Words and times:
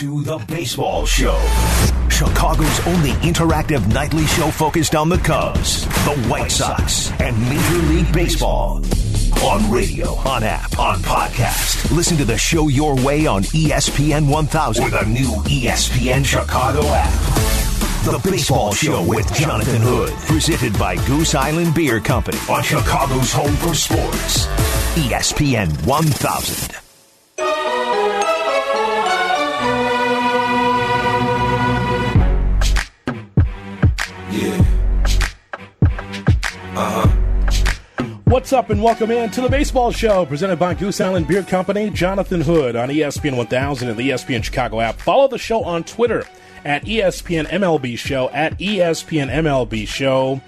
to 0.00 0.22
The 0.22 0.38
Baseball 0.48 1.04
Show, 1.04 1.38
Chicago's 2.08 2.86
only 2.86 3.10
interactive 3.20 3.86
nightly 3.92 4.24
show 4.24 4.50
focused 4.50 4.94
on 4.94 5.10
the 5.10 5.18
Cubs, 5.18 5.84
the 6.06 6.16
White 6.26 6.50
Sox, 6.50 7.10
and 7.20 7.38
Major 7.38 7.86
League 7.92 8.10
Baseball. 8.10 8.82
On 9.44 9.70
radio, 9.70 10.14
on 10.26 10.42
app, 10.42 10.78
on 10.78 11.00
podcast. 11.00 11.94
Listen 11.94 12.16
to 12.16 12.24
the 12.24 12.38
show 12.38 12.68
your 12.68 12.96
way 13.04 13.26
on 13.26 13.42
ESPN 13.42 14.26
1000 14.26 14.84
with 14.84 14.94
a 14.94 15.04
new 15.04 15.28
ESPN 15.44 16.24
Chicago 16.24 16.80
app. 16.86 17.12
The 18.06 18.30
Baseball 18.30 18.72
Show 18.72 19.06
with 19.06 19.30
Jonathan 19.34 19.82
Hood, 19.82 20.12
presented 20.26 20.78
by 20.78 20.96
Goose 21.06 21.34
Island 21.34 21.74
Beer 21.74 22.00
Company 22.00 22.38
on 22.48 22.62
Chicago's 22.62 23.34
home 23.34 23.54
for 23.56 23.74
sports. 23.74 24.46
ESPN 24.96 25.84
1000. 25.84 26.89
What's 38.40 38.54
up 38.54 38.70
and 38.70 38.82
welcome 38.82 39.10
in 39.10 39.30
to 39.32 39.42
the 39.42 39.50
Baseball 39.50 39.92
Show 39.92 40.24
presented 40.24 40.58
by 40.58 40.72
Goose 40.72 40.98
Island 40.98 41.28
Beer 41.28 41.42
Company. 41.42 41.90
Jonathan 41.90 42.40
Hood 42.40 42.74
on 42.74 42.88
ESPN 42.88 43.36
1000 43.36 43.90
and 43.90 43.98
the 43.98 44.08
ESPN 44.08 44.42
Chicago 44.42 44.80
app. 44.80 44.94
Follow 44.94 45.28
the 45.28 45.36
show 45.36 45.62
on 45.62 45.84
Twitter 45.84 46.24
at 46.64 46.82
ESPN 46.86 47.46
MLB 47.48 47.98
Show 47.98 48.30
at 48.30 48.58
ESPN 48.58 49.30
MLB 49.30 49.86
Show. 49.86 50.40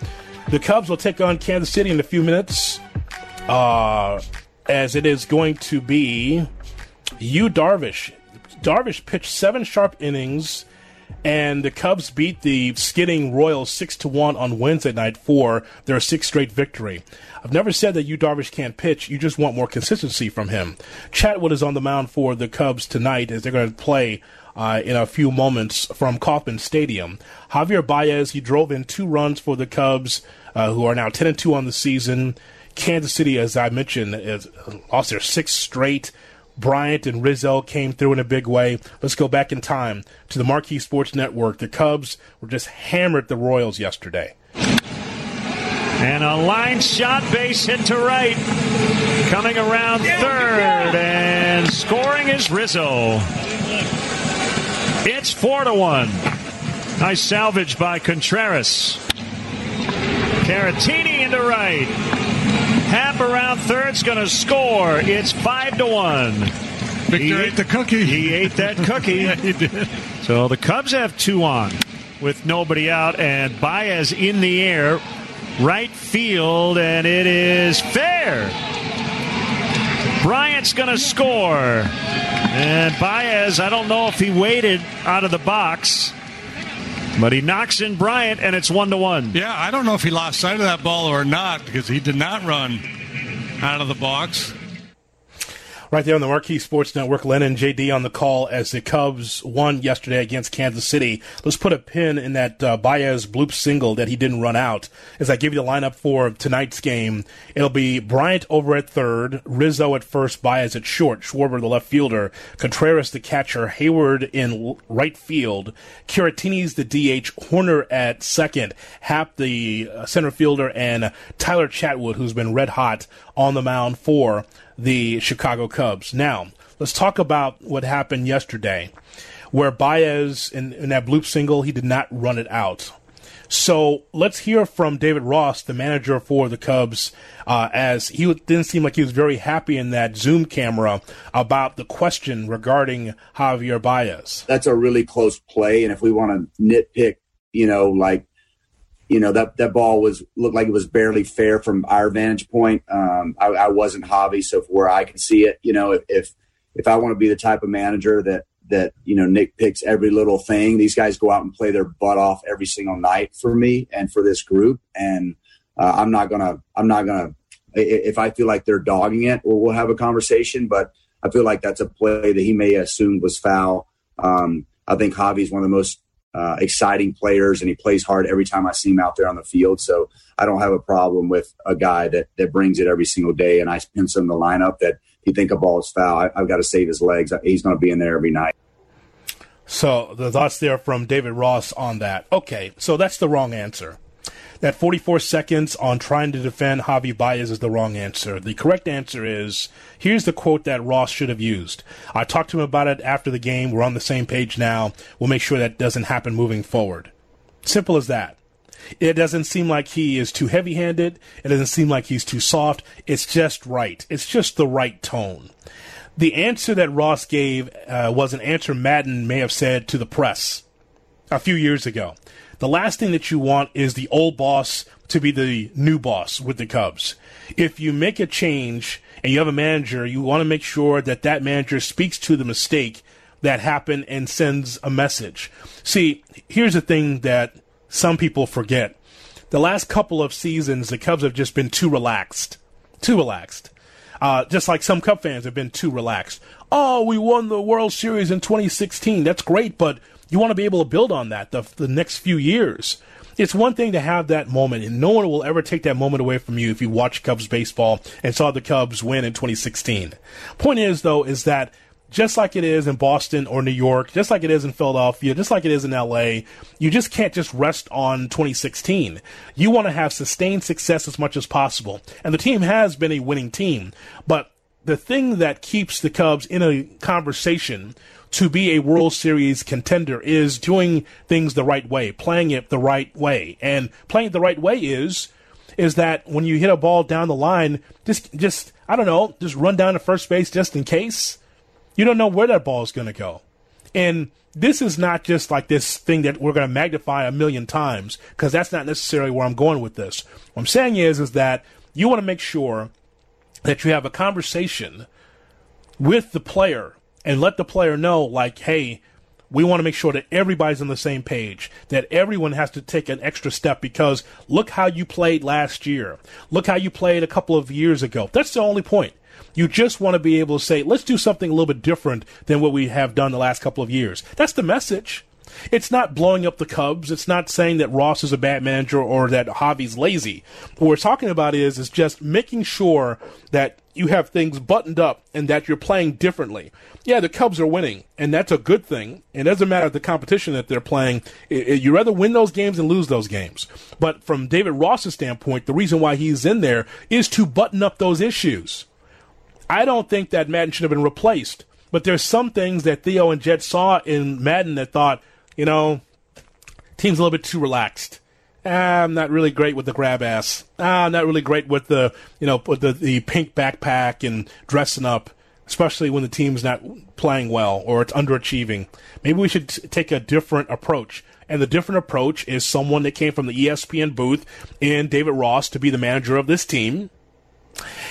The 0.49 0.59
Cubs 0.59 0.89
will 0.89 0.97
take 0.97 1.21
on 1.21 1.37
Kansas 1.37 1.69
City 1.69 1.91
in 1.91 2.01
a 2.01 2.03
few 2.03 2.23
minutes, 2.23 2.81
uh, 3.47 4.23
as 4.71 4.97
it 4.97 5.05
is 5.05 5.27
going 5.27 5.57
to 5.57 5.83
be 5.83 6.49
Yu 7.19 7.51
Darvish. 7.51 8.11
Darvish 8.63 9.05
pitched 9.05 9.31
seven 9.31 9.65
sharp 9.65 9.97
innings 10.01 10.65
and 11.25 11.65
the 11.65 11.71
Cubs 11.71 12.11
beat 12.11 12.43
the 12.43 12.75
skidding 12.75 13.35
Royals 13.35 13.71
six 13.71 13.97
to 13.99 14.09
one 14.09 14.37
on 14.37 14.59
Wednesday 14.59 14.93
night 14.93 15.17
for 15.17 15.65
their 15.85 16.01
sixth 16.01 16.29
straight 16.29 16.51
victory. 16.51 17.03
I've 17.45 17.53
never 17.53 17.73
said 17.73 17.95
that 17.95 18.05
Yu 18.05 18.17
Darvish 18.17 18.53
can't 18.53 18.77
pitch. 18.77 19.09
You 19.09 19.19
just 19.19 19.39
want 19.39 19.57
more 19.57 19.67
consistency 19.67 20.29
from 20.29 20.49
him. 20.49 20.77
Chatwood 21.11 21.53
is 21.53 21.63
on 21.63 21.75
the 21.75 21.81
mound 21.81 22.11
for 22.11 22.35
the 22.35 22.49
Cubs 22.49 22.87
tonight 22.87 23.31
as 23.31 23.43
they're 23.43 23.53
going 23.53 23.71
to 23.71 23.75
play 23.75 24.23
uh, 24.55 24.81
in 24.85 24.97
a 24.97 25.07
few 25.07 25.31
moments 25.31 25.87
from 25.87 26.19
Kauffman 26.19 26.59
Stadium. 26.59 27.19
Javier 27.51 27.85
Baez 27.85 28.33
he 28.33 28.41
drove 28.41 28.71
in 28.71 28.85
two 28.85 29.07
runs 29.07 29.41
for 29.41 29.57
the 29.57 29.67
Cubs, 29.67 30.23
uh, 30.55 30.73
who 30.73 30.85
are 30.85 30.95
now 30.95 31.09
ten 31.09 31.27
and 31.27 31.39
two 31.39 31.55
on 31.55 31.65
the 31.65 31.73
season. 31.73 32.37
Kansas 32.75 33.13
City, 33.13 33.39
as 33.39 33.57
I 33.57 33.71
mentioned, 33.71 34.15
has 34.15 34.49
lost 34.93 35.11
their 35.11 35.21
sixth 35.21 35.55
straight. 35.55 36.13
Bryant 36.57 37.07
and 37.07 37.23
Rizzo 37.23 37.63
came 37.63 37.93
through 37.93 38.13
in 38.13 38.19
a 38.19 38.25
big 38.25 38.47
way. 38.47 38.79
Let's 39.01 39.15
go 39.15 39.27
back 39.27 39.53
in 39.53 39.61
time 39.61 40.05
to 40.29 40.39
the 40.39 40.45
Marquee 40.45 40.79
Sports 40.79 41.15
Network. 41.15 41.59
The 41.59 41.69
Cubs 41.69 42.19
were 42.41 42.49
just 42.49 42.67
hammered 42.67 43.29
the 43.29 43.37
Royals 43.37 43.79
yesterday. 43.79 44.35
And 46.03 46.25
a 46.25 46.37
line 46.37 46.81
shot 46.81 47.23
base 47.33 47.65
hit 47.67 47.87
to 47.87 47.97
right. 47.97 48.37
Coming 49.31 49.57
around 49.57 50.01
third 50.01 50.95
and 50.95 51.69
scoring 51.73 52.29
is 52.29 52.51
Rizzo. 52.51 53.19
It's 55.05 55.33
four 55.33 55.65
to 55.65 55.73
one. 55.75 56.09
Nice 57.01 57.21
salvage 57.21 57.79
by 57.79 57.99
Contreras. 57.99 58.97
Caratini 60.45 61.21
into 61.21 61.41
right. 61.41 61.87
Happ 62.89 63.21
around 63.21 63.59
third's 63.59 64.03
going 64.03 64.19
to 64.19 64.29
score. 64.29 64.99
It's 64.99 65.33
five 65.33 65.79
to 65.79 65.87
one. 65.87 66.33
Victor 66.33 67.19
he 67.19 67.33
ate 67.35 67.57
the 67.57 67.65
cookie. 67.65 68.05
He 68.05 68.35
ate 68.35 68.53
that 68.57 68.77
cookie. 68.85 69.15
yeah, 69.15 69.35
he 69.37 69.53
did. 69.53 69.89
So 70.23 70.49
the 70.49 70.57
Cubs 70.57 70.93
have 70.93 71.17
two 71.17 71.43
on 71.45 71.73
with 72.21 72.45
nobody 72.47 72.91
out, 72.91 73.19
and 73.19 73.59
Baez 73.61 74.13
in 74.13 74.41
the 74.41 74.63
air, 74.63 75.01
right 75.61 75.91
field, 75.91 76.79
and 76.79 77.07
it 77.07 77.27
is 77.27 77.81
fair. 77.81 78.51
Bryant's 80.23 80.73
going 80.73 80.89
to 80.89 80.99
score. 80.99 81.57
And 81.57 82.95
Baez, 83.01 83.61
I 83.61 83.71
don't 83.71 83.89
know 83.89 84.09
if 84.09 84.19
he 84.19 84.31
waited 84.31 84.81
out 85.05 85.25
of 85.25 85.31
the 85.31 85.39
box. 85.39 86.13
But 87.21 87.33
he 87.33 87.41
knocks 87.41 87.81
in 87.81 87.97
Bryant, 87.97 88.41
and 88.41 88.57
it's 88.57 88.71
one 88.71 88.91
to 88.91 88.97
one. 88.97 89.33
Yeah, 89.35 89.55
I 89.55 89.71
don't 89.71 89.85
know 89.85 89.95
if 89.95 90.03
he 90.03 90.11
lost 90.11 90.41
sight 90.41 90.55
of 90.55 90.61
that 90.61 90.83
ball 90.83 91.07
or 91.07 91.25
not 91.25 91.65
because 91.65 91.87
he 91.89 92.01
did 92.01 92.17
not 92.17 92.43
run 92.45 92.81
out 93.61 93.81
of 93.81 93.89
the 93.89 93.95
box. 93.95 94.55
Right 95.93 96.07
there 96.07 96.15
on 96.15 96.23
the 96.23 96.27
Marquee 96.27 96.59
Sports 96.59 96.95
Network, 96.95 97.27
Len 97.27 97.43
and 97.43 97.55
JD 97.55 97.95
on 97.95 98.03
the 98.03 98.09
call 98.09 98.49
as 98.49 98.71
the 98.71 98.81
Cubs 98.81 99.45
won 99.45 99.83
yesterday 99.83 100.23
against 100.23 100.51
Kansas 100.51 100.87
City. 100.87 101.23
Let's 101.45 101.59
put 101.59 101.75
a 101.75 101.79
pin 101.79 102.17
in 102.17 102.33
that 102.33 102.63
uh, 102.65 102.79
Baez 102.79 103.27
bloop 103.27 103.53
single 103.53 103.95
that 103.97 104.09
he 104.09 104.17
didn't 104.17 104.41
run 104.41 104.57
out. 104.57 104.89
As 105.21 105.29
I 105.29 105.37
give 105.37 105.53
you 105.53 105.61
the 105.61 105.69
lineup 105.69 105.95
for 105.95 106.31
tonight's 106.31 106.81
game, 106.81 107.27
it'll 107.55 107.69
be 107.69 107.99
Bryant 107.99 108.47
over 108.49 108.75
at 108.75 108.89
third, 108.89 109.43
Rizzo 109.45 109.95
at 109.95 110.03
first, 110.03 110.41
Baez 110.41 110.75
at 110.75 110.87
short, 110.87 111.21
Schwarber 111.21 111.61
the 111.61 111.67
left 111.67 111.89
fielder, 111.89 112.33
Contreras 112.57 113.11
the 113.11 113.21
catcher, 113.21 113.69
Hayward 113.69 114.31
in 114.33 114.79
right 114.89 115.15
field, 115.15 115.75
Caratini's 116.09 116.73
the 116.73 116.85
DH, 116.85 117.37
Hoerner 117.51 117.87
at 117.91 118.23
second, 118.23 118.73
Happ 119.03 119.37
the 119.37 119.91
uh, 119.95 120.07
center 120.07 120.31
fielder, 120.31 120.71
and 120.71 121.13
Tyler 121.37 121.69
Chatwood, 121.69 122.15
who's 122.15 122.33
been 122.33 122.55
red 122.55 122.71
hot 122.71 123.07
on 123.37 123.53
the 123.53 123.61
mound 123.61 123.99
for 123.99 124.47
the 124.79 125.21
Chicago 125.21 125.69
Cubs. 125.69 125.82
Now, 126.15 126.53
let's 126.79 126.93
talk 126.93 127.19
about 127.19 127.61
what 127.63 127.85
happened 127.85 128.27
yesterday, 128.29 128.91
where 129.51 129.71
Baez, 129.71 130.51
in, 130.51 130.73
in 130.73 130.91
that 130.91 131.07
bloop 131.07 131.25
single, 131.25 131.63
he 131.63 131.73
did 131.73 131.85
not 131.85 132.07
run 132.11 132.39
it 132.39 132.51
out. 132.51 132.93
So 133.49 134.05
let's 134.15 134.39
hear 134.39 134.65
from 134.65 134.97
David 134.97 135.25
Ross, 135.25 135.61
the 135.61 135.75
manager 135.75 136.19
for 136.21 136.49
the 136.49 136.57
Cubs, 136.57 137.13
uh, 137.47 137.69
as 137.75 138.09
he 138.09 138.33
didn't 138.33 138.65
seem 138.65 138.83
like 138.83 138.97
he 138.97 139.03
was 139.03 139.13
very 139.13 139.37
happy 139.37 139.77
in 139.77 139.91
that 139.91 140.17
Zoom 140.17 140.47
camera 140.47 141.03
about 141.35 141.77
the 141.77 141.85
question 141.85 142.49
regarding 142.49 143.13
Javier 143.37 143.83
Baez. 143.83 144.45
That's 144.49 144.67
a 144.67 144.75
really 144.75 145.05
close 145.05 145.39
play, 145.39 145.85
and 145.85 145.93
if 145.93 146.01
we 146.01 146.13
want 146.13 146.51
to 146.57 146.63
nitpick, 146.63 147.17
you 147.53 147.67
know, 147.67 147.91
like 147.91 148.27
you 149.09 149.21
know 149.21 149.33
that 149.33 149.57
that 149.57 149.73
ball 149.73 150.01
was 150.01 150.23
looked 150.37 150.55
like 150.55 150.69
it 150.69 150.73
was 150.73 150.87
barely 150.87 151.25
fair 151.25 151.63
from 151.63 151.85
our 151.89 152.11
vantage 152.11 152.49
point. 152.49 152.83
Um, 152.91 153.37
I, 153.41 153.47
I, 153.49 153.69
wasn't 153.69 154.07
hobby, 154.07 154.43
so 154.43 154.63
where 154.63 154.89
I 154.89 155.05
can 155.05 155.19
see 155.19 155.45
it, 155.45 155.59
you 155.63 155.73
know, 155.73 155.93
if 155.93 156.03
if, 156.09 156.31
if 156.75 156.89
I 156.89 156.97
want 156.97 157.13
to 157.13 157.19
be 157.19 157.29
the 157.29 157.37
type 157.37 157.63
of 157.63 157.69
manager 157.69 158.23
that 158.23 158.45
that 158.71 158.95
you 159.05 159.15
know 159.15 159.27
Nick 159.27 159.57
picks 159.57 159.83
every 159.83 160.11
little 160.11 160.39
thing, 160.39 160.79
these 160.79 160.95
guys 160.95 161.19
go 161.19 161.31
out 161.31 161.43
and 161.43 161.53
play 161.53 161.71
their 161.71 161.85
butt 161.85 162.19
off 162.19 162.43
every 162.49 162.67
single 162.67 162.97
night 162.97 163.35
for 163.35 163.55
me 163.55 163.89
and 163.93 164.13
for 164.13 164.23
this 164.23 164.43
group, 164.43 164.81
and 164.95 165.37
uh, 165.77 165.93
I'm 165.97 166.11
not 166.11 166.31
gonna 166.31 166.63
I'm 166.77 166.89
not 166.89 167.07
gonna 167.07 167.35
if 167.75 168.19
I 168.19 168.31
feel 168.31 168.47
like 168.47 168.65
they're 168.65 168.79
dogging 168.79 169.25
it, 169.25 169.41
well, 169.45 169.59
we'll 169.59 169.75
have 169.75 169.91
a 169.91 169.95
conversation, 169.95 170.69
but 170.69 170.93
I 171.23 171.31
feel 171.31 171.45
like 171.45 171.63
that's 171.63 171.81
a 171.81 171.87
play 171.87 172.33
that 172.33 172.43
he 172.43 172.53
may 172.53 172.75
assume 172.75 173.21
was 173.21 173.39
foul. 173.39 173.89
Um, 174.19 174.67
I 174.87 174.97
think 174.97 175.15
Javi's 175.15 175.51
one 175.51 175.63
of 175.63 175.71
the 175.71 175.75
most 175.75 176.01
uh, 176.35 176.57
exciting 176.61 177.15
players, 177.15 177.61
and 177.61 177.69
he 177.69 177.75
plays 177.75 178.05
hard 178.05 178.27
every 178.27 178.45
time 178.45 178.67
I 178.67 178.73
see 178.73 178.91
him 178.91 179.01
out 179.01 179.17
there 179.17 179.29
on 179.29 179.37
the 179.37 179.45
field. 179.45 179.81
So 179.81 180.09
I 180.39 180.47
don't 180.47 180.61
have 180.61 180.73
a 180.73 180.79
problem 180.79 181.29
with 181.29 181.55
a 181.67 181.75
guy 181.75 182.09
that 182.09 182.29
that 182.39 182.53
brings 182.53 182.79
it 182.79 182.87
every 182.87 183.05
single 183.05 183.33
day. 183.33 183.61
And 183.61 183.71
I 183.71 183.81
pencil 183.95 184.23
in 184.23 184.29
the 184.29 184.35
lineup 184.35 184.79
that 184.79 184.95
if 184.95 185.27
you 185.27 185.33
think 185.33 185.51
a 185.51 185.57
ball 185.57 185.81
is 185.81 185.91
foul, 185.91 186.19
I, 186.19 186.31
I've 186.35 186.49
got 186.49 186.57
to 186.57 186.63
save 186.63 186.89
his 186.89 187.01
legs. 187.01 187.33
He's 187.43 187.63
going 187.63 187.77
to 187.77 187.81
be 187.81 187.91
in 187.91 187.99
there 187.99 188.17
every 188.17 188.31
night. 188.31 188.55
So 189.67 190.15
the 190.17 190.31
thoughts 190.31 190.59
there 190.59 190.77
from 190.77 191.07
David 191.07 191.33
Ross 191.33 191.73
on 191.73 192.01
that. 192.01 192.27
Okay, 192.31 192.73
so 192.77 192.97
that's 192.97 193.17
the 193.17 193.29
wrong 193.29 193.55
answer 193.55 193.99
that 194.63 194.77
44 194.77 195.19
seconds 195.19 195.75
on 195.77 195.99
trying 195.99 196.31
to 196.31 196.41
defend 196.41 196.83
Javi 196.83 197.15
Baez 197.15 197.51
is 197.51 197.59
the 197.59 197.71
wrong 197.71 197.97
answer. 197.97 198.39
The 198.39 198.55
correct 198.55 198.87
answer 198.87 199.27
is 199.27 199.69
here's 199.99 200.25
the 200.25 200.33
quote 200.33 200.63
that 200.65 200.83
Ross 200.85 201.11
should 201.11 201.29
have 201.29 201.41
used. 201.41 201.83
I 202.15 202.23
talked 202.23 202.51
to 202.51 202.59
him 202.59 202.65
about 202.65 202.87
it 202.87 203.01
after 203.01 203.29
the 203.29 203.41
game. 203.41 203.73
We're 203.73 203.83
on 203.83 203.95
the 203.95 204.01
same 204.01 204.25
page 204.25 204.59
now. 204.59 204.93
We'll 205.19 205.29
make 205.29 205.43
sure 205.43 205.59
that 205.59 205.79
doesn't 205.79 206.05
happen 206.05 206.37
moving 206.37 206.63
forward. 206.63 207.11
Simple 207.63 207.97
as 207.97 208.07
that. 208.07 208.39
It 209.01 209.15
doesn't 209.15 209.45
seem 209.45 209.69
like 209.69 209.89
he 209.89 210.17
is 210.17 210.31
too 210.31 210.47
heavy 210.47 210.75
handed. 210.75 211.19
It 211.43 211.49
doesn't 211.49 211.67
seem 211.67 211.89
like 211.89 212.07
he's 212.07 212.25
too 212.25 212.41
soft. 212.41 212.85
It's 213.05 213.27
just 213.27 213.67
right. 213.67 214.07
It's 214.09 214.29
just 214.29 214.57
the 214.57 214.67
right 214.67 215.03
tone. 215.03 215.51
The 216.17 216.35
answer 216.35 216.73
that 216.77 216.93
Ross 216.93 217.25
gave 217.25 217.69
uh, 217.89 218.13
was 218.15 218.33
an 218.33 218.41
answer 218.41 218.75
Maddon 218.75 219.27
may 219.27 219.39
have 219.39 219.51
said 219.51 219.89
to 219.89 219.99
the 219.99 220.07
press 220.07 220.63
a 221.33 221.41
few 221.41 221.57
years 221.57 221.85
ago 221.85 222.15
the 222.59 222.69
last 222.69 222.99
thing 222.99 223.13
that 223.13 223.31
you 223.31 223.39
want 223.39 223.71
is 223.75 223.95
the 223.95 224.09
old 224.09 224.37
boss 224.37 224.85
to 225.09 225.21
be 225.21 225.31
the 225.31 225.71
new 225.75 225.99
boss 225.99 226.41
with 226.41 226.57
the 226.57 226.67
Cubs. 226.67 227.17
If 227.57 227.79
you 227.81 227.93
make 227.93 228.21
a 228.21 228.27
change 228.27 229.03
and 229.23 229.33
you 229.33 229.39
have 229.39 229.49
a 229.49 229.53
manager, 229.53 230.07
you 230.07 230.23
want 230.23 230.41
to 230.41 230.45
make 230.45 230.63
sure 230.63 231.03
that 231.03 231.23
that 231.23 231.43
manager 231.43 231.81
speaks 231.81 232.19
to 232.21 232.37
the 232.37 232.45
mistake 232.45 233.03
that 233.43 233.61
happened 233.61 234.05
and 234.09 234.29
sends 234.29 234.79
a 234.83 234.91
message. 234.91 235.51
See, 235.83 236.25
here's 236.49 236.75
the 236.75 236.81
thing 236.81 237.21
that 237.21 237.55
some 237.89 238.17
people 238.17 238.47
forget. 238.47 238.97
The 239.51 239.61
last 239.61 239.89
couple 239.89 240.23
of 240.23 240.33
seasons, 240.33 240.89
the 240.89 240.97
Cubs 240.97 241.23
have 241.23 241.35
just 241.35 241.55
been 241.55 241.69
too 241.69 241.91
relaxed. 241.91 242.57
Too 243.01 243.17
relaxed. 243.17 243.71
Uh, 244.21 244.45
just 244.47 244.69
like 244.69 244.83
some 244.83 245.01
Cub 245.01 245.21
fans 245.21 245.45
have 245.45 245.55
been 245.55 245.71
too 245.71 245.91
relaxed. 245.91 246.41
oh, 246.71 247.03
we 247.03 247.19
won 247.19 247.49
the 247.49 247.61
World 247.61 247.93
Series 247.93 248.31
in 248.31 248.41
2016. 248.41 249.25
That's 249.25 249.43
great, 249.43 249.77
but 249.77 249.99
you 250.33 250.39
want 250.39 250.51
to 250.51 250.57
be 250.57 250.65
able 250.65 250.83
to 250.83 250.89
build 250.89 251.13
on 251.13 251.29
that 251.29 251.51
the, 251.51 251.63
the 251.77 251.89
next 251.89 252.19
few 252.19 252.39
years. 252.39 253.01
It's 253.39 253.55
one 253.55 253.75
thing 253.75 253.93
to 253.93 254.01
have 254.01 254.29
that 254.29 254.49
moment, 254.49 254.85
and 254.85 255.01
no 255.01 255.11
one 255.11 255.29
will 255.29 255.45
ever 255.45 255.63
take 255.63 255.85
that 255.85 255.97
moment 255.97 256.21
away 256.21 256.39
from 256.39 256.59
you 256.59 256.71
if 256.71 256.83
you 256.83 256.89
watch 256.89 257.23
Cubs 257.23 257.47
baseball 257.47 258.01
and 258.23 258.35
saw 258.35 258.51
the 258.51 258.61
Cubs 258.61 259.03
win 259.03 259.25
in 259.25 259.33
2016. 259.33 260.15
Point 260.59 260.79
is, 260.79 261.03
though, 261.03 261.23
is 261.23 261.45
that 261.45 261.73
just 262.11 262.37
like 262.37 262.57
it 262.57 262.65
is 262.65 262.87
in 262.87 262.97
Boston 262.97 263.47
or 263.47 263.63
New 263.63 263.71
York, 263.71 264.13
just 264.13 264.31
like 264.31 264.45
it 264.45 264.51
is 264.51 264.65
in 264.65 264.73
Philadelphia, 264.73 265.35
just 265.35 265.51
like 265.51 265.65
it 265.65 265.71
is 265.71 265.85
in 265.85 265.93
LA, 265.93 266.41
you 266.79 266.91
just 266.91 267.11
can't 267.11 267.33
just 267.33 267.53
rest 267.55 267.89
on 267.91 268.29
2016. 268.29 269.21
You 269.55 269.71
want 269.71 269.87
to 269.87 269.93
have 269.93 270.13
sustained 270.13 270.63
success 270.63 271.09
as 271.09 271.19
much 271.19 271.37
as 271.37 271.47
possible. 271.47 272.03
And 272.23 272.35
the 272.35 272.39
team 272.39 272.61
has 272.61 272.97
been 272.97 273.13
a 273.13 273.21
winning 273.21 273.51
team, 273.51 273.93
but 274.27 274.51
the 274.85 274.97
thing 274.97 275.37
that 275.37 275.63
keeps 275.63 276.01
the 276.01 276.11
Cubs 276.11 276.45
in 276.45 276.63
a 276.63 276.85
conversation 277.01 277.95
to 278.33 278.49
be 278.49 278.73
a 278.73 278.81
World 278.81 279.13
Series 279.13 279.63
contender 279.63 280.21
is 280.21 280.59
doing 280.59 281.07
things 281.27 281.55
the 281.55 281.65
right 281.65 281.89
way, 281.89 282.13
playing 282.13 282.51
it 282.51 282.71
the 282.71 282.79
right 282.79 283.15
way. 283.15 283.59
And 283.61 283.91
playing 284.09 284.29
it 284.29 284.33
the 284.33 284.41
right 284.41 284.61
way 284.61 284.79
is 284.79 285.29
is 285.79 285.95
that 285.95 286.29
when 286.29 286.45
you 286.45 286.59
hit 286.59 286.69
a 286.69 286.77
ball 286.77 287.03
down 287.03 287.29
the 287.29 287.35
line, 287.35 287.83
just 288.05 288.33
just 288.35 288.73
I 288.89 288.97
don't 288.97 289.07
know, 289.07 289.37
just 289.41 289.55
run 289.55 289.77
down 289.77 289.95
to 289.95 289.99
first 289.99 290.29
base 290.29 290.51
just 290.51 290.77
in 290.77 290.85
case. 290.85 291.39
You 291.95 292.05
don't 292.05 292.19
know 292.19 292.27
where 292.27 292.47
that 292.47 292.65
ball 292.65 292.83
is 292.83 292.93
going 292.93 293.07
to 293.07 293.13
go. 293.13 293.43
And 293.95 294.31
this 294.55 294.81
is 294.81 294.99
not 294.99 295.25
just 295.25 295.51
like 295.51 295.69
this 295.69 295.99
thing 295.99 296.23
that 296.23 296.41
we're 296.41 296.55
going 296.55 296.67
to 296.67 296.73
magnify 296.73 297.27
a 297.27 297.33
million 297.33 297.67
times 297.67 298.19
because 298.31 298.53
that's 298.53 298.73
not 298.73 298.87
necessarily 298.87 299.31
where 299.31 299.47
I'm 299.47 299.55
going 299.55 299.81
with 299.81 299.95
this. 299.95 300.25
What 300.55 300.63
I'm 300.63 300.67
saying 300.67 300.97
is 300.97 301.21
is 301.21 301.33
that 301.33 301.65
you 301.93 302.09
want 302.09 302.21
to 302.21 302.27
make 302.27 302.41
sure 302.41 302.91
that 303.63 303.85
you 303.85 303.93
have 303.93 304.07
a 304.07 304.11
conversation 304.11 305.07
with 305.99 306.33
the 306.33 306.41
player 306.41 306.97
and 307.25 307.41
let 307.41 307.57
the 307.57 307.65
player 307.65 307.97
know, 307.97 308.23
like, 308.25 308.59
hey, 308.61 309.01
we 309.51 309.65
want 309.65 309.81
to 309.81 309.85
make 309.85 309.95
sure 309.95 310.13
that 310.13 310.27
everybody's 310.33 310.81
on 310.81 310.89
the 310.89 310.97
same 310.97 311.23
page, 311.23 311.71
that 311.89 312.07
everyone 312.11 312.53
has 312.53 312.71
to 312.71 312.81
take 312.81 313.09
an 313.09 313.21
extra 313.21 313.51
step 313.51 313.81
because 313.81 314.25
look 314.49 314.71
how 314.71 314.87
you 314.87 315.05
played 315.05 315.45
last 315.45 315.85
year. 315.85 316.19
Look 316.51 316.67
how 316.67 316.77
you 316.77 316.91
played 316.91 317.23
a 317.23 317.29
couple 317.29 317.57
of 317.57 317.71
years 317.71 318.03
ago. 318.03 318.31
That's 318.33 318.55
the 318.55 318.61
only 318.61 318.83
point. 318.83 319.13
You 319.55 319.69
just 319.69 320.01
want 320.01 320.15
to 320.15 320.19
be 320.19 320.41
able 320.41 320.59
to 320.59 320.65
say, 320.65 320.83
let's 320.83 321.05
do 321.05 321.19
something 321.19 321.51
a 321.51 321.53
little 321.53 321.67
bit 321.67 321.83
different 321.83 322.25
than 322.47 322.61
what 322.61 322.73
we 322.73 322.89
have 322.89 323.15
done 323.15 323.33
the 323.33 323.39
last 323.39 323.61
couple 323.61 323.85
of 323.85 323.91
years. 323.91 324.23
That's 324.37 324.55
the 324.55 324.63
message. 324.63 325.25
It's 325.71 325.91
not 325.91 326.15
blowing 326.15 326.47
up 326.47 326.59
the 326.59 326.67
Cubs. 326.67 327.11
It's 327.11 327.29
not 327.29 327.49
saying 327.49 327.79
that 327.79 327.93
Ross 327.93 328.25
is 328.25 328.33
a 328.33 328.39
bad 328.39 328.63
manager 328.63 329.01
or 329.01 329.29
that 329.29 329.47
Javi's 329.47 329.99
lazy. 329.99 330.43
What 330.79 330.89
we're 330.89 330.97
talking 330.97 331.29
about 331.29 331.55
is 331.55 331.79
is 331.79 331.91
just 331.91 332.23
making 332.23 332.65
sure 332.65 333.19
that 333.51 333.79
you 333.95 334.07
have 334.07 334.31
things 334.31 334.59
buttoned 334.59 334.99
up 334.99 335.25
and 335.35 335.49
that 335.49 335.69
you're 335.69 335.77
playing 335.77 336.13
differently. 336.13 336.73
Yeah, 337.05 337.21
the 337.21 337.29
Cubs 337.29 337.61
are 337.61 337.67
winning, 337.67 338.05
and 338.17 338.33
that's 338.33 338.53
a 338.53 338.59
good 338.59 338.87
thing. 338.87 339.23
It 339.35 339.43
doesn't 339.43 339.69
matter 339.69 339.91
the 339.91 340.01
competition 340.01 340.55
that 340.55 340.69
they're 340.69 340.81
playing. 340.81 341.23
You 341.51 341.95
rather 341.95 342.13
win 342.13 342.33
those 342.33 342.53
games 342.53 342.79
and 342.79 342.89
lose 342.89 343.09
those 343.09 343.29
games. 343.29 343.67
But 344.01 344.25
from 344.25 344.47
David 344.47 344.73
Ross's 344.73 345.15
standpoint, 345.15 345.67
the 345.67 345.75
reason 345.75 346.01
why 346.01 346.17
he's 346.17 346.47
in 346.47 346.61
there 346.61 346.87
is 347.11 347.29
to 347.31 347.45
button 347.45 347.83
up 347.83 347.99
those 347.99 348.21
issues. 348.21 348.87
I 349.69 349.85
don't 349.85 350.09
think 350.09 350.31
that 350.31 350.49
Maddon 350.49 350.73
should 350.73 350.85
have 350.85 350.91
been 350.91 351.03
replaced. 351.03 351.65
But 351.91 352.05
there's 352.05 352.23
some 352.23 352.51
things 352.51 352.85
that 352.85 353.03
Theo 353.03 353.31
and 353.31 353.43
Jed 353.43 353.63
saw 353.63 354.01
in 354.07 354.43
Maddon 354.43 354.77
that 354.77 354.93
thought, 354.93 355.23
you 355.57 355.65
know, 355.65 356.01
team's 356.97 357.19
a 357.19 357.23
little 357.23 357.37
bit 357.37 357.45
too 357.45 357.61
relaxed. 357.61 358.21
Ah, 358.65 359.03
I'm 359.03 359.15
not 359.15 359.31
really 359.31 359.51
great 359.51 359.75
with 359.75 359.87
the 359.87 359.93
grab 359.93 360.23
ass. 360.23 360.65
Ah, 360.79 361.05
I'm 361.05 361.13
not 361.13 361.27
really 361.27 361.41
great 361.41 361.67
with 361.67 361.89
the, 361.89 362.15
you 362.39 362.47
know, 362.47 362.63
with 362.67 362.81
the, 362.81 362.93
the 362.93 363.21
pink 363.21 363.55
backpack 363.55 364.27
and 364.27 364.49
dressing 364.69 365.05
up, 365.05 365.31
especially 365.67 366.11
when 366.11 366.23
the 366.23 366.29
team's 366.29 366.63
not 366.63 366.83
playing 367.17 367.49
well 367.49 367.83
or 367.87 368.03
it's 368.03 368.13
underachieving. 368.13 368.87
Maybe 369.25 369.41
we 369.41 369.49
should 369.49 369.69
t- 369.69 369.89
take 369.89 370.13
a 370.13 370.21
different 370.21 370.71
approach. 370.71 371.25
And 371.49 371.61
the 371.61 371.67
different 371.67 371.99
approach 371.99 372.47
is 372.47 372.65
someone 372.65 373.03
that 373.03 373.13
came 373.13 373.33
from 373.33 373.47
the 373.47 373.67
ESPN 373.67 374.15
booth 374.15 374.47
in 374.81 375.09
David 375.09 375.33
Ross 375.33 375.69
to 375.71 375.81
be 375.81 375.91
the 375.91 375.99
manager 375.99 376.37
of 376.37 376.47
this 376.47 376.65
team. 376.65 377.11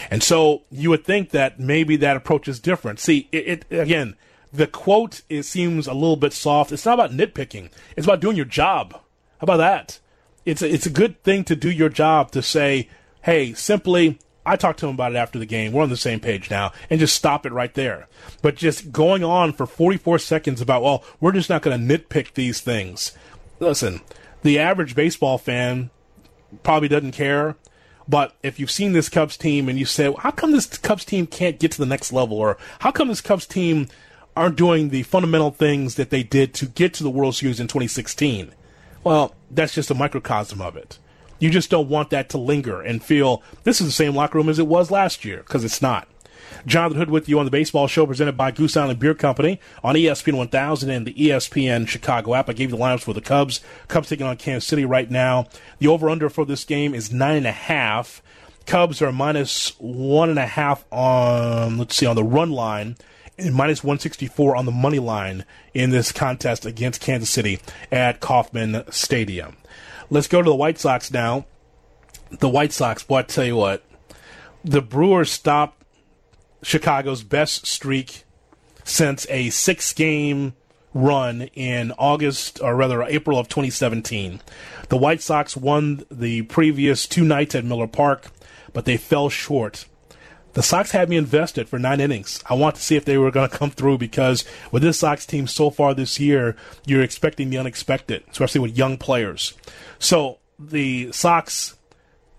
And 0.09 0.21
so 0.21 0.63
you 0.69 0.89
would 0.89 1.05
think 1.05 1.29
that 1.29 1.59
maybe 1.59 1.95
that 1.97 2.17
approach 2.17 2.47
is 2.47 2.59
different. 2.59 2.99
See, 2.99 3.29
it, 3.31 3.65
it 3.71 3.79
again, 3.79 4.15
the 4.53 4.67
quote 4.67 5.21
it 5.29 5.43
seems 5.43 5.87
a 5.87 5.93
little 5.93 6.15
bit 6.15 6.33
soft. 6.33 6.71
It's 6.71 6.85
not 6.85 6.95
about 6.95 7.11
nitpicking. 7.11 7.71
It's 7.95 8.05
about 8.05 8.19
doing 8.19 8.35
your 8.35 8.45
job. 8.45 8.93
How 8.93 9.01
about 9.43 9.57
that? 9.57 9.99
It's 10.45 10.61
a, 10.61 10.73
it's 10.73 10.85
a 10.85 10.91
good 10.91 11.21
thing 11.23 11.43
to 11.45 11.55
do 11.55 11.69
your 11.69 11.89
job 11.89 12.31
to 12.31 12.41
say, 12.41 12.89
hey, 13.23 13.53
simply 13.53 14.19
I 14.45 14.55
talked 14.55 14.79
to 14.79 14.87
him 14.87 14.95
about 14.95 15.13
it 15.13 15.17
after 15.17 15.37
the 15.37 15.45
game. 15.45 15.71
We're 15.71 15.83
on 15.83 15.89
the 15.89 15.97
same 15.97 16.19
page 16.19 16.49
now, 16.49 16.71
and 16.89 16.99
just 16.99 17.15
stop 17.15 17.45
it 17.45 17.53
right 17.53 17.73
there. 17.73 18.07
But 18.41 18.55
just 18.55 18.91
going 18.91 19.23
on 19.23 19.53
for 19.53 19.65
44 19.65 20.19
seconds 20.19 20.61
about, 20.61 20.81
well, 20.81 21.03
we're 21.19 21.31
just 21.31 21.49
not 21.49 21.61
going 21.61 21.87
to 21.87 21.97
nitpick 21.97 22.33
these 22.33 22.59
things. 22.59 23.11
Listen, 23.59 24.01
the 24.41 24.57
average 24.57 24.95
baseball 24.95 25.37
fan 25.37 25.91
probably 26.63 26.87
doesn't 26.87 27.11
care. 27.11 27.55
But 28.07 28.35
if 28.41 28.59
you've 28.59 28.71
seen 28.71 28.93
this 28.93 29.09
Cubs 29.09 29.37
team 29.37 29.69
and 29.69 29.77
you 29.77 29.85
say, 29.85 30.09
well, 30.09 30.17
how 30.17 30.31
come 30.31 30.51
this 30.51 30.65
Cubs 30.65 31.05
team 31.05 31.27
can't 31.27 31.59
get 31.59 31.71
to 31.73 31.77
the 31.77 31.85
next 31.85 32.11
level? 32.11 32.37
Or 32.37 32.57
how 32.79 32.91
come 32.91 33.07
this 33.07 33.21
Cubs 33.21 33.45
team 33.45 33.87
aren't 34.35 34.55
doing 34.55 34.89
the 34.89 35.03
fundamental 35.03 35.51
things 35.51 35.95
that 35.95 36.09
they 36.09 36.23
did 36.23 36.53
to 36.55 36.65
get 36.65 36.93
to 36.95 37.03
the 37.03 37.09
World 37.09 37.35
Series 37.35 37.59
in 37.59 37.67
2016. 37.67 38.51
Well, 39.03 39.35
that's 39.49 39.73
just 39.73 39.91
a 39.91 39.95
microcosm 39.95 40.61
of 40.61 40.75
it. 40.75 40.99
You 41.39 41.49
just 41.49 41.71
don't 41.71 41.89
want 41.89 42.11
that 42.11 42.29
to 42.29 42.37
linger 42.37 42.81
and 42.81 43.03
feel 43.03 43.41
this 43.63 43.81
is 43.81 43.87
the 43.87 43.91
same 43.91 44.15
locker 44.15 44.37
room 44.37 44.49
as 44.49 44.59
it 44.59 44.67
was 44.67 44.91
last 44.91 45.25
year, 45.25 45.37
because 45.37 45.63
it's 45.63 45.81
not. 45.81 46.07
Jonathan 46.65 46.97
Hood 46.97 47.09
with 47.09 47.27
you 47.27 47.39
on 47.39 47.45
the 47.45 47.51
baseball 47.51 47.87
show 47.87 48.05
presented 48.05 48.37
by 48.37 48.51
Goose 48.51 48.77
Island 48.77 48.99
Beer 48.99 49.13
Company 49.13 49.59
on 49.83 49.95
ESPN 49.95 50.37
1000 50.37 50.89
and 50.89 51.07
the 51.07 51.13
ESPN 51.13 51.87
Chicago 51.87 52.35
app. 52.35 52.49
I 52.49 52.53
gave 52.53 52.69
you 52.69 52.77
the 52.77 52.83
lineups 52.83 53.03
for 53.03 53.13
the 53.13 53.21
Cubs. 53.21 53.61
Cubs 53.87 54.09
taking 54.09 54.25
on 54.25 54.37
Kansas 54.37 54.67
City 54.67 54.85
right 54.85 55.09
now. 55.09 55.47
The 55.79 55.87
over 55.87 56.09
under 56.09 56.29
for 56.29 56.45
this 56.45 56.63
game 56.63 56.93
is 56.93 57.11
nine 57.11 57.37
and 57.37 57.47
a 57.47 57.51
half. 57.51 58.21
Cubs 58.65 59.01
are 59.01 59.11
minus 59.11 59.69
one 59.79 60.29
and 60.29 60.37
a 60.37 60.45
half 60.45 60.85
on, 60.91 61.79
let's 61.79 61.95
see, 61.95 62.05
on 62.05 62.15
the 62.15 62.23
run 62.23 62.51
line 62.51 62.95
minus 63.49 63.83
164 63.83 64.55
on 64.55 64.65
the 64.65 64.71
money 64.71 64.99
line 64.99 65.45
in 65.73 65.89
this 65.89 66.11
contest 66.11 66.65
against 66.65 67.01
Kansas 67.01 67.29
City 67.29 67.59
at 67.91 68.19
Kauffman 68.19 68.83
Stadium. 68.91 69.57
Let's 70.09 70.27
go 70.27 70.41
to 70.41 70.49
the 70.49 70.55
White 70.55 70.79
Sox 70.79 71.11
now. 71.11 71.45
The 72.29 72.49
White 72.49 72.71
Sox, 72.71 73.03
boy, 73.03 73.19
I 73.19 73.21
tell 73.23 73.45
you 73.45 73.55
what, 73.55 73.83
the 74.63 74.81
Brewers 74.81 75.31
stopped 75.31 75.83
Chicago's 76.63 77.23
best 77.23 77.65
streak 77.65 78.23
since 78.83 79.25
a 79.29 79.49
six 79.49 79.93
game 79.93 80.53
run 80.93 81.43
in 81.53 81.91
August, 81.93 82.61
or 82.61 82.75
rather 82.75 83.03
April 83.03 83.39
of 83.39 83.47
2017. 83.47 84.41
The 84.89 84.97
White 84.97 85.21
Sox 85.21 85.55
won 85.55 86.03
the 86.11 86.43
previous 86.43 87.07
two 87.07 87.23
nights 87.23 87.55
at 87.55 87.65
Miller 87.65 87.87
Park, 87.87 88.27
but 88.73 88.85
they 88.85 88.97
fell 88.97 89.29
short 89.29 89.85
the 90.53 90.63
Sox 90.63 90.91
had 90.91 91.09
me 91.09 91.17
invested 91.17 91.69
for 91.69 91.79
nine 91.79 91.99
innings. 91.99 92.43
I 92.47 92.55
want 92.55 92.75
to 92.75 92.81
see 92.81 92.95
if 92.95 93.05
they 93.05 93.17
were 93.17 93.31
going 93.31 93.49
to 93.49 93.57
come 93.57 93.71
through 93.71 93.97
because 93.97 94.43
with 94.71 94.83
this 94.83 94.99
Sox 94.99 95.25
team 95.25 95.47
so 95.47 95.69
far 95.69 95.93
this 95.93 96.19
year, 96.19 96.55
you're 96.85 97.01
expecting 97.01 97.49
the 97.49 97.57
unexpected, 97.57 98.23
especially 98.31 98.61
with 98.61 98.77
young 98.77 98.97
players. 98.97 99.53
So 99.99 100.39
the 100.59 101.11
Sox, 101.11 101.75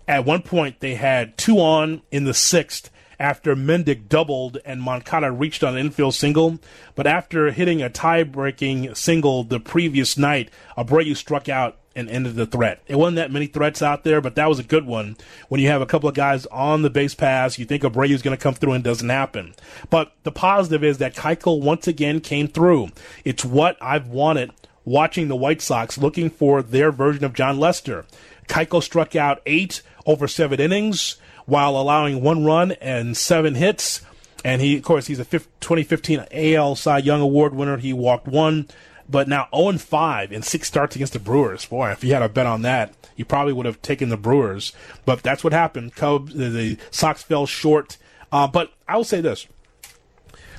at 0.07 0.25
one 0.25 0.41
point, 0.41 0.79
they 0.79 0.95
had 0.95 1.37
two 1.37 1.57
on 1.57 2.01
in 2.11 2.25
the 2.25 2.33
sixth 2.33 2.89
after 3.19 3.55
Mendick 3.55 4.09
doubled 4.09 4.57
and 4.65 4.81
Moncada 4.81 5.31
reached 5.31 5.63
on 5.63 5.75
an 5.75 5.79
infield 5.79 6.13
single. 6.13 6.59
But 6.95 7.07
after 7.07 7.51
hitting 7.51 7.81
a 7.81 7.89
tie 7.89 8.23
breaking 8.23 8.95
single 8.95 9.43
the 9.43 9.59
previous 9.59 10.17
night, 10.17 10.49
Abreu 10.77 11.15
struck 11.15 11.47
out 11.47 11.77
and 11.95 12.09
ended 12.09 12.35
the 12.35 12.45
threat. 12.45 12.81
It 12.87 12.95
wasn't 12.95 13.17
that 13.17 13.31
many 13.31 13.47
threats 13.47 13.81
out 13.81 14.03
there, 14.03 14.21
but 14.21 14.35
that 14.35 14.49
was 14.49 14.59
a 14.59 14.63
good 14.63 14.85
one. 14.85 15.15
When 15.49 15.61
you 15.61 15.67
have 15.69 15.81
a 15.81 15.85
couple 15.85 16.09
of 16.09 16.15
guys 16.15 16.45
on 16.47 16.81
the 16.81 16.89
base 16.89 17.15
pass, 17.15 17.59
you 17.59 17.65
think 17.65 17.83
Abreu's 17.83 18.21
going 18.21 18.35
to 18.35 18.41
come 18.41 18.55
through 18.55 18.73
and 18.73 18.83
doesn't 18.83 19.09
happen. 19.09 19.53
But 19.89 20.13
the 20.23 20.31
positive 20.31 20.83
is 20.83 20.97
that 20.97 21.15
Keuchel 21.15 21.61
once 21.61 21.87
again 21.87 22.19
came 22.19 22.47
through. 22.47 22.89
It's 23.23 23.45
what 23.45 23.77
I've 23.81 24.07
wanted 24.07 24.51
watching 24.85 25.27
the 25.27 25.35
White 25.35 25.61
Sox 25.61 25.97
looking 25.97 26.29
for 26.29 26.61
their 26.61 26.91
version 26.91 27.23
of 27.23 27.33
Jon 27.33 27.59
Lester. 27.59 28.05
Keuchel 28.47 28.83
struck 28.83 29.15
out 29.15 29.41
eight 29.45 29.81
over 30.05 30.27
seven 30.27 30.59
innings 30.59 31.17
while 31.45 31.77
allowing 31.77 32.21
one 32.21 32.43
run 32.43 32.73
and 32.73 33.15
seven 33.15 33.55
hits. 33.55 34.01
And 34.45 34.61
he, 34.61 34.77
of 34.77 34.83
course, 34.83 35.07
he's 35.07 35.19
a 35.19 35.25
2015 35.25 36.25
AL 36.31 36.75
Cy 36.75 36.97
Young 36.97 37.21
Award 37.21 37.53
winner. 37.53 37.77
He 37.77 37.93
walked 37.93 38.27
one. 38.27 38.67
But 39.09 39.27
now 39.27 39.47
0 39.55 39.77
5 39.77 40.31
in 40.31 40.41
six 40.41 40.67
starts 40.67 40.95
against 40.95 41.13
the 41.13 41.19
Brewers. 41.19 41.65
Boy, 41.65 41.91
if 41.91 42.03
you 42.03 42.13
had 42.13 42.21
a 42.21 42.29
bet 42.29 42.45
on 42.45 42.61
that, 42.61 42.93
you 43.15 43.25
probably 43.25 43.53
would 43.53 43.65
have 43.65 43.81
taken 43.81 44.09
the 44.09 44.17
Brewers. 44.17 44.73
But 45.05 45.23
that's 45.23 45.43
what 45.43 45.53
happened. 45.53 45.95
Cubs, 45.95 46.33
the, 46.33 46.49
the 46.49 46.77
Sox 46.91 47.21
fell 47.21 47.45
short. 47.45 47.97
Uh, 48.31 48.47
but 48.47 48.71
I 48.87 48.97
will 48.97 49.03
say 49.03 49.21
this 49.21 49.47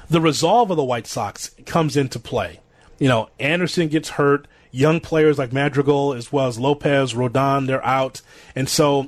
the 0.08 0.20
resolve 0.20 0.70
of 0.70 0.76
the 0.76 0.84
White 0.84 1.06
Sox 1.06 1.50
comes 1.66 1.96
into 1.96 2.18
play. 2.18 2.60
You 2.98 3.08
know, 3.08 3.30
Anderson 3.40 3.88
gets 3.88 4.10
hurt. 4.10 4.46
Young 4.70 5.00
players 5.00 5.38
like 5.38 5.52
Madrigal, 5.52 6.14
as 6.14 6.32
well 6.32 6.48
as 6.48 6.58
Lopez, 6.58 7.14
Rodon, 7.14 7.68
they're 7.68 7.84
out. 7.84 8.22
And 8.56 8.68
so 8.68 9.06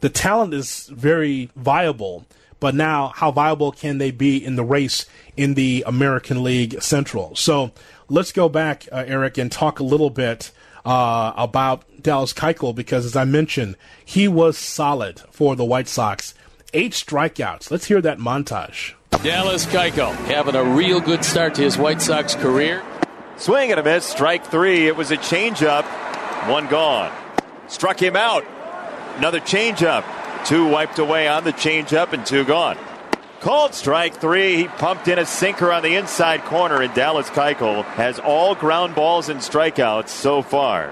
the 0.00 0.08
talent 0.08 0.52
is 0.52 0.88
very 0.88 1.50
viable 1.54 2.26
but 2.64 2.74
now 2.74 3.12
how 3.14 3.30
viable 3.30 3.72
can 3.72 3.98
they 3.98 4.10
be 4.10 4.42
in 4.42 4.56
the 4.56 4.64
race 4.64 5.04
in 5.36 5.52
the 5.52 5.84
American 5.86 6.42
League 6.42 6.80
Central? 6.80 7.36
So 7.36 7.72
let's 8.08 8.32
go 8.32 8.48
back, 8.48 8.88
uh, 8.92 9.04
Eric, 9.06 9.38
and 9.38 9.50
talk 9.50 9.80
a 9.80 9.84
little 9.84 10.10
bit 10.10 10.50
uh, 10.84 11.32
about 11.36 11.84
Dallas 12.02 12.32
Keuchel 12.32 12.74
because, 12.74 13.06
as 13.06 13.16
I 13.16 13.24
mentioned, 13.24 13.76
he 14.04 14.28
was 14.28 14.58
solid 14.58 15.20
for 15.30 15.56
the 15.56 15.64
White 15.64 15.88
Sox. 15.88 16.34
Eight 16.72 16.92
strikeouts. 16.92 17.70
Let's 17.70 17.86
hear 17.86 18.00
that 18.00 18.18
montage. 18.18 18.94
Dallas 19.22 19.64
Keuchel 19.66 20.12
having 20.26 20.54
a 20.54 20.64
real 20.64 21.00
good 21.00 21.24
start 21.24 21.54
to 21.54 21.62
his 21.62 21.78
White 21.78 22.02
Sox 22.02 22.34
career. 22.34 22.82
Swing 23.36 23.70
and 23.70 23.80
a 23.80 23.82
miss, 23.82 24.04
strike 24.04 24.44
three. 24.46 24.86
It 24.86 24.96
was 24.96 25.10
a 25.10 25.16
changeup, 25.16 25.84
one 26.48 26.66
gone. 26.68 27.12
Struck 27.68 28.00
him 28.00 28.16
out. 28.16 28.44
Another 29.16 29.40
changeup. 29.40 30.04
Two 30.44 30.68
wiped 30.68 30.98
away 30.98 31.26
on 31.26 31.44
the 31.44 31.52
changeup 31.52 32.12
and 32.12 32.26
two 32.26 32.44
gone. 32.44 32.76
Called 33.44 33.74
strike 33.74 34.14
three. 34.14 34.56
He 34.56 34.68
pumped 34.68 35.06
in 35.06 35.18
a 35.18 35.26
sinker 35.26 35.70
on 35.70 35.82
the 35.82 35.96
inside 35.96 36.42
corner, 36.44 36.80
and 36.80 36.94
Dallas 36.94 37.28
Keuchel 37.28 37.84
has 37.84 38.18
all 38.18 38.54
ground 38.54 38.94
balls 38.94 39.28
and 39.28 39.38
strikeouts 39.38 40.08
so 40.08 40.40
far. 40.40 40.90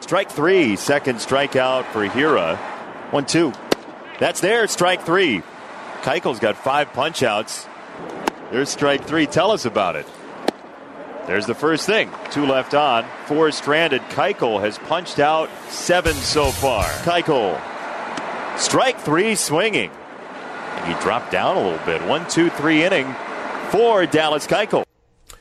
Strike 0.00 0.30
three, 0.30 0.76
second 0.76 1.16
strikeout 1.16 1.86
for 1.92 2.06
Hiura. 2.06 2.58
One, 3.10 3.24
two. 3.24 3.54
That's 4.20 4.42
there, 4.42 4.66
strike 4.66 5.00
three. 5.00 5.42
Keuchel's 6.02 6.40
got 6.40 6.58
five 6.58 6.92
punchouts. 6.92 7.66
There's 8.50 8.68
strike 8.68 9.06
three. 9.06 9.24
Tell 9.24 9.50
us 9.50 9.64
about 9.64 9.96
it. 9.96 10.06
There's 11.26 11.46
the 11.46 11.54
first 11.54 11.86
thing. 11.86 12.10
Two 12.30 12.44
left 12.44 12.74
on, 12.74 13.06
four 13.24 13.50
stranded. 13.50 14.02
Keuchel 14.10 14.60
has 14.60 14.76
punched 14.76 15.20
out 15.20 15.48
seven 15.70 16.12
so 16.12 16.50
far. 16.50 16.84
Keuchel, 16.84 17.58
strike 18.58 19.00
three 19.00 19.34
swinging. 19.36 19.90
He 20.86 20.94
dropped 21.02 21.30
down 21.30 21.56
a 21.56 21.60
little 21.60 21.84
bit. 21.86 22.02
One, 22.06 22.28
two, 22.28 22.50
three 22.50 22.84
inning 22.84 23.14
for 23.70 24.06
Dallas 24.06 24.46
Keuchel. 24.46 24.84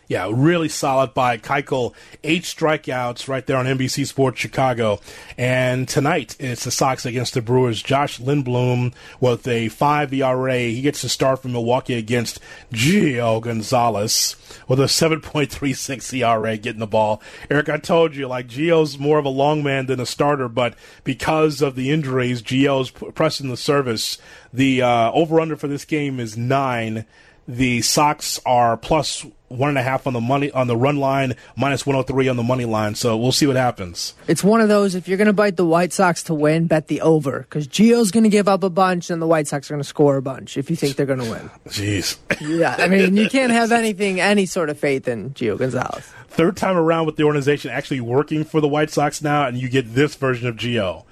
Yeah, 0.10 0.30
really 0.34 0.68
solid 0.68 1.14
by 1.14 1.38
Keuchel. 1.38 1.94
Eight 2.26 2.44
strikeouts 2.44 3.30
right 3.30 3.46
there 3.46 3.56
on 3.56 3.66
NBC 3.66 4.06
Sports 4.06 4.40
Chicago. 4.40 5.00
And 5.38 5.88
tonight 5.88 6.36
it's 6.40 6.66
the 6.66 6.72
Sox 6.72 7.06
against 7.06 7.34
the 7.34 7.42
Brewers. 7.42 7.82
Josh 7.82 8.20
Lindblom 8.20 8.94
with 9.22 9.48
a 9.48 9.70
five 9.70 10.14
ERA. 10.14 10.60
He 10.60 10.82
gets 10.82 11.02
the 11.02 11.10
start 11.10 11.42
from 11.42 11.54
Milwaukee 11.54 11.94
against 11.94 12.40
Gio 12.74 13.42
Gonzalez 13.42 14.36
with 14.68 14.80
a 14.82 14.84
7.36 14.84 16.14
ERA 16.20 16.58
getting 16.58 16.80
the 16.82 16.88
ball. 16.88 17.22
Eric, 17.50 17.70
I 17.70 17.78
told 17.78 18.14
you, 18.14 18.28
like 18.28 18.48
Gio's 18.48 18.98
more 18.98 19.20
of 19.20 19.26
a 19.26 19.30
long 19.30 19.64
man 19.64 19.86
than 19.86 20.02
a 20.02 20.06
starter, 20.06 20.50
but 20.50 20.76
because 21.06 21.62
of 21.62 21.76
the 21.76 21.92
injuries, 21.92 22.42
Gio's 22.42 22.92
pressing 22.92 23.50
the 23.50 23.58
service. 23.58 24.18
The 24.52 24.82
uh, 24.82 25.12
over 25.12 25.40
under 25.40 25.56
for 25.56 25.68
this 25.68 25.86
game 25.86 26.20
is 26.20 26.38
nine. 26.38 27.06
The 27.48 27.82
Sox 27.82 28.40
are 28.46 28.78
plus 28.78 29.26
one 29.50 29.70
and 29.70 29.78
a 29.78 29.84
half 29.84 30.08
on 30.08 30.14
the 30.14 30.22
money 30.22 30.50
on 30.50 30.68
the 30.68 30.78
run 30.78 30.98
line, 30.98 31.36
minus 31.56 31.86
one 31.86 31.96
hundred 31.96 32.06
oh 32.06 32.14
three 32.14 32.28
on 32.28 32.38
the 32.38 32.44
money 32.44 32.66
line. 32.66 32.96
So 32.96 33.18
we'll 33.18 33.34
see 33.34 33.46
what 33.46 33.56
happens. 33.56 34.14
It's 34.28 34.44
one 34.44 34.62
of 34.62 34.70
those. 34.70 34.96
If 34.96 35.08
you're 35.08 35.18
going 35.18 35.28
to 35.28 35.34
bite 35.34 35.58
the 35.58 35.66
White 35.66 35.94
Sox 35.94 36.24
to 36.24 36.34
win, 36.34 36.68
bet 36.68 36.88
the 36.88 37.02
over 37.02 37.40
because 37.42 37.68
Gio's 37.68 38.12
going 38.12 38.24
to 38.24 38.30
give 38.30 38.48
up 38.48 38.64
a 38.64 38.70
bunch, 38.70 39.10
and 39.10 39.22
the 39.22 39.28
White 39.28 39.48
Sox 39.48 39.70
are 39.70 39.74
going 39.74 39.84
to 39.84 39.88
score 39.88 40.16
a 40.16 40.22
bunch. 40.22 40.58
If 40.58 40.70
you 40.70 40.76
think 40.76 40.96
they're 40.96 41.06
going 41.06 41.20
to 41.20 41.30
win, 41.30 41.52
jeez. 41.68 42.18
Yeah, 42.40 42.76
I 42.80 42.88
mean 42.88 43.18
you 43.18 43.30
can't 43.30 43.52
have 43.52 43.72
anything, 43.72 44.22
any 44.22 44.46
sort 44.46 44.70
of 44.70 44.80
faith 44.80 45.08
in 45.08 45.32
Gio 45.32 45.58
Gonzalez. 45.58 46.06
Third 46.30 46.58
time 46.58 46.78
around 46.78 47.06
with 47.06 47.18
the 47.18 47.24
organization 47.24 47.70
actually 47.70 48.02
working 48.02 48.44
for 48.44 48.62
the 48.62 48.68
White 48.68 48.90
Sox 48.90 49.22
now, 49.22 49.46
and 49.46 49.58
you 49.58 49.70
get 49.70 49.94
this 49.94 50.16
version 50.16 50.48
of 50.48 50.56
Gio. 50.56 51.04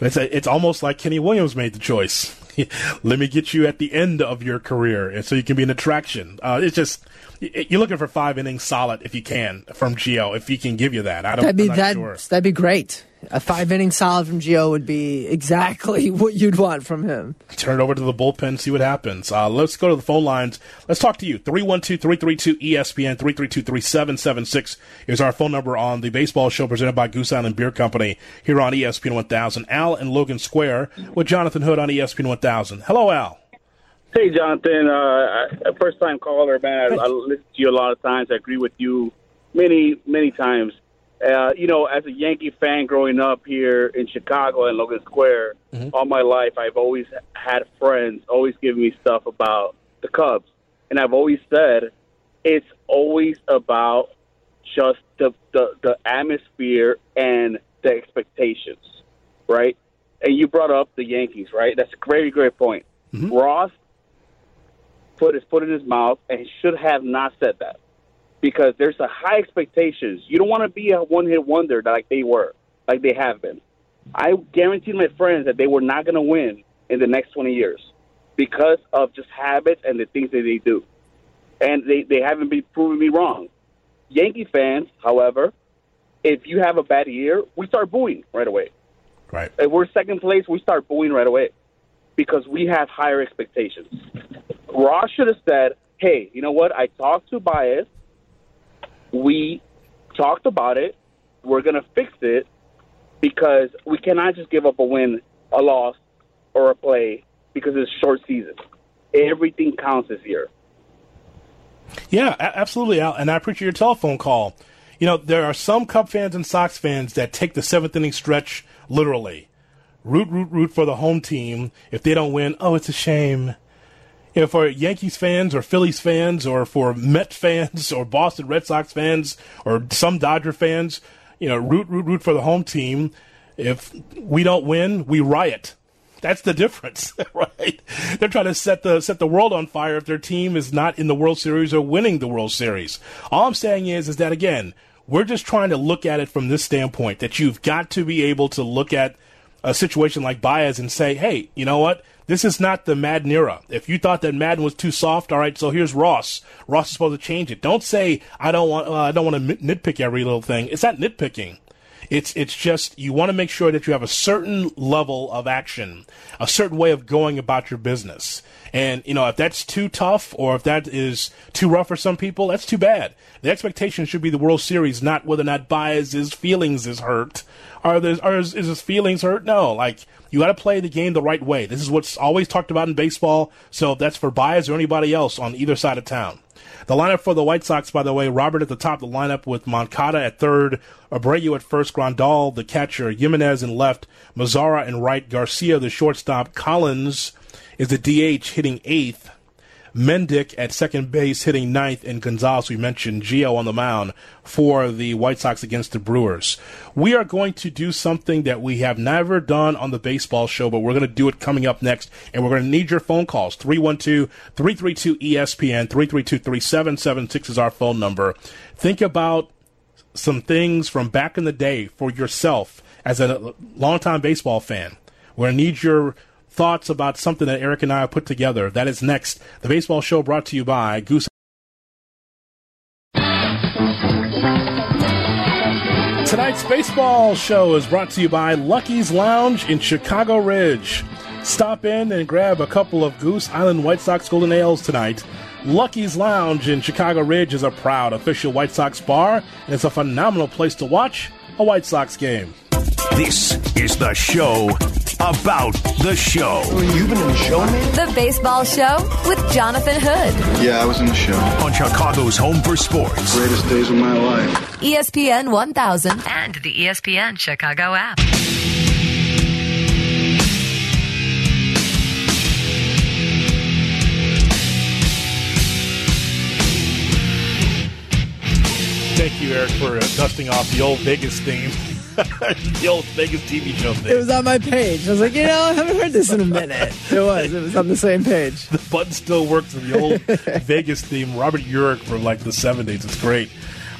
It's, 0.00 0.16
a, 0.16 0.36
it's 0.36 0.46
almost 0.46 0.84
like 0.84 0.98
Kenny 0.98 1.18
Williams 1.18 1.56
made 1.56 1.72
the 1.72 1.80
choice. 1.80 2.38
Let 3.02 3.18
me 3.18 3.28
get 3.28 3.54
you 3.54 3.66
at 3.66 3.78
the 3.78 3.92
end 3.92 4.22
of 4.22 4.42
your 4.42 4.58
career, 4.58 5.08
and 5.08 5.24
so 5.24 5.34
you 5.34 5.42
can 5.42 5.56
be 5.56 5.62
an 5.62 5.70
attraction. 5.70 6.38
Uh, 6.42 6.60
it's 6.62 6.76
just 6.76 7.04
you're 7.40 7.80
looking 7.80 7.96
for 7.96 8.08
five 8.08 8.38
innings 8.38 8.62
solid 8.62 9.02
if 9.02 9.14
you 9.14 9.22
can 9.22 9.64
from 9.74 9.94
Gio. 9.94 10.36
If 10.36 10.48
he 10.48 10.58
can 10.58 10.76
give 10.76 10.94
you 10.94 11.02
that, 11.02 11.24
I 11.24 11.36
don't. 11.36 11.44
That'd 11.44 11.56
be 11.56 11.68
that. 11.68 11.94
Sure. 11.94 12.16
That'd 12.16 12.44
be 12.44 12.52
great. 12.52 13.04
A 13.30 13.40
five 13.40 13.72
inning 13.72 13.90
solid 13.90 14.28
from 14.28 14.38
Gio 14.40 14.70
would 14.70 14.86
be 14.86 15.26
exactly 15.26 16.10
what 16.12 16.34
you'd 16.34 16.56
want 16.56 16.86
from 16.86 17.02
him. 17.02 17.34
Turn 17.56 17.80
it 17.80 17.82
over 17.82 17.94
to 17.94 18.00
the 18.00 18.14
bullpen, 18.14 18.60
see 18.60 18.70
what 18.70 18.80
happens. 18.80 19.32
Uh, 19.32 19.48
let's 19.48 19.76
go 19.76 19.88
to 19.88 19.96
the 19.96 20.02
phone 20.02 20.24
lines. 20.24 20.60
Let's 20.86 21.00
talk 21.00 21.16
to 21.18 21.26
you. 21.26 21.38
312 21.38 22.00
332 22.00 22.56
ESPN 22.56 23.18
332 23.18 23.62
3776 23.62 24.76
is 25.08 25.20
our 25.20 25.32
phone 25.32 25.52
number 25.52 25.76
on 25.76 26.00
the 26.00 26.10
baseball 26.10 26.48
show 26.48 26.68
presented 26.68 26.94
by 26.94 27.08
Goose 27.08 27.32
Island 27.32 27.56
Beer 27.56 27.72
Company 27.72 28.18
here 28.44 28.60
on 28.60 28.72
ESPN 28.72 29.14
1000. 29.14 29.66
Al 29.68 29.94
and 29.96 30.10
Logan 30.10 30.38
Square 30.38 30.90
with 31.14 31.26
Jonathan 31.26 31.62
Hood 31.62 31.78
on 31.78 31.88
ESPN 31.88 32.28
1000. 32.28 32.82
Hello, 32.82 33.10
Al. 33.10 33.38
Hey, 34.14 34.30
Jonathan. 34.30 34.88
Uh, 34.88 35.72
first 35.78 36.00
time 36.00 36.18
caller, 36.18 36.58
man. 36.62 36.92
I, 36.92 37.04
I 37.04 37.06
listen 37.08 37.44
to 37.44 37.62
you 37.62 37.70
a 37.70 37.72
lot 37.72 37.92
of 37.92 38.00
times. 38.00 38.28
I 38.30 38.36
agree 38.36 38.56
with 38.56 38.72
you 38.78 39.12
many, 39.54 39.96
many 40.06 40.30
times. 40.30 40.72
Uh, 41.24 41.52
you 41.56 41.66
know, 41.66 41.86
as 41.86 42.06
a 42.06 42.12
Yankee 42.12 42.50
fan 42.60 42.86
growing 42.86 43.20
up 43.20 43.42
here 43.44 43.86
in 43.88 44.06
Chicago 44.06 44.66
and 44.66 44.76
Logan 44.76 45.00
Square, 45.04 45.54
mm-hmm. 45.72 45.90
all 45.92 46.04
my 46.04 46.22
life 46.22 46.56
I've 46.56 46.76
always 46.76 47.06
had 47.34 47.64
friends 47.78 48.22
always 48.28 48.54
giving 48.62 48.82
me 48.82 48.94
stuff 49.00 49.26
about 49.26 49.74
the 50.00 50.08
Cubs, 50.08 50.48
and 50.90 50.98
I've 51.00 51.12
always 51.12 51.40
said 51.52 51.90
it's 52.44 52.66
always 52.86 53.36
about 53.48 54.10
just 54.76 55.00
the 55.18 55.34
the, 55.52 55.72
the 55.82 55.98
atmosphere 56.04 56.98
and 57.16 57.58
the 57.82 57.90
expectations, 57.90 59.02
right? 59.48 59.76
And 60.22 60.36
you 60.36 60.46
brought 60.46 60.70
up 60.70 60.88
the 60.94 61.04
Yankees, 61.04 61.48
right? 61.52 61.76
That's 61.76 61.92
a 61.92 62.08
very 62.08 62.30
great 62.30 62.56
point. 62.56 62.86
Mm-hmm. 63.12 63.32
Ross 63.32 63.72
put 65.18 65.34
his 65.34 65.44
foot 65.50 65.62
in 65.62 65.70
his 65.70 65.84
mouth 65.84 66.18
and 66.30 66.46
should 66.62 66.76
have 66.76 67.02
not 67.02 67.32
said 67.40 67.56
that 67.60 67.78
because 68.40 68.74
there's 68.78 68.98
a 69.00 69.08
high 69.08 69.38
expectations. 69.38 70.22
You 70.26 70.38
don't 70.38 70.48
want 70.48 70.62
to 70.62 70.68
be 70.68 70.92
a 70.92 71.02
one 71.02 71.26
hit 71.26 71.46
wonder 71.46 71.82
like 71.84 72.08
they 72.08 72.22
were, 72.22 72.54
like 72.86 73.02
they 73.02 73.14
have 73.14 73.42
been. 73.42 73.60
I 74.14 74.32
guaranteed 74.52 74.94
my 74.94 75.08
friends 75.16 75.46
that 75.46 75.56
they 75.56 75.66
were 75.66 75.80
not 75.80 76.04
going 76.04 76.14
to 76.14 76.22
win 76.22 76.62
in 76.88 77.00
the 77.00 77.06
next 77.06 77.32
20 77.32 77.52
years 77.52 77.80
because 78.36 78.78
of 78.92 79.12
just 79.12 79.28
habits 79.28 79.82
and 79.84 80.00
the 80.00 80.06
things 80.06 80.30
that 80.30 80.42
they 80.42 80.58
do. 80.58 80.84
And 81.60 81.84
they, 81.86 82.04
they 82.04 82.20
haven't 82.20 82.48
been 82.48 82.62
proving 82.72 82.98
me 82.98 83.08
wrong. 83.08 83.48
Yankee 84.08 84.48
fans, 84.50 84.88
however, 85.02 85.52
if 86.24 86.46
you 86.46 86.60
have 86.60 86.78
a 86.78 86.82
bad 86.82 87.08
year, 87.08 87.42
we 87.56 87.66
start 87.66 87.90
booing 87.90 88.24
right 88.32 88.46
away. 88.46 88.70
Right. 89.30 89.52
If 89.58 89.70
we're 89.70 89.88
second 89.88 90.20
place, 90.20 90.44
we 90.48 90.60
start 90.60 90.88
booing 90.88 91.12
right 91.12 91.26
away 91.26 91.50
because 92.16 92.46
we 92.48 92.66
have 92.66 92.88
higher 92.88 93.20
expectations. 93.20 93.88
Ross 94.78 95.10
should 95.10 95.26
have 95.26 95.36
said, 95.48 95.72
hey, 95.98 96.30
you 96.32 96.40
know 96.40 96.52
what? 96.52 96.74
I 96.74 96.86
talked 96.86 97.30
to 97.30 97.40
Baez 97.40 97.86
we 99.12 99.62
talked 100.16 100.46
about 100.46 100.76
it. 100.78 100.96
We're 101.42 101.62
going 101.62 101.76
to 101.76 101.84
fix 101.94 102.12
it 102.20 102.46
because 103.20 103.70
we 103.84 103.98
cannot 103.98 104.34
just 104.34 104.50
give 104.50 104.66
up 104.66 104.78
a 104.78 104.84
win, 104.84 105.20
a 105.52 105.62
loss, 105.62 105.96
or 106.54 106.70
a 106.70 106.74
play 106.74 107.24
because 107.52 107.74
it's 107.76 107.90
short 108.02 108.20
season. 108.26 108.54
Everything 109.14 109.74
counts 109.76 110.08
this 110.08 110.20
year. 110.24 110.48
Yeah, 112.10 112.36
absolutely, 112.38 113.00
Al. 113.00 113.14
And 113.14 113.30
I 113.30 113.36
appreciate 113.36 113.66
your 113.66 113.72
telephone 113.72 114.18
call. 114.18 114.54
You 114.98 115.06
know, 115.06 115.16
there 115.16 115.44
are 115.44 115.54
some 115.54 115.86
Cub 115.86 116.08
fans 116.08 116.34
and 116.34 116.46
Sox 116.46 116.76
fans 116.76 117.14
that 117.14 117.32
take 117.32 117.54
the 117.54 117.62
seventh 117.62 117.96
inning 117.96 118.12
stretch 118.12 118.66
literally. 118.88 119.48
Root, 120.04 120.28
root, 120.28 120.48
root 120.50 120.72
for 120.72 120.84
the 120.84 120.96
home 120.96 121.20
team. 121.20 121.72
If 121.90 122.02
they 122.02 122.14
don't 122.14 122.32
win, 122.32 122.56
oh, 122.60 122.74
it's 122.74 122.88
a 122.88 122.92
shame 122.92 123.54
you 124.34 124.42
know, 124.42 124.46
for 124.46 124.66
Yankees 124.66 125.16
fans 125.16 125.54
or 125.54 125.62
Phillies 125.62 126.00
fans 126.00 126.46
or 126.46 126.64
for 126.64 126.94
Met 126.94 127.32
fans 127.32 127.92
or 127.92 128.04
Boston 128.04 128.46
Red 128.46 128.66
Sox 128.66 128.92
fans 128.92 129.36
or 129.64 129.86
some 129.90 130.18
Dodger 130.18 130.52
fans, 130.52 131.00
you 131.38 131.48
know, 131.48 131.56
root, 131.56 131.88
root, 131.88 132.04
root 132.04 132.22
for 132.22 132.34
the 132.34 132.42
home 132.42 132.64
team. 132.64 133.12
If 133.56 133.92
we 134.16 134.42
don't 134.42 134.64
win, 134.64 135.06
we 135.06 135.20
riot. 135.20 135.74
That's 136.20 136.42
the 136.42 136.54
difference, 136.54 137.12
right? 137.34 137.80
They're 138.18 138.28
trying 138.28 138.46
to 138.46 138.54
set 138.54 138.82
the 138.82 139.00
set 139.00 139.18
the 139.18 139.26
world 139.26 139.52
on 139.52 139.66
fire 139.66 139.96
if 139.96 140.06
their 140.06 140.18
team 140.18 140.56
is 140.56 140.72
not 140.72 140.98
in 140.98 141.06
the 141.06 141.14
World 141.14 141.38
Series 141.38 141.72
or 141.72 141.80
winning 141.80 142.18
the 142.18 142.28
World 142.28 142.52
Series. 142.52 142.98
All 143.30 143.46
I'm 143.46 143.54
saying 143.54 143.86
is, 143.86 144.08
is 144.08 144.16
that 144.16 144.32
again, 144.32 144.74
we're 145.06 145.24
just 145.24 145.46
trying 145.46 145.70
to 145.70 145.76
look 145.76 146.04
at 146.04 146.20
it 146.20 146.28
from 146.28 146.48
this 146.48 146.64
standpoint 146.64 147.20
that 147.20 147.38
you've 147.38 147.62
got 147.62 147.90
to 147.90 148.04
be 148.04 148.22
able 148.24 148.48
to 148.50 148.62
look 148.62 148.92
at 148.92 149.16
a 149.64 149.74
situation 149.74 150.22
like 150.22 150.40
Baez 150.40 150.78
and 150.78 150.90
say, 150.90 151.14
hey, 151.14 151.50
you 151.54 151.64
know 151.64 151.78
what? 151.78 152.04
This 152.28 152.44
is 152.44 152.60
not 152.60 152.84
the 152.84 152.94
Maddon 152.94 153.32
era. 153.32 153.62
If 153.70 153.88
you 153.88 153.98
thought 153.98 154.20
that 154.20 154.34
Maddon 154.34 154.62
was 154.62 154.74
too 154.74 154.90
soft, 154.90 155.32
all 155.32 155.38
right, 155.38 155.56
so 155.56 155.70
here's 155.70 155.94
Ross. 155.94 156.42
Ross 156.66 156.88
is 156.88 156.92
supposed 156.92 157.18
to 157.18 157.26
change 157.26 157.50
it. 157.50 157.62
Don't 157.62 157.82
say 157.82 158.20
I 158.38 158.52
don't 158.52 158.68
want 158.68 158.86
uh, 158.86 158.94
I 158.94 159.12
don't 159.12 159.24
want 159.24 159.48
to 159.48 159.56
nitpick 159.56 159.98
every 159.98 160.24
little 160.24 160.42
thing. 160.42 160.68
It's 160.68 160.82
not 160.82 160.98
nitpicking. 160.98 161.56
It's 162.10 162.36
it's 162.36 162.54
just 162.54 162.98
you 162.98 163.14
want 163.14 163.30
to 163.30 163.34
make 163.34 163.48
sure 163.48 163.72
that 163.72 163.86
you 163.86 163.94
have 163.94 164.02
a 164.02 164.08
certain 164.08 164.70
level 164.76 165.32
of 165.32 165.46
action, 165.46 166.04
a 166.38 166.46
certain 166.46 166.76
way 166.76 166.90
of 166.90 167.06
going 167.06 167.38
about 167.38 167.70
your 167.70 167.78
business. 167.78 168.42
And 168.74 169.02
you 169.06 169.14
know, 169.14 169.26
if 169.28 169.36
that's 169.36 169.64
too 169.64 169.88
tough 169.88 170.34
or 170.38 170.54
if 170.54 170.62
that 170.64 170.86
is 170.86 171.30
too 171.54 171.68
rough 171.70 171.88
for 171.88 171.96
some 171.96 172.18
people, 172.18 172.48
that's 172.48 172.66
too 172.66 172.78
bad. 172.78 173.14
The 173.40 173.50
expectation 173.50 174.04
should 174.04 174.20
be 174.20 174.30
the 174.30 174.36
World 174.36 174.60
Series, 174.60 175.02
not 175.02 175.24
whether 175.24 175.42
or 175.42 175.44
not 175.44 175.68
Baez's 175.68 176.34
feelings 176.34 176.86
is 176.86 177.00
hurt. 177.00 177.42
Are 177.88 178.00
there 178.00 178.16
are 178.22 178.38
is 178.38 178.52
his 178.52 178.80
feelings 178.80 179.22
hurt? 179.22 179.44
No, 179.44 179.72
like 179.72 180.00
you 180.30 180.40
got 180.40 180.48
to 180.48 180.54
play 180.54 180.80
the 180.80 180.88
game 180.88 181.14
the 181.14 181.22
right 181.22 181.42
way. 181.42 181.66
This 181.66 181.80
is 181.80 181.90
what's 181.90 182.16
always 182.16 182.46
talked 182.46 182.70
about 182.70 182.88
in 182.88 182.94
baseball. 182.94 183.50
So 183.70 183.94
that's 183.94 184.16
for 184.16 184.30
Baez 184.30 184.68
or 184.68 184.74
anybody 184.74 185.14
else 185.14 185.38
on 185.38 185.54
either 185.54 185.76
side 185.76 185.98
of 185.98 186.04
town. 186.04 186.40
The 186.86 186.94
lineup 186.94 187.20
for 187.20 187.34
the 187.34 187.44
White 187.44 187.64
Sox, 187.64 187.90
by 187.90 188.02
the 188.02 188.14
way, 188.14 188.28
Robert 188.28 188.62
at 188.62 188.68
the 188.68 188.76
top 188.76 189.02
of 189.02 189.10
the 189.10 189.16
lineup 189.16 189.46
with 189.46 189.66
Moncada 189.66 190.22
at 190.22 190.38
third, 190.38 190.80
Abreu 191.12 191.54
at 191.54 191.62
first, 191.62 191.92
Grandal 191.94 192.54
the 192.54 192.64
catcher, 192.64 193.10
Jimenez 193.10 193.62
in 193.62 193.76
left, 193.76 194.06
Mazara 194.36 194.86
in 194.86 195.00
right, 195.00 195.28
Garcia 195.28 195.78
the 195.78 195.90
shortstop, 195.90 196.54
Collins 196.54 197.32
is 197.78 197.88
the 197.88 197.98
DH 197.98 198.48
hitting 198.48 198.80
eighth, 198.84 199.30
Mendick 199.94 200.54
at 200.58 200.72
second 200.72 201.10
base 201.10 201.44
hitting 201.44 201.72
ninth, 201.72 202.04
and 202.04 202.22
Gonzalez, 202.22 202.68
we 202.68 202.76
mentioned, 202.76 203.22
Gio 203.22 203.56
on 203.56 203.64
the 203.64 203.72
mound 203.72 204.12
for 204.42 204.90
the 204.90 205.14
White 205.14 205.38
Sox 205.38 205.62
against 205.62 205.92
the 205.92 205.98
Brewers. 205.98 206.56
We 206.94 207.14
are 207.14 207.24
going 207.24 207.54
to 207.54 207.70
do 207.70 207.92
something 207.92 208.42
that 208.44 208.60
we 208.60 208.78
have 208.78 208.98
never 208.98 209.40
done 209.40 209.76
on 209.76 209.90
the 209.90 209.98
baseball 209.98 210.46
show, 210.46 210.70
but 210.70 210.80
we're 210.80 210.92
going 210.92 211.00
to 211.02 211.08
do 211.08 211.28
it 211.28 211.40
coming 211.40 211.66
up 211.66 211.82
next, 211.82 212.10
and 212.32 212.42
we're 212.42 212.50
going 212.50 212.62
to 212.62 212.68
need 212.68 212.90
your 212.90 213.00
phone 213.00 213.26
calls. 213.26 213.56
312 213.56 214.30
332 214.56 215.16
ESPN, 215.16 215.88
332 215.90 216.38
3776 216.38 217.50
is 217.50 217.58
our 217.58 217.70
phone 217.70 217.98
number. 217.98 218.34
Think 218.76 219.00
about 219.00 219.50
some 220.14 220.42
things 220.42 220.88
from 220.88 221.08
back 221.08 221.38
in 221.38 221.44
the 221.44 221.52
day 221.52 221.86
for 221.86 222.10
yourself 222.10 222.82
as 223.04 223.20
a 223.20 223.54
longtime 223.76 224.20
baseball 224.20 224.60
fan. 224.60 224.96
We're 225.36 225.46
going 225.46 225.58
to 225.58 225.64
need 225.64 225.82
your 225.82 226.16
thoughts 226.58 226.90
about 226.90 227.16
something 227.16 227.46
that 227.46 227.60
Eric 227.60 227.84
and 227.84 227.92
I 227.92 228.00
have 228.00 228.10
put 228.10 228.26
together. 228.26 228.68
That 228.68 228.88
is 228.88 229.00
next. 229.00 229.40
The 229.60 229.68
baseball 229.68 230.00
show 230.00 230.24
brought 230.24 230.44
to 230.46 230.56
you 230.56 230.64
by 230.64 231.00
Goose. 231.00 231.28
Tonight's 236.28 236.64
baseball 236.64 237.36
show 237.36 237.76
is 237.76 237.86
brought 237.86 238.10
to 238.10 238.20
you 238.20 238.28
by 238.28 238.54
Lucky's 238.54 239.12
Lounge 239.12 239.70
in 239.70 239.78
Chicago 239.78 240.38
Ridge. 240.38 241.04
Stop 241.44 241.84
in 241.84 242.10
and 242.10 242.26
grab 242.26 242.60
a 242.60 242.66
couple 242.66 243.04
of 243.04 243.16
Goose 243.20 243.48
Island 243.50 243.84
White 243.84 244.00
Sox 244.00 244.28
Golden 244.28 244.50
Ales 244.50 244.82
tonight. 244.82 245.22
Lucky's 245.64 246.16
Lounge 246.16 246.68
in 246.68 246.80
Chicago 246.80 247.20
Ridge 247.20 247.54
is 247.54 247.62
a 247.62 247.70
proud 247.70 248.12
official 248.12 248.52
White 248.52 248.72
Sox 248.72 249.00
bar, 249.00 249.36
and 249.66 249.74
it's 249.74 249.84
a 249.84 249.90
phenomenal 249.90 250.48
place 250.48 250.74
to 250.74 250.84
watch 250.84 251.30
a 251.60 251.62
White 251.62 251.86
Sox 251.86 252.16
game. 252.16 252.52
This 253.16 253.52
is 253.76 253.96
the 253.96 254.14
show 254.14 254.70
about 255.20 255.72
the 256.02 256.14
show. 256.14 256.62
You've 256.94 257.08
been 257.08 257.18
in 257.18 257.26
the 257.26 257.36
show, 257.36 257.58
man? 257.58 257.94
The 257.94 258.12
Baseball 258.14 258.64
Show 258.64 258.98
with 259.26 259.52
Jonathan 259.52 259.96
Hood. 260.00 260.62
Yeah, 260.64 260.80
I 260.80 260.84
was 260.84 261.00
in 261.00 261.06
the 261.06 261.14
show. 261.14 261.36
On 261.64 261.72
Chicago's 261.72 262.36
Home 262.36 262.62
for 262.62 262.76
Sports. 262.76 263.36
Greatest 263.36 263.68
days 263.68 263.90
of 263.90 263.96
my 263.96 264.12
life. 264.12 264.80
ESPN 264.80 265.50
1000 265.50 266.22
and 266.28 266.54
the 266.56 266.72
ESPN 266.72 267.38
Chicago 267.38 267.94
app. 267.94 268.18
Thank 279.16 279.42
you, 279.42 279.52
Eric, 279.52 279.70
for 279.70 279.96
uh, 279.96 280.00
dusting 280.16 280.48
off 280.48 280.70
the 280.70 280.80
old 280.80 281.00
Vegas 281.00 281.40
theme. 281.40 281.72
the 282.80 282.88
old 282.88 283.04
Vegas 283.06 283.40
TV 283.42 283.74
show 283.74 283.94
thing. 283.94 284.12
It 284.12 284.16
was 284.16 284.28
on 284.30 284.44
my 284.44 284.58
page. 284.58 285.06
I 285.06 285.12
was 285.12 285.20
like, 285.20 285.34
you 285.34 285.44
know, 285.44 285.60
I 285.60 285.72
haven't 285.72 285.96
heard 285.96 286.12
this 286.12 286.32
in 286.32 286.40
a 286.40 286.44
minute. 286.44 286.92
It 287.12 287.20
was. 287.20 287.52
It 287.52 287.62
was 287.62 287.76
on 287.76 287.86
the 287.86 287.96
same 287.96 288.24
page. 288.24 288.68
The 288.68 288.82
button 288.90 289.12
still 289.12 289.46
works 289.46 289.74
in 289.74 289.88
the 289.88 289.98
old 289.98 290.20
Vegas 290.62 291.00
theme. 291.00 291.36
Robert 291.36 291.60
Urich 291.60 291.98
from 292.00 292.24
like 292.24 292.40
the 292.40 292.50
70s. 292.50 293.04
It's 293.04 293.20
great. 293.20 293.50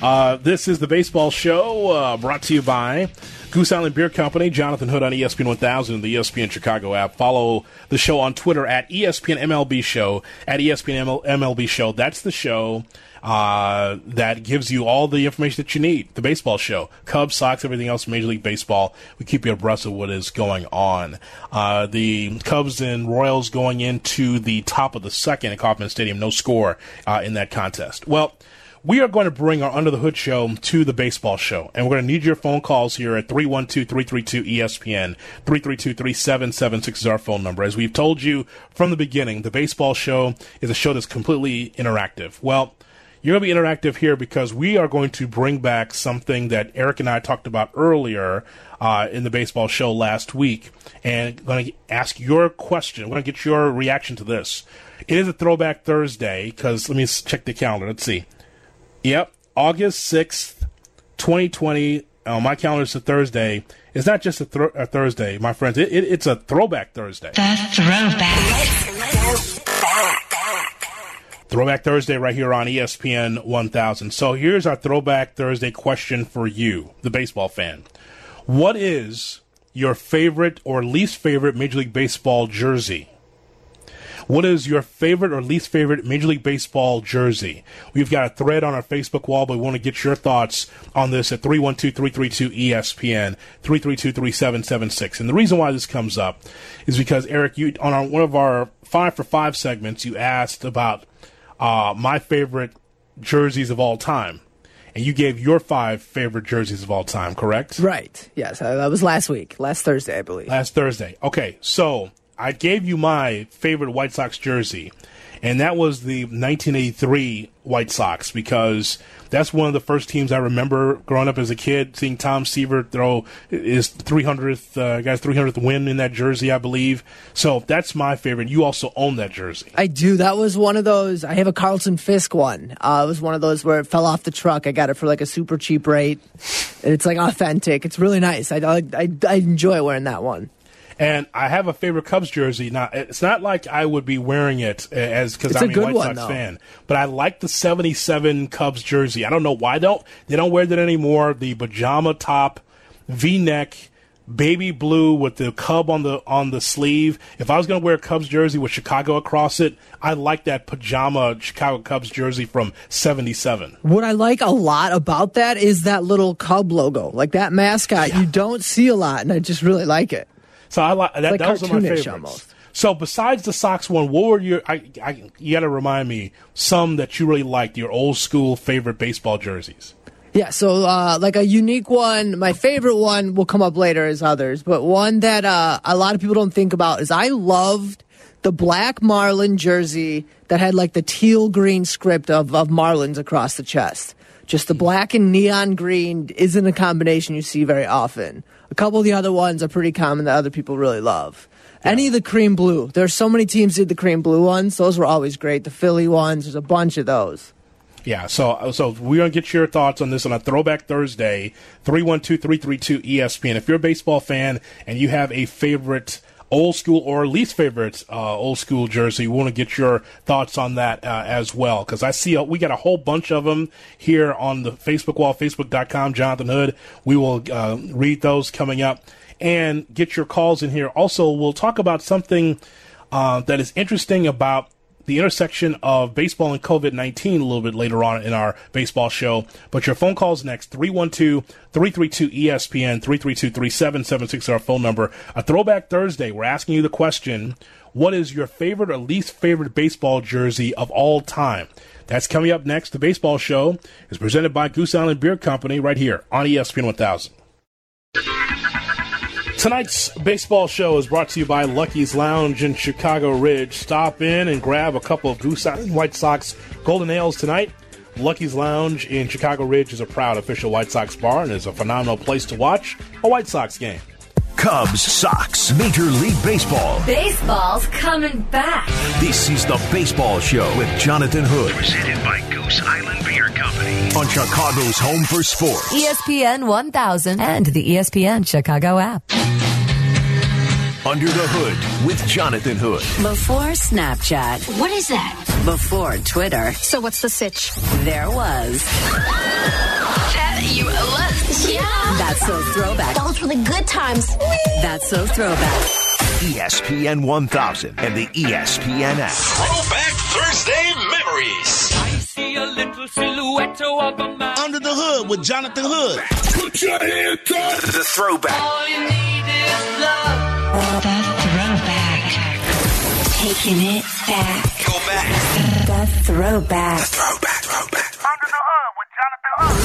Uh, 0.03 0.37
this 0.37 0.67
is 0.67 0.81
the 0.81 0.89
baseball 0.89 1.31
show 1.31 1.91
uh, 1.91 2.17
brought 2.17 2.43
to 2.43 2.55
you 2.55 2.63
by 2.63 3.09
Goose 3.53 3.71
Island 3.71 3.95
Beer 3.95 4.11
Company, 4.11 4.51
Jonathan 4.51 4.89
Hood 4.89 5.03
on 5.03 5.13
ESPN 5.13 5.47
1000 5.47 5.95
and 5.97 6.05
the 6.05 6.17
ESPN 6.17 6.51
Chicago 6.51 6.95
app. 6.95 7.15
Follow 7.15 7.65
the 7.89 7.99
show 7.99 8.19
on 8.21 8.35
Twitter 8.35 8.67
at 8.67 8.89
ESPN 8.91 9.39
MLB 9.39 9.83
Show, 9.83 10.23
at 10.47 10.61
ESPN 10.61 11.25
MLB 11.25 11.69
Show. 11.69 11.93
That's 11.93 12.23
the 12.23 12.31
show 12.33 12.85
uh, 13.23 13.99
that 14.07 14.43
gives 14.43 14.71
you 14.71 14.87
all 14.87 15.09
the 15.09 15.27
information 15.27 15.63
that 15.63 15.75
you 15.75 15.81
need. 15.81 16.09
The 16.15 16.23
baseball 16.23 16.59
show, 16.59 16.91
Cubs, 17.05 17.35
Sox, 17.35 17.65
everything 17.65 17.89
else, 17.89 18.07
Major 18.07 18.27
League 18.27 18.43
Baseball. 18.43 18.95
We 19.19 19.25
keep 19.25 19.45
you 19.47 19.53
abreast 19.53 19.87
of 19.87 19.93
what 19.93 20.11
is 20.11 20.31
going 20.31 20.67
on. 20.67 21.19
Uh, 21.53 21.87
the 21.87 22.39
Cubs 22.41 22.81
and 22.81 23.09
Royals 23.09 23.51
going 23.51 23.81
into 23.81 24.39
the 24.39 24.63
top 24.63 24.95
of 24.95 25.03
the 25.03 25.11
second 25.11 25.53
at 25.53 25.59
Kauffman 25.59 25.89
Stadium, 25.89 26.19
no 26.19 26.31
score 26.31 26.79
uh, 27.07 27.23
in 27.25 27.35
that 27.35 27.51
contest. 27.51 28.07
Well, 28.07 28.35
we 28.85 29.01
are 29.01 29.09
going 29.09 29.25
to 29.25 29.31
bring 29.31 29.63
our 29.63 29.71
Under 29.77 29.91
the 29.91 29.99
Hood 29.99 30.17
show 30.17 30.55
to 30.55 30.85
the 30.85 30.93
baseball 30.93 31.37
show. 31.37 31.71
And 31.75 31.87
we're 31.87 31.97
going 31.97 32.07
to 32.07 32.13
need 32.13 32.25
your 32.25 32.37
phone 32.37 32.61
calls 32.61 32.97
here 32.97 33.17
at 33.17 33.29
312-332-ESPN. 33.29 35.17
332-3776 35.45 36.89
is 36.89 37.07
our 37.07 37.19
phone 37.19 37.43
number. 37.43 37.63
As 37.65 37.77
we've 37.77 37.93
told 37.93 38.23
you 38.23 38.47
from 38.71 38.91
the 38.91 38.97
beginning, 38.97 39.43
the 39.43 39.51
baseball 39.51 39.95
show 39.95 40.35
is 40.61 40.71
a 40.71 40.75
show 40.75 40.93
that's 40.93 41.07
completely 41.07 41.71
interactive. 41.71 42.41
Well, 42.43 42.75
you're 43.23 43.39
going 43.39 43.51
to 43.51 43.55
be 43.55 43.61
interactive 43.61 43.97
here 43.97 44.17
because 44.17 44.55
we 44.55 44.77
are 44.77 44.89
going 44.89 45.11
to 45.11 45.27
bring 45.27 45.59
back 45.59 45.93
something 45.93 46.49
that 46.49 46.71
Eric 46.75 47.01
and 47.01 47.09
I 47.09 47.21
talked 47.21 47.47
about 47.47 47.71
earlier 47.75 48.45
uh, 48.81 49.09
in 49.11 49.25
the 49.25 49.31
baseball 49.31 49.69
show 49.69 49.93
last 49.93 50.35
week. 50.35 50.71
And 51.03 51.45
going 51.45 51.67
to 51.67 51.73
ask 51.89 52.21
your 52.21 52.49
question. 52.49 53.05
We're 53.05 53.15
going 53.15 53.25
to 53.25 53.33
get 53.33 53.45
your 53.45 53.71
reaction 53.73 54.17
to 54.17 54.25
this. 54.25 54.65
It 55.07 55.19
is 55.19 55.29
a 55.29 55.33
throwback 55.33 55.85
Thursday 55.85 56.51
because 56.51 56.89
let 56.89 56.97
me 56.97 57.07
check 57.07 57.45
the 57.45 57.55
calendar. 57.55 57.89
Let's 57.89 58.05
see. 58.05 58.25
Yep, 59.05 59.33
August 59.57 60.13
6th, 60.13 60.67
2020. 61.19 62.05
On 62.27 62.43
my 62.43 62.55
calendar, 62.55 62.83
it's 62.83 62.95
a 62.95 63.01
Thursday. 63.01 63.65
It's 63.95 64.07
not 64.07 64.21
just 64.21 64.41
a, 64.41 64.45
th- 64.45 64.71
a 64.75 64.87
Thursday, 64.87 65.39
my 65.39 65.55
friends. 65.55 65.79
It, 65.79 65.91
it, 65.91 66.05
it's 66.05 66.27
a 66.27 66.37
throwback 66.37 66.93
Thursday. 66.93 67.31
The 67.31 67.57
throwback. 67.73 68.98
Throwback 71.49 71.83
Thursday 71.83 72.19
right 72.19 72.35
here 72.35 72.53
on 72.53 72.67
ESPN 72.67 73.45
1000. 73.45 74.13
So 74.13 74.35
here's 74.35 74.67
our 74.67 74.77
Throwback 74.77 75.35
Thursday 75.35 75.71
question 75.71 76.27
for 76.27 76.47
you, 76.47 76.91
the 77.01 77.11
baseball 77.11 77.49
fan. 77.49 77.85
What 78.45 78.77
is 78.77 79.41
your 79.73 79.95
favorite 79.95 80.61
or 80.65 80.85
least 80.85 81.17
favorite 81.17 81.57
Major 81.57 81.79
League 81.79 81.95
Baseball 81.95 82.49
jersey? 82.49 83.09
What 84.27 84.45
is 84.45 84.69
your 84.69 84.83
favorite 84.83 85.33
or 85.33 85.41
least 85.41 85.71
favorite 85.71 86.05
Major 86.05 86.27
League 86.27 86.43
Baseball 86.43 87.01
jersey? 87.01 87.65
We've 87.95 88.11
got 88.11 88.27
a 88.27 88.35
thread 88.35 88.63
on 88.63 88.75
our 88.75 88.83
Facebook 88.83 89.27
wall, 89.27 89.47
but 89.47 89.57
we 89.57 89.63
want 89.63 89.77
to 89.77 89.81
get 89.81 90.05
your 90.05 90.17
thoughts 90.17 90.71
on 90.95 91.13
this 91.13 91.33
at 91.33 91.41
312-332-ESPN, 91.41 93.37
332-3776. 93.63 95.21
And 95.21 95.31
the 95.31 95.35
reason 95.35 95.57
why 95.57 95.73
this 95.73 95.87
comes 95.87 96.19
up 96.19 96.43
is 96.87 96.99
because, 96.99 97.25
Eric, 97.25 97.57
you 97.57 97.73
on 97.81 97.95
our, 97.95 98.07
one 98.07 98.21
of 98.21 98.37
our 98.37 98.69
five 98.85 99.15
for 99.15 99.25
five 99.25 99.57
segments, 99.57 100.05
you 100.05 100.15
asked 100.19 100.63
about 100.63 101.05
uh, 101.61 101.95
my 101.97 102.19
favorite 102.19 102.73
jerseys 103.21 103.71
of 103.71 103.81
all 103.81 103.97
time. 103.97 104.41
And 104.95 105.05
you 105.05 105.13
gave 105.13 105.39
your 105.39 105.61
five 105.61 106.03
favorite 106.03 106.45
jerseys 106.45 106.83
of 106.83 106.91
all 106.91 107.05
time, 107.05 107.35
correct? 107.35 107.79
Right. 107.79 108.29
Yes. 108.35 108.61
uh, 108.61 108.75
That 108.77 108.91
was 108.91 109.03
last 109.03 109.29
week, 109.29 109.55
last 109.61 109.85
Thursday, 109.85 110.19
I 110.19 110.23
believe. 110.23 110.49
Last 110.49 110.75
Thursday. 110.75 111.17
Okay, 111.23 111.59
so 111.61 112.11
I 112.37 112.53
gave 112.53 112.85
you 112.85 112.97
my 112.97 113.47
favorite 113.51 113.91
White 113.91 114.13
Sox 114.13 114.39
jersey, 114.39 114.91
and 115.43 115.61
that 115.61 115.77
was 115.77 116.03
the 116.03 116.25
1983 116.25 117.51
White 117.65 117.91
Sox 117.91 118.33
because 118.33 118.99
that's 119.31 119.53
one 119.53 119.67
of 119.67 119.75
the 119.75 119.81
first 119.81 120.09
teams 120.09 120.33
I 120.33 120.39
remember 120.39 120.95
growing 121.07 121.29
up 121.29 121.39
as 121.39 121.51
a 121.51 121.55
kid, 121.55 121.97
seeing 121.97 122.17
Tom 122.17 122.45
Seaver 122.45 122.83
throw 122.83 123.25
his 123.51 123.91
300th 123.91 124.77
uh, 124.77 125.01
guy's 125.03 125.21
300th 125.21 125.63
win 125.63 125.87
in 125.87 125.99
that 125.99 126.13
jersey, 126.13 126.51
I 126.51 126.59
believe. 126.59 127.05
So 127.35 127.63
that's 127.67 127.95
my 127.95 128.17
favorite. 128.17 128.49
You 128.49 128.65
also 128.65 128.93
own 128.97 129.17
that 129.17 129.31
jersey. 129.31 129.71
I 129.77 129.87
do. 129.87 130.17
That 130.17 130.37
was 130.37 130.57
one 130.57 130.77
of 130.77 130.85
those. 130.85 131.25
I 131.25 131.35
have 131.35 131.47
a 131.47 131.53
Carlton 131.53 131.99
Fisk 131.99 132.35
one. 132.35 132.77
Uh, 132.81 133.03
it 133.05 133.09
was 133.09 133.21
one 133.21 133.35
of 133.35 133.41
those 133.41 133.65
where 133.65 133.81
it 133.81 133.87
fell 133.87 134.07
off 134.07 134.23
the 134.23 134.31
truck. 134.31 134.67
I 134.67 134.73
got 134.73 134.91
it 134.91 134.95
for 134.95 135.07
like 135.07 135.21
a 135.21 135.27
super 135.27 135.59
cheap 135.59 135.87
rate. 135.87 136.21
And 136.83 136.95
it's 136.95 137.05
like 137.05 137.19
authentic. 137.19 137.85
It's 137.85 137.99
really 137.99 138.21
nice. 138.21 138.51
I, 138.51 138.59
I, 138.59 138.83
I, 138.95 139.11
I 139.29 139.35
enjoy 139.35 139.83
wearing 139.83 140.05
that 140.05 140.23
one. 140.23 140.49
And 140.99 141.27
I 141.33 141.49
have 141.49 141.69
a 141.69 141.73
favorite 141.73 142.07
Cubs 142.07 142.31
jersey. 142.31 142.71
Now, 142.71 142.91
it's 142.93 143.23
not 143.23 143.41
like 143.41 143.67
I 143.69 143.87
would 143.87 144.05
be 144.05 144.19
wearing 144.19 144.59
it 144.59 144.93
as 144.93 145.37
because 145.37 145.55
I'm 145.55 145.71
a 145.71 145.81
White 145.81 145.95
one, 145.95 146.05
Sox 146.07 146.19
though. 146.19 146.29
fan. 146.29 146.59
But 146.87 146.97
I 146.97 147.05
like 147.05 147.41
the 147.41 147.49
'77 147.49 148.49
Cubs 148.49 148.83
jersey. 148.83 149.25
I 149.25 149.31
don't 149.31 149.43
know 149.43 149.53
why 149.53 149.79
don't 149.79 150.03
they 150.27 150.37
don't 150.37 150.51
wear 150.51 150.67
that 150.67 150.79
anymore. 150.79 151.35
The 151.35 151.55
pajama 151.55 152.15
top, 152.15 152.61
V-neck, 153.09 153.91
baby 154.35 154.73
blue 154.73 155.15
with 155.15 155.37
the 155.37 155.53
Cub 155.53 155.89
on 155.89 156.03
the 156.03 156.21
on 156.27 156.51
the 156.51 156.61
sleeve. 156.61 157.19
If 157.39 157.49
I 157.49 157.57
was 157.57 157.69
going 157.69 157.81
to 157.81 157.85
wear 157.85 157.95
a 157.95 157.99
Cubs 157.99 158.27
jersey 158.27 158.59
with 158.59 158.73
Chicago 158.73 159.17
across 159.17 159.61
it, 159.61 159.77
I 160.03 160.15
like 160.15 160.45
that 160.45 160.67
pajama 160.67 161.37
Chicago 161.41 161.81
Cubs 161.81 162.11
jersey 162.11 162.45
from 162.45 162.73
'77. 162.89 163.77
What 163.83 164.03
I 164.03 164.13
like 164.13 164.41
a 164.41 164.51
lot 164.51 164.93
about 164.93 165.35
that 165.35 165.59
is 165.59 165.85
that 165.85 166.03
little 166.03 166.35
Cub 166.35 166.73
logo, 166.73 167.11
like 167.11 167.33
that 167.33 167.53
mascot. 167.53 168.15
You 168.15 168.27
don't 168.27 168.65
see 168.65 168.89
a 168.89 168.97
lot, 168.97 169.21
and 169.21 169.33
I 169.33 169.39
just 169.39 169.63
really 169.63 169.85
like 169.85 170.13
it. 170.13 170.27
So 170.69 170.83
I 170.83 170.93
like 170.93 171.15
that. 171.15 171.23
like 171.23 171.41
those 171.41 171.63
are 171.63 171.81
my 171.81 172.13
almost. 172.13 172.55
So 172.73 172.95
besides 172.95 173.43
the 173.43 173.53
Sox 173.53 173.91
one, 173.91 174.09
what 174.09 174.27
were 174.27 174.41
your? 174.41 174.63
I, 174.67 174.91
I 175.03 175.31
you 175.39 175.53
got 175.53 175.61
to 175.61 175.69
remind 175.69 176.09
me 176.09 176.33
some 176.55 176.97
that 176.97 177.19
you 177.19 177.27
really 177.27 177.43
liked. 177.43 177.77
Your 177.77 177.91
old 177.91 178.17
school 178.17 178.57
favorite 178.57 178.99
baseball 178.99 179.39
jerseys. 179.39 179.95
Yeah, 180.35 180.51
so 180.51 180.85
uh, 180.85 181.19
like 181.21 181.37
a 181.37 181.45
unique 181.45 181.91
one, 181.91 182.39
my 182.39 182.53
favorite 182.53 182.97
one 182.97 183.35
will 183.35 183.47
come 183.47 183.63
up 183.63 183.77
later 183.77 184.07
as 184.07 184.23
others, 184.23 184.63
but 184.63 184.83
one 184.83 185.21
that 185.21 185.45
uh, 185.45 185.81
a 185.85 185.97
lot 185.97 186.15
of 186.15 186.21
people 186.21 186.35
don't 186.35 186.53
think 186.53 186.73
about 186.73 187.01
is 187.01 187.11
I 187.11 187.29
loved 187.29 188.05
the 188.43 188.53
black 188.53 189.03
Marlin 189.03 189.57
jersey 189.57 190.27
that 190.49 190.61
had 190.61 190.75
like 190.75 190.93
the 190.93 191.03
teal 191.03 191.49
green 191.49 191.85
script 191.85 192.31
of, 192.31 192.55
of 192.55 192.69
Marlins 192.69 193.19
across 193.19 193.57
the 193.57 193.63
chest. 193.63 194.15
Just 194.47 194.69
the 194.69 194.75
black 194.75 195.13
and 195.13 195.33
neon 195.33 195.75
green 195.75 196.29
isn't 196.37 196.67
a 196.67 196.73
combination 196.73 197.35
you 197.35 197.43
see 197.43 197.65
very 197.65 197.85
often. 197.85 198.45
A 198.71 198.75
couple 198.75 198.99
of 198.99 199.05
the 199.05 199.13
other 199.13 199.33
ones 199.33 199.63
are 199.63 199.69
pretty 199.69 199.93
common 199.93 200.25
that 200.27 200.37
other 200.37 200.51
people 200.51 200.77
really 200.77 201.01
love. 201.01 201.49
Any 201.85 202.09
of 202.09 202.13
the 202.13 202.21
cream 202.21 202.57
blue. 202.57 202.89
There's 202.89 203.15
so 203.15 203.29
many 203.29 203.47
teams 203.47 203.77
did 203.77 203.89
the 203.89 203.95
cream 203.95 204.21
blue 204.21 204.45
ones. 204.45 204.77
Those 204.77 204.99
were 204.99 205.07
always 205.07 205.37
great. 205.37 205.65
The 205.65 205.71
Philly 205.71 206.09
ones, 206.09 206.45
there's 206.45 206.55
a 206.55 206.61
bunch 206.61 206.99
of 206.99 207.07
those. 207.07 207.53
Yeah, 208.05 208.27
so 208.27 208.71
so 208.73 208.91
we're 208.91 209.19
gonna 209.19 209.31
get 209.31 209.53
your 209.53 209.67
thoughts 209.67 210.01
on 210.01 210.11
this 210.11 210.25
on 210.25 210.33
a 210.33 210.41
Throwback 210.41 210.87
Thursday, 210.87 211.53
312-332-ESPN. 211.85 213.55
If 213.55 213.69
you're 213.69 213.77
a 213.77 213.81
baseball 213.81 214.21
fan 214.21 214.61
and 214.87 214.99
you 214.99 215.09
have 215.09 215.31
a 215.33 215.47
favorite 215.47 216.21
old 216.51 216.77
school 216.77 217.01
or 217.01 217.27
least 217.27 217.55
favorite 217.55 218.05
uh, 218.11 218.37
old 218.37 218.59
school 218.59 218.87
jersey, 218.89 219.27
we 219.27 219.37
want 219.37 219.49
to 219.49 219.55
get 219.55 219.77
your 219.77 220.01
thoughts 220.25 220.57
on 220.57 220.75
that 220.77 221.05
uh, 221.05 221.25
as 221.27 221.55
well. 221.55 221.85
Because 221.85 222.03
I 222.03 222.11
see 222.11 222.35
a, 222.35 222.43
we 222.43 222.59
got 222.59 222.71
a 222.71 222.77
whole 222.77 222.97
bunch 222.97 223.31
of 223.31 223.45
them 223.45 223.71
here 223.97 224.33
on 224.33 224.63
the 224.63 224.73
Facebook 224.73 225.19
wall, 225.19 225.35
facebook.com, 225.35 226.15
Jonathan 226.15 226.49
Hood. 226.49 226.77
We 227.05 227.17
will 227.17 227.43
uh, 227.51 227.79
read 227.91 228.23
those 228.23 228.51
coming 228.51 228.83
up 228.83 229.03
and 229.41 229.87
get 229.93 230.17
your 230.17 230.27
calls 230.27 230.63
in 230.63 230.71
here. 230.71 230.89
Also, 230.89 231.31
we'll 231.31 231.53
talk 231.53 231.79
about 231.79 232.03
something 232.03 232.59
uh, 233.13 233.41
that 233.43 233.61
is 233.61 233.73
interesting 233.77 234.27
about 234.27 234.69
the 235.09 235.19
intersection 235.19 235.75
of 235.83 236.15
baseball 236.15 236.53
and 236.53 236.63
COVID 236.63 236.93
19 236.93 237.41
a 237.41 237.45
little 237.45 237.63
bit 237.63 237.75
later 237.75 238.05
on 238.05 238.23
in 238.23 238.33
our 238.33 238.55
baseball 238.73 239.09
show. 239.09 239.47
But 239.71 239.87
your 239.87 239.97
phone 239.97 240.15
calls 240.15 240.45
next 240.45 240.71
312 240.71 241.45
332 241.73 242.29
ESPN 242.29 243.03
332 243.03 243.51
3776 243.51 244.49
our 244.49 244.59
phone 244.59 244.83
number. 244.83 245.11
A 245.35 245.43
throwback 245.43 245.89
Thursday. 245.89 246.31
We're 246.31 246.45
asking 246.45 246.77
you 246.77 246.83
the 246.83 246.89
question 246.89 247.57
What 247.93 248.15
is 248.15 248.35
your 248.35 248.47
favorite 248.47 248.91
or 248.91 248.99
least 248.99 249.33
favorite 249.33 249.75
baseball 249.75 250.21
jersey 250.21 250.75
of 250.75 250.91
all 250.91 251.23
time? 251.23 251.69
That's 252.07 252.27
coming 252.27 252.51
up 252.51 252.65
next. 252.65 252.91
The 252.91 252.99
baseball 252.99 253.39
show 253.39 253.79
is 254.11 254.19
presented 254.19 254.55
by 254.55 254.69
Goose 254.69 254.95
Island 254.95 255.21
Beer 255.21 255.37
Company 255.37 255.81
right 255.81 255.97
here 255.97 256.25
on 256.31 256.47
ESPN 256.47 256.85
1000. 256.85 257.33
Tonight's 259.59 260.17
baseball 260.19 260.69
show 260.69 260.99
is 260.99 261.09
brought 261.09 261.31
to 261.31 261.41
you 261.41 261.45
by 261.45 261.65
Lucky's 261.65 262.15
Lounge 262.15 262.63
in 262.63 262.77
Chicago 262.77 263.33
Ridge. 263.37 263.73
Stop 263.73 264.23
in 264.23 264.47
and 264.47 264.63
grab 264.63 264.95
a 264.95 265.01
couple 265.01 265.33
of 265.33 265.41
Goose 265.41 265.67
Island 265.67 265.93
White 265.93 266.15
Sox 266.15 266.55
Golden 266.85 267.11
Ales 267.11 267.35
tonight. 267.35 267.73
Lucky's 268.17 268.55
Lounge 268.55 269.07
in 269.07 269.27
Chicago 269.27 269.65
Ridge 269.65 269.93
is 269.93 270.01
a 270.01 270.07
proud 270.07 270.37
official 270.37 270.71
White 270.71 270.93
Sox 270.93 271.17
bar 271.17 271.43
and 271.43 271.51
is 271.51 271.67
a 271.67 271.73
phenomenal 271.73 272.17
place 272.17 272.45
to 272.47 272.55
watch 272.55 272.97
a 273.25 273.29
White 273.29 273.49
Sox 273.49 273.77
game. 273.77 274.01
Cubs, 274.59 275.01
Sox, 275.01 275.73
Major 275.79 276.03
League 276.03 276.43
Baseball. 276.43 277.01
Baseball's 277.07 277.87
coming 277.87 278.41
back. 278.51 278.89
This 279.21 279.49
is 279.49 279.65
the 279.65 279.81
Baseball 279.93 280.41
Show 280.41 280.67
with 280.77 280.89
Jonathan 280.99 281.45
Hood. 281.47 281.71
Presented 281.77 282.21
by 282.25 282.41
Goose 282.51 282.83
Island 282.83 283.25
Beer 283.25 283.51
Company. 283.51 284.11
On 284.17 284.27
Chicago's 284.27 284.99
Home 284.99 285.23
for 285.23 285.45
Sports. 285.45 285.95
ESPN 285.95 286.67
1000 286.67 287.41
and 287.41 287.67
the 287.67 287.91
ESPN 287.91 288.45
Chicago 288.45 288.99
app. 288.99 289.23
Under 291.09 291.25
the 291.27 291.49
Hood 291.49 292.07
with 292.07 292.27
Jonathan 292.27 292.77
Hood. 292.77 293.01
Before 293.25 293.73
Snapchat. 293.73 294.79
What 294.79 294.91
is 294.91 295.09
that? 295.09 295.63
Before 295.65 296.19
Twitter. 296.19 296.75
So 296.75 297.01
what's 297.01 297.23
the 297.23 297.31
sitch? 297.31 297.73
There 298.05 298.29
was. 298.29 298.85
That 300.37 300.61
you 300.71 300.85
was. 300.85 301.73
Yeah. 301.73 301.81
That's 302.19 302.47
so 302.47 302.61
throwback. 302.75 303.17
Those 303.17 303.41
were 303.41 303.49
the 303.49 303.55
good 303.55 303.87
times. 303.87 304.37
That's 304.83 305.09
so 305.09 305.25
throwback. 305.25 305.81
ESPN 306.45 307.25
1000 307.25 307.99
and 308.01 308.15
the 308.15 308.27
ESPN 308.27 309.17
app. 309.19 309.33
Throwback 309.33 310.13
Thursday 310.13 310.93
memories. 311.09 311.93
I 311.97 312.19
see 312.21 312.57
a 312.57 312.67
little 312.67 313.09
silhouette 313.09 313.81
of 313.81 314.21
a 314.21 314.37
man. 314.37 314.59
Under 314.59 314.79
the 314.79 314.93
Hood 314.93 315.31
with 315.31 315.43
Jonathan 315.43 315.85
Hood. 315.87 316.21
Put 316.53 316.83
your 316.83 316.99
hands 316.99 317.51
up. 317.51 317.81
The 317.81 318.05
throwback. 318.05 318.61
All 318.61 318.87
you 318.87 319.01
need 319.09 319.45
is 319.49 320.01
love. 320.03 320.48
The 320.69 321.25
throwback. 321.41 322.23
Taking 323.41 323.81
it 323.97 324.05
back. 324.27 324.65
Go 324.87 324.93
back. 325.07 325.29
The 325.87 326.07
throwback. 326.25 327.01
Throwback, 327.09 327.63
throwback. 327.65 328.13
Under 328.21 328.49
the 328.53 328.61
hood 328.69 328.93
with 328.99 329.09
Jonathan 329.17 329.53
Hood. 329.57 329.77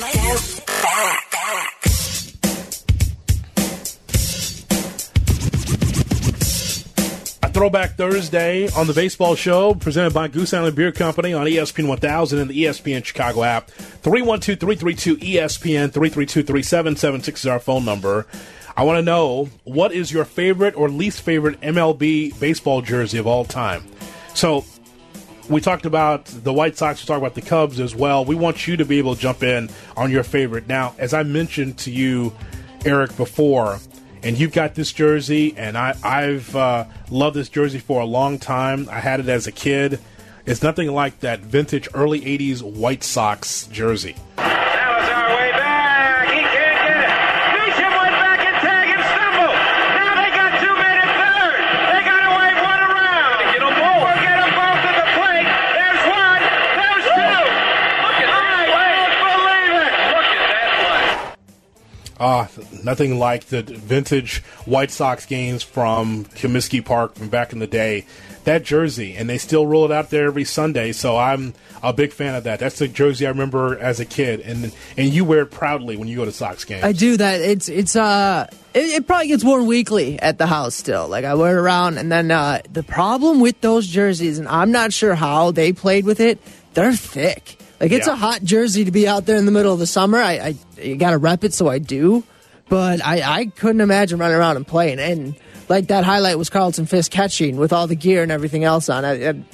Let's 0.00 0.60
go 0.60 0.72
back. 0.82 1.24
back. 1.32 1.72
A 7.42 7.48
Throwback 7.48 7.96
Thursday 7.96 8.68
on 8.76 8.86
the 8.86 8.92
baseball 8.92 9.34
show 9.36 9.72
presented 9.74 10.12
by 10.12 10.28
Goose 10.28 10.52
Island 10.52 10.76
Beer 10.76 10.92
Company 10.92 11.32
on 11.32 11.46
ESPN 11.46 11.88
1000 11.88 12.38
and 12.38 12.50
the 12.50 12.64
ESPN 12.64 13.02
Chicago 13.02 13.42
app. 13.42 13.70
312 13.70 14.60
332 14.60 15.16
ESPN 15.16 15.90
332 15.90 16.42
3776 16.42 17.40
is 17.40 17.46
our 17.46 17.58
phone 17.58 17.86
number. 17.86 18.26
I 18.76 18.82
want 18.82 18.98
to 18.98 19.02
know 19.02 19.48
what 19.64 19.92
is 19.92 20.12
your 20.12 20.26
favorite 20.26 20.76
or 20.76 20.90
least 20.90 21.22
favorite 21.22 21.58
MLB 21.62 22.38
baseball 22.38 22.82
jersey 22.82 23.16
of 23.16 23.26
all 23.26 23.44
time? 23.44 23.82
So, 24.34 24.66
we 25.48 25.60
talked 25.60 25.86
about 25.86 26.26
the 26.26 26.52
White 26.52 26.76
Sox, 26.76 27.02
we 27.02 27.06
talked 27.06 27.18
about 27.18 27.34
the 27.34 27.40
Cubs 27.40 27.80
as 27.80 27.94
well. 27.94 28.24
We 28.24 28.34
want 28.34 28.66
you 28.66 28.76
to 28.76 28.84
be 28.84 28.98
able 28.98 29.14
to 29.14 29.20
jump 29.20 29.42
in 29.42 29.70
on 29.96 30.10
your 30.10 30.24
favorite. 30.24 30.66
Now, 30.66 30.94
as 30.98 31.14
I 31.14 31.22
mentioned 31.22 31.78
to 31.78 31.90
you, 31.90 32.34
Eric, 32.84 33.16
before, 33.16 33.78
and 34.22 34.38
you've 34.38 34.52
got 34.52 34.74
this 34.74 34.92
jersey, 34.92 35.54
and 35.56 35.78
I, 35.78 35.96
I've 36.02 36.54
uh, 36.54 36.84
loved 37.10 37.36
this 37.36 37.48
jersey 37.48 37.78
for 37.78 38.00
a 38.00 38.04
long 38.04 38.38
time. 38.38 38.88
I 38.90 39.00
had 39.00 39.20
it 39.20 39.28
as 39.28 39.46
a 39.46 39.52
kid. 39.52 40.00
It's 40.44 40.62
nothing 40.62 40.92
like 40.92 41.20
that 41.20 41.40
vintage 41.40 41.88
early 41.94 42.20
80s 42.20 42.60
White 42.62 43.04
Sox 43.04 43.68
jersey. 43.68 44.16
Nothing 62.86 63.18
like 63.18 63.46
the 63.46 63.62
vintage 63.62 64.42
White 64.64 64.90
Sox 64.90 65.26
games 65.26 65.62
from 65.62 66.24
Comiskey 66.24 66.82
Park 66.82 67.14
from 67.16 67.28
back 67.28 67.52
in 67.52 67.58
the 67.58 67.66
day. 67.66 68.06
That 68.44 68.62
jersey, 68.62 69.16
and 69.16 69.28
they 69.28 69.38
still 69.38 69.66
roll 69.66 69.84
it 69.86 69.90
out 69.90 70.10
there 70.10 70.26
every 70.26 70.44
Sunday. 70.44 70.92
So 70.92 71.18
I'm 71.18 71.52
a 71.82 71.92
big 71.92 72.12
fan 72.12 72.36
of 72.36 72.44
that. 72.44 72.60
That's 72.60 72.78
the 72.78 72.86
jersey 72.86 73.26
I 73.26 73.30
remember 73.30 73.76
as 73.76 73.98
a 73.98 74.04
kid, 74.04 74.38
and 74.40 74.72
and 74.96 75.12
you 75.12 75.24
wear 75.24 75.40
it 75.42 75.50
proudly 75.50 75.96
when 75.96 76.06
you 76.06 76.16
go 76.16 76.24
to 76.24 76.30
Sox 76.30 76.64
games. 76.64 76.84
I 76.84 76.92
do 76.92 77.16
that. 77.16 77.40
It's 77.40 77.68
it's 77.68 77.96
uh 77.96 78.46
it, 78.72 79.04
probably 79.06 79.26
gets 79.28 79.42
worn 79.42 79.66
weekly 79.66 80.20
at 80.20 80.38
the 80.38 80.46
house 80.46 80.76
still. 80.76 81.08
Like 81.08 81.24
I 81.24 81.34
wear 81.34 81.56
it 81.56 81.60
around 81.60 81.98
and 81.98 82.12
then 82.12 82.30
uh 82.30 82.60
the 82.72 82.84
problem 82.84 83.40
with 83.40 83.60
those 83.62 83.84
jerseys 83.86 84.38
and 84.38 84.46
I'm 84.46 84.70
not 84.70 84.92
sure 84.92 85.16
how 85.16 85.50
they 85.50 85.72
played 85.72 86.04
with 86.04 86.20
it, 86.20 86.38
they're 86.74 86.92
thick. 86.92 87.58
Like 87.80 87.90
it's 87.90 88.06
Yeah. 88.06 88.12
a 88.12 88.16
hot 88.16 88.44
jersey 88.44 88.84
to 88.84 88.90
be 88.92 89.08
out 89.08 89.26
there 89.26 89.36
in 89.38 89.44
the 89.46 89.50
middle 89.52 89.72
of 89.72 89.80
the 89.80 89.86
summer. 89.88 90.18
I, 90.18 90.32
I 90.78 90.80
you 90.80 90.94
gotta 90.96 91.18
rep 91.18 91.42
it 91.42 91.52
so 91.52 91.68
I 91.68 91.78
do. 91.80 92.22
But 92.68 93.04
I, 93.04 93.22
I 93.22 93.46
couldn't 93.46 93.80
imagine 93.80 94.18
running 94.18 94.36
around 94.36 94.56
and 94.56 94.66
playing 94.66 94.98
and 94.98 95.34
like 95.68 95.88
that 95.88 96.04
highlight 96.04 96.38
was 96.38 96.50
Carlton 96.50 96.86
Fisk 96.86 97.10
catching 97.10 97.56
with 97.56 97.72
all 97.72 97.86
the 97.86 97.96
gear 97.96 98.22
and 98.22 98.32
everything 98.32 98.64
else 98.64 98.88
on 98.88 99.04
it. 99.04 99.20
it 99.20 99.52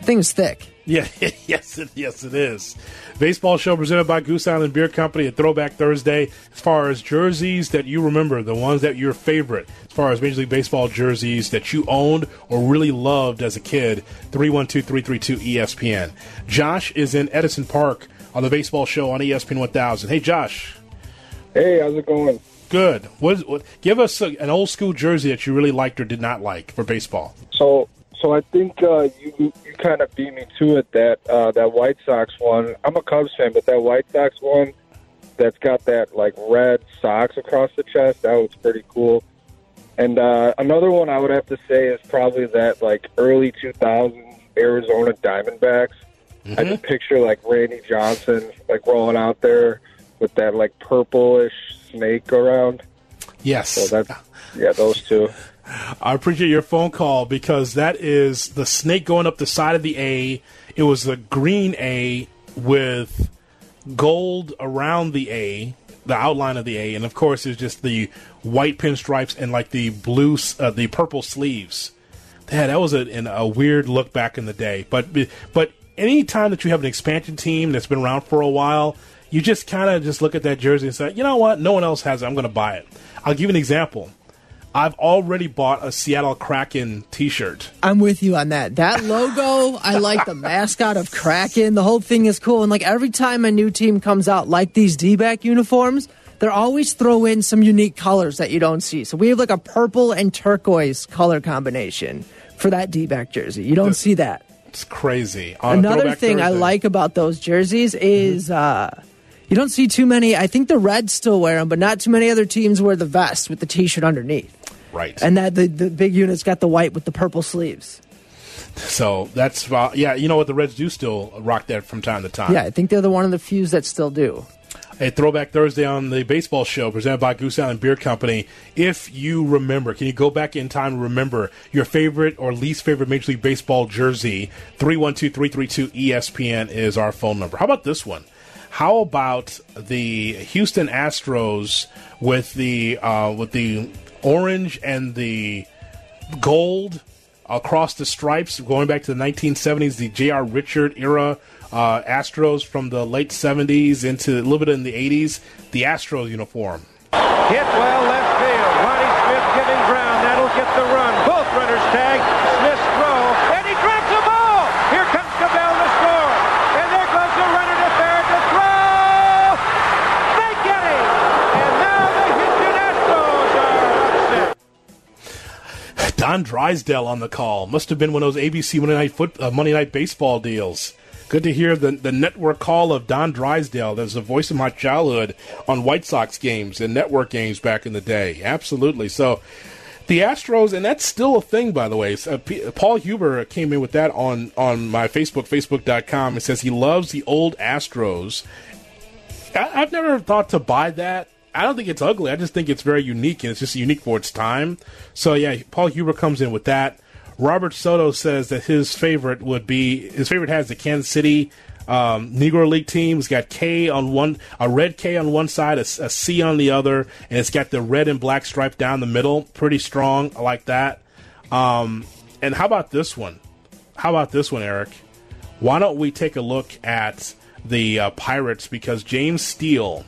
the 0.00 0.06
thing 0.06 0.16
was 0.16 0.32
thick. 0.32 0.66
Yeah, 0.86 1.06
yes, 1.46 1.78
it, 1.78 1.90
yes, 1.94 2.24
it 2.24 2.34
is. 2.34 2.74
Baseball 3.18 3.58
show 3.58 3.76
presented 3.76 4.06
by 4.06 4.20
Goose 4.20 4.46
Island 4.46 4.72
Beer 4.72 4.88
Company 4.88 5.26
at 5.26 5.36
Throwback 5.36 5.74
Thursday. 5.74 6.30
As 6.52 6.60
far 6.60 6.88
as 6.88 7.02
jerseys 7.02 7.70
that 7.70 7.84
you 7.84 8.02
remember, 8.02 8.42
the 8.42 8.54
ones 8.54 8.80
that 8.80 8.96
your 8.96 9.12
favorite, 9.12 9.68
as 9.84 9.92
far 9.92 10.10
as 10.10 10.22
Major 10.22 10.40
League 10.40 10.48
Baseball 10.48 10.88
jerseys 10.88 11.50
that 11.50 11.72
you 11.72 11.84
owned 11.86 12.26
or 12.48 12.66
really 12.66 12.90
loved 12.90 13.42
as 13.42 13.56
a 13.56 13.60
kid, 13.60 14.04
312 14.32 14.84
332 14.86 15.36
ESPN. 15.36 16.12
Josh 16.46 16.92
is 16.92 17.14
in 17.14 17.28
Edison 17.30 17.66
Park 17.66 18.08
on 18.34 18.42
the 18.42 18.50
baseball 18.50 18.86
show 18.86 19.10
on 19.10 19.20
ESPN 19.20 19.58
1000. 19.58 20.08
Hey, 20.08 20.18
Josh. 20.18 20.76
Hey, 21.52 21.80
how's 21.80 21.94
it 21.94 22.06
going? 22.06 22.40
Good. 22.70 23.04
What, 23.18 23.34
is- 23.36 23.44
what 23.44 23.62
give 23.82 23.98
us 23.98 24.20
a, 24.22 24.36
an 24.38 24.48
old 24.48 24.70
school 24.70 24.92
jersey 24.92 25.30
that 25.30 25.46
you 25.46 25.52
really 25.52 25.72
liked 25.72 26.00
or 26.00 26.04
did 26.04 26.20
not 26.20 26.40
like 26.40 26.72
for 26.72 26.82
baseball. 26.84 27.34
So, 27.52 27.88
so 28.20 28.32
I 28.34 28.40
think 28.40 28.82
uh, 28.82 29.08
you 29.20 29.52
you 29.64 29.72
kind 29.78 30.00
of 30.00 30.14
beat 30.14 30.32
me 30.32 30.44
to 30.58 30.78
it 30.78 30.90
that 30.92 31.18
uh, 31.28 31.50
that 31.52 31.72
White 31.72 31.96
Sox 32.06 32.32
one. 32.38 32.74
I'm 32.84 32.96
a 32.96 33.02
Cubs 33.02 33.30
fan, 33.36 33.52
but 33.52 33.66
that 33.66 33.80
White 33.82 34.10
Sox 34.12 34.40
one 34.40 34.72
that's 35.36 35.58
got 35.58 35.84
that 35.86 36.14
like 36.16 36.34
red 36.36 36.80
socks 37.00 37.36
across 37.36 37.70
the 37.76 37.82
chest 37.82 38.22
that 38.22 38.34
was 38.34 38.54
pretty 38.62 38.84
cool. 38.88 39.24
And 39.98 40.18
uh, 40.18 40.54
another 40.58 40.90
one 40.90 41.08
I 41.08 41.18
would 41.18 41.30
have 41.30 41.46
to 41.46 41.58
say 41.68 41.88
is 41.88 42.00
probably 42.08 42.46
that 42.46 42.80
like 42.82 43.08
early 43.18 43.52
2000s 43.52 44.38
Arizona 44.56 45.12
Diamondbacks. 45.14 45.94
I 46.56 46.64
just 46.64 46.82
picture 46.82 47.18
like 47.20 47.40
Randy 47.44 47.80
Johnson 47.88 48.50
like 48.68 48.86
rolling 48.86 49.16
out 49.16 49.40
there 49.40 49.80
with 50.20 50.34
that 50.36 50.54
like 50.54 50.78
purplish 50.78 51.52
snake 51.90 52.32
around. 52.32 52.82
Yes. 53.42 53.70
So 53.70 54.02
that's 54.02 54.20
yeah, 54.56 54.72
those 54.72 55.02
two. 55.02 55.28
I 56.00 56.14
appreciate 56.14 56.48
your 56.48 56.62
phone 56.62 56.90
call 56.90 57.26
because 57.26 57.74
that 57.74 57.96
is 57.96 58.50
the 58.50 58.66
snake 58.66 59.04
going 59.04 59.26
up 59.26 59.38
the 59.38 59.46
side 59.46 59.76
of 59.76 59.82
the 59.82 59.96
A. 59.98 60.42
It 60.76 60.82
was 60.82 61.04
the 61.04 61.16
green 61.16 61.74
A 61.78 62.28
with 62.56 63.30
gold 63.96 64.52
around 64.58 65.12
the 65.12 65.30
A, 65.30 65.74
the 66.04 66.14
outline 66.14 66.56
of 66.56 66.64
the 66.64 66.76
A, 66.76 66.94
and 66.94 67.04
of 67.04 67.14
course 67.14 67.46
it's 67.46 67.58
just 67.58 67.82
the 67.82 68.10
white 68.42 68.78
pinstripes 68.78 69.36
and 69.38 69.52
like 69.52 69.70
the 69.70 69.90
blue, 69.90 70.36
uh, 70.58 70.70
the 70.70 70.88
purple 70.88 71.22
sleeves. 71.22 71.92
Yeah, 72.50 72.66
that 72.66 72.80
was 72.80 72.92
a, 72.92 73.00
an, 73.00 73.28
a 73.28 73.46
weird 73.46 73.88
look 73.88 74.12
back 74.12 74.36
in 74.36 74.46
the 74.46 74.52
day. 74.52 74.86
But 74.90 75.08
but 75.52 75.70
any 75.96 76.24
time 76.24 76.50
that 76.50 76.64
you 76.64 76.70
have 76.72 76.80
an 76.80 76.86
expansion 76.86 77.36
team 77.36 77.70
that's 77.72 77.86
been 77.86 78.00
around 78.00 78.22
for 78.22 78.40
a 78.40 78.48
while, 78.48 78.96
you 79.30 79.40
just 79.40 79.66
kind 79.66 79.90
of 79.90 80.02
just 80.02 80.20
look 80.20 80.34
at 80.34 80.42
that 80.42 80.58
jersey 80.58 80.88
and 80.88 80.94
say, 80.94 81.12
you 81.12 81.22
know 81.22 81.36
what, 81.36 81.60
no 81.60 81.72
one 81.72 81.84
else 81.84 82.02
has 82.02 82.22
it. 82.22 82.26
I'm 82.26 82.34
going 82.34 82.44
to 82.44 82.48
buy 82.48 82.76
it. 82.76 82.88
I'll 83.24 83.32
give 83.32 83.42
you 83.42 83.48
an 83.50 83.56
example. 83.56 84.10
I've 84.72 84.94
already 84.94 85.48
bought 85.48 85.84
a 85.84 85.90
Seattle 85.90 86.36
Kraken 86.36 87.04
T-shirt. 87.10 87.70
I'm 87.82 87.98
with 87.98 88.22
you 88.22 88.36
on 88.36 88.50
that. 88.50 88.76
That 88.76 89.02
logo, 89.02 89.78
I 89.82 89.98
like 89.98 90.26
the 90.26 90.34
mascot 90.34 90.96
of 90.96 91.10
Kraken. 91.10 91.74
The 91.74 91.82
whole 91.82 92.00
thing 92.00 92.26
is 92.26 92.38
cool. 92.38 92.62
And 92.62 92.70
like 92.70 92.82
every 92.82 93.10
time 93.10 93.44
a 93.44 93.50
new 93.50 93.70
team 93.70 94.00
comes 94.00 94.28
out, 94.28 94.48
like 94.48 94.74
these 94.74 94.96
D 94.96 95.16
back 95.16 95.44
uniforms, 95.44 96.08
they're 96.38 96.52
always 96.52 96.92
throw 96.92 97.24
in 97.24 97.42
some 97.42 97.62
unique 97.62 97.96
colors 97.96 98.38
that 98.38 98.50
you 98.50 98.60
don't 98.60 98.80
see. 98.80 99.02
So 99.02 99.16
we 99.16 99.28
have 99.28 99.40
like 99.40 99.50
a 99.50 99.58
purple 99.58 100.12
and 100.12 100.32
turquoise 100.32 101.04
color 101.04 101.40
combination 101.40 102.24
for 102.56 102.70
that 102.70 102.92
D 102.92 103.06
back 103.06 103.32
jersey. 103.32 103.64
You 103.64 103.74
don't 103.74 103.94
see 103.94 104.14
that. 104.14 104.46
It's 104.68 104.84
crazy. 104.84 105.56
On 105.58 105.80
Another 105.80 106.02
Throwback 106.02 106.18
thing 106.18 106.40
I 106.40 106.50
like 106.50 106.84
about 106.84 107.14
those 107.16 107.40
jerseys 107.40 107.96
is 107.96 108.52
uh, 108.52 109.02
you 109.50 109.56
don't 109.56 109.68
see 109.68 109.88
too 109.88 110.06
many. 110.06 110.36
I 110.36 110.46
think 110.46 110.68
the 110.68 110.78
Reds 110.78 111.12
still 111.12 111.40
wear 111.40 111.58
them, 111.58 111.68
but 111.68 111.78
not 111.78 112.00
too 112.00 112.10
many 112.10 112.30
other 112.30 112.46
teams 112.46 112.80
wear 112.80 112.96
the 112.96 113.04
vest 113.04 113.50
with 113.50 113.60
the 113.60 113.66
T-shirt 113.66 114.04
underneath. 114.04 114.56
Right. 114.92 115.20
And 115.20 115.36
that 115.36 115.54
the, 115.54 115.66
the 115.66 115.90
big 115.90 116.14
unit's 116.14 116.42
got 116.42 116.60
the 116.60 116.68
white 116.68 116.94
with 116.94 117.04
the 117.04 117.12
purple 117.12 117.42
sleeves. 117.42 118.00
So 118.76 119.28
that's 119.34 119.70
uh, 119.70 119.90
yeah. 119.94 120.14
You 120.14 120.28
know 120.28 120.36
what? 120.36 120.46
The 120.46 120.54
Reds 120.54 120.74
do 120.74 120.88
still 120.88 121.32
rock 121.40 121.66
that 121.66 121.84
from 121.84 122.02
time 122.02 122.22
to 122.22 122.28
time. 122.28 122.52
Yeah, 122.52 122.62
I 122.62 122.70
think 122.70 122.90
they're 122.90 123.00
the 123.00 123.10
one 123.10 123.24
of 123.24 123.30
the 123.30 123.38
few 123.38 123.66
that 123.66 123.84
still 123.84 124.10
do. 124.10 124.46
A 125.00 125.10
Throwback 125.10 125.50
Thursday 125.50 125.86
on 125.86 126.10
the 126.10 126.24
baseball 126.24 126.64
show 126.64 126.90
presented 126.90 127.20
by 127.20 127.32
Goose 127.32 127.58
Island 127.58 127.80
Beer 127.80 127.96
Company. 127.96 128.46
If 128.76 129.12
you 129.14 129.46
remember, 129.46 129.94
can 129.94 130.06
you 130.06 130.12
go 130.12 130.28
back 130.28 130.54
in 130.54 130.68
time 130.68 130.94
and 130.94 131.02
remember 131.02 131.50
your 131.72 131.86
favorite 131.86 132.34
or 132.38 132.52
least 132.52 132.82
favorite 132.82 133.08
Major 133.08 133.32
League 133.32 133.40
Baseball 133.42 133.86
jersey? 133.86 134.50
312 134.76 135.32
332 135.32 135.88
ESPN 135.88 136.68
is 136.68 136.98
our 136.98 137.12
phone 137.12 137.38
number. 137.38 137.56
How 137.56 137.64
about 137.64 137.82
this 137.82 138.04
one? 138.04 138.24
How 138.70 138.98
about 138.98 139.60
the 139.76 140.32
Houston 140.32 140.88
Astros 140.88 141.86
with 142.20 142.54
the 142.54 142.98
uh, 142.98 143.32
with 143.32 143.52
the 143.52 143.90
orange 144.22 144.80
and 144.82 145.14
the 145.14 145.66
gold 146.40 147.02
across 147.46 147.94
the 147.94 148.06
stripes, 148.06 148.60
going 148.60 148.86
back 148.86 149.02
to 149.02 149.14
the 149.14 149.22
1970s, 149.22 149.96
the 149.96 150.08
J.R. 150.08 150.44
Richard 150.44 150.94
era 150.96 151.36
uh, 151.72 152.02
Astros 152.02 152.64
from 152.64 152.90
the 152.90 153.04
late 153.04 153.30
70s 153.30 154.04
into 154.04 154.34
a 154.34 154.42
little 154.42 154.58
bit 154.58 154.68
in 154.68 154.84
the 154.84 154.92
80s, 154.92 155.40
the 155.72 155.82
Astros 155.82 156.30
uniform. 156.30 156.86
Hit 157.12 157.62
well 157.62 158.02
left 158.04 158.29
Don 176.30 176.44
Drysdale 176.44 177.08
on 177.08 177.18
the 177.18 177.28
call. 177.28 177.66
Must 177.66 177.88
have 177.88 177.98
been 177.98 178.12
one 178.12 178.22
of 178.22 178.32
those 178.32 178.40
ABC 178.40 178.78
Monday 178.78 178.94
Night 178.94 179.10
foot, 179.10 179.40
uh, 179.40 179.50
Monday 179.50 179.72
Night 179.72 179.90
Baseball 179.90 180.38
deals. 180.38 180.94
Good 181.28 181.42
to 181.42 181.52
hear 181.52 181.74
the 181.74 181.90
the 181.90 182.12
network 182.12 182.60
call 182.60 182.92
of 182.92 183.08
Don 183.08 183.32
Drysdale. 183.32 183.96
That's 183.96 184.14
the 184.14 184.20
voice 184.20 184.48
of 184.48 184.56
my 184.56 184.70
childhood 184.70 185.34
on 185.66 185.82
White 185.82 186.04
Sox 186.04 186.38
games 186.38 186.80
and 186.80 186.94
network 186.94 187.30
games 187.30 187.58
back 187.58 187.84
in 187.84 187.94
the 187.94 188.00
day. 188.00 188.42
Absolutely. 188.44 189.08
So 189.08 189.40
the 190.06 190.20
Astros, 190.20 190.72
and 190.72 190.84
that's 190.84 191.04
still 191.04 191.34
a 191.34 191.42
thing, 191.42 191.72
by 191.72 191.88
the 191.88 191.96
way. 191.96 192.16
Uh, 192.24 192.38
P- 192.38 192.70
Paul 192.76 192.94
Huber 192.94 193.44
came 193.44 193.72
in 193.72 193.80
with 193.80 193.90
that 193.90 194.12
on 194.12 194.52
on 194.56 194.88
my 194.88 195.08
Facebook, 195.08 195.48
Facebook.com. 195.48 196.36
It 196.36 196.42
says 196.42 196.60
he 196.60 196.70
loves 196.70 197.10
the 197.10 197.24
old 197.24 197.58
Astros. 197.58 198.44
I, 199.52 199.82
I've 199.82 199.90
never 199.90 200.20
thought 200.20 200.50
to 200.50 200.60
buy 200.60 200.92
that. 200.92 201.26
I 201.54 201.62
don't 201.62 201.76
think 201.76 201.88
it's 201.88 202.02
ugly. 202.02 202.30
I 202.30 202.36
just 202.36 202.54
think 202.54 202.68
it's 202.68 202.82
very 202.82 203.02
unique, 203.02 203.42
and 203.44 203.50
it's 203.50 203.60
just 203.60 203.74
unique 203.74 204.00
for 204.00 204.16
its 204.16 204.30
time. 204.30 204.78
So 205.14 205.34
yeah, 205.34 205.56
Paul 205.70 205.88
Huber 205.88 206.12
comes 206.12 206.40
in 206.40 206.50
with 206.52 206.64
that. 206.64 206.98
Robert 207.38 207.72
Soto 207.72 208.12
says 208.12 208.50
that 208.50 208.64
his 208.64 208.94
favorite 208.94 209.42
would 209.42 209.66
be 209.66 210.08
his 210.10 210.28
favorite 210.28 210.50
has 210.50 210.68
the 210.68 210.74
Kansas 210.74 211.08
City 211.08 211.50
um, 211.88 212.32
Negro 212.32 212.68
League 212.68 212.86
team. 212.86 213.18
It's 213.18 213.28
got 213.28 213.48
K 213.48 213.88
on 213.88 214.12
one, 214.12 214.38
a 214.60 214.68
red 214.68 214.96
K 214.96 215.16
on 215.16 215.32
one 215.32 215.48
side, 215.48 215.78
a, 215.78 215.80
a 215.80 216.10
C 216.10 216.42
on 216.42 216.56
the 216.56 216.70
other, 216.70 217.00
and 217.28 217.38
it's 217.38 217.50
got 217.50 217.70
the 217.70 217.82
red 217.82 218.08
and 218.08 218.20
black 218.20 218.44
stripe 218.44 218.78
down 218.78 219.00
the 219.00 219.06
middle. 219.06 219.42
Pretty 219.54 219.78
strong. 219.78 220.30
I 220.36 220.42
like 220.42 220.66
that. 220.66 221.00
Um, 221.50 222.06
and 222.40 222.54
how 222.54 222.66
about 222.66 222.90
this 222.90 223.16
one? 223.16 223.40
How 223.96 224.10
about 224.10 224.30
this 224.30 224.52
one, 224.52 224.62
Eric? 224.62 224.90
Why 225.58 225.78
don't 225.78 225.98
we 225.98 226.10
take 226.10 226.36
a 226.36 226.40
look 226.40 226.70
at 226.84 227.34
the 227.64 227.98
uh, 227.98 228.10
Pirates? 228.10 228.66
Because 228.68 229.02
James 229.02 229.42
Steele, 229.42 230.04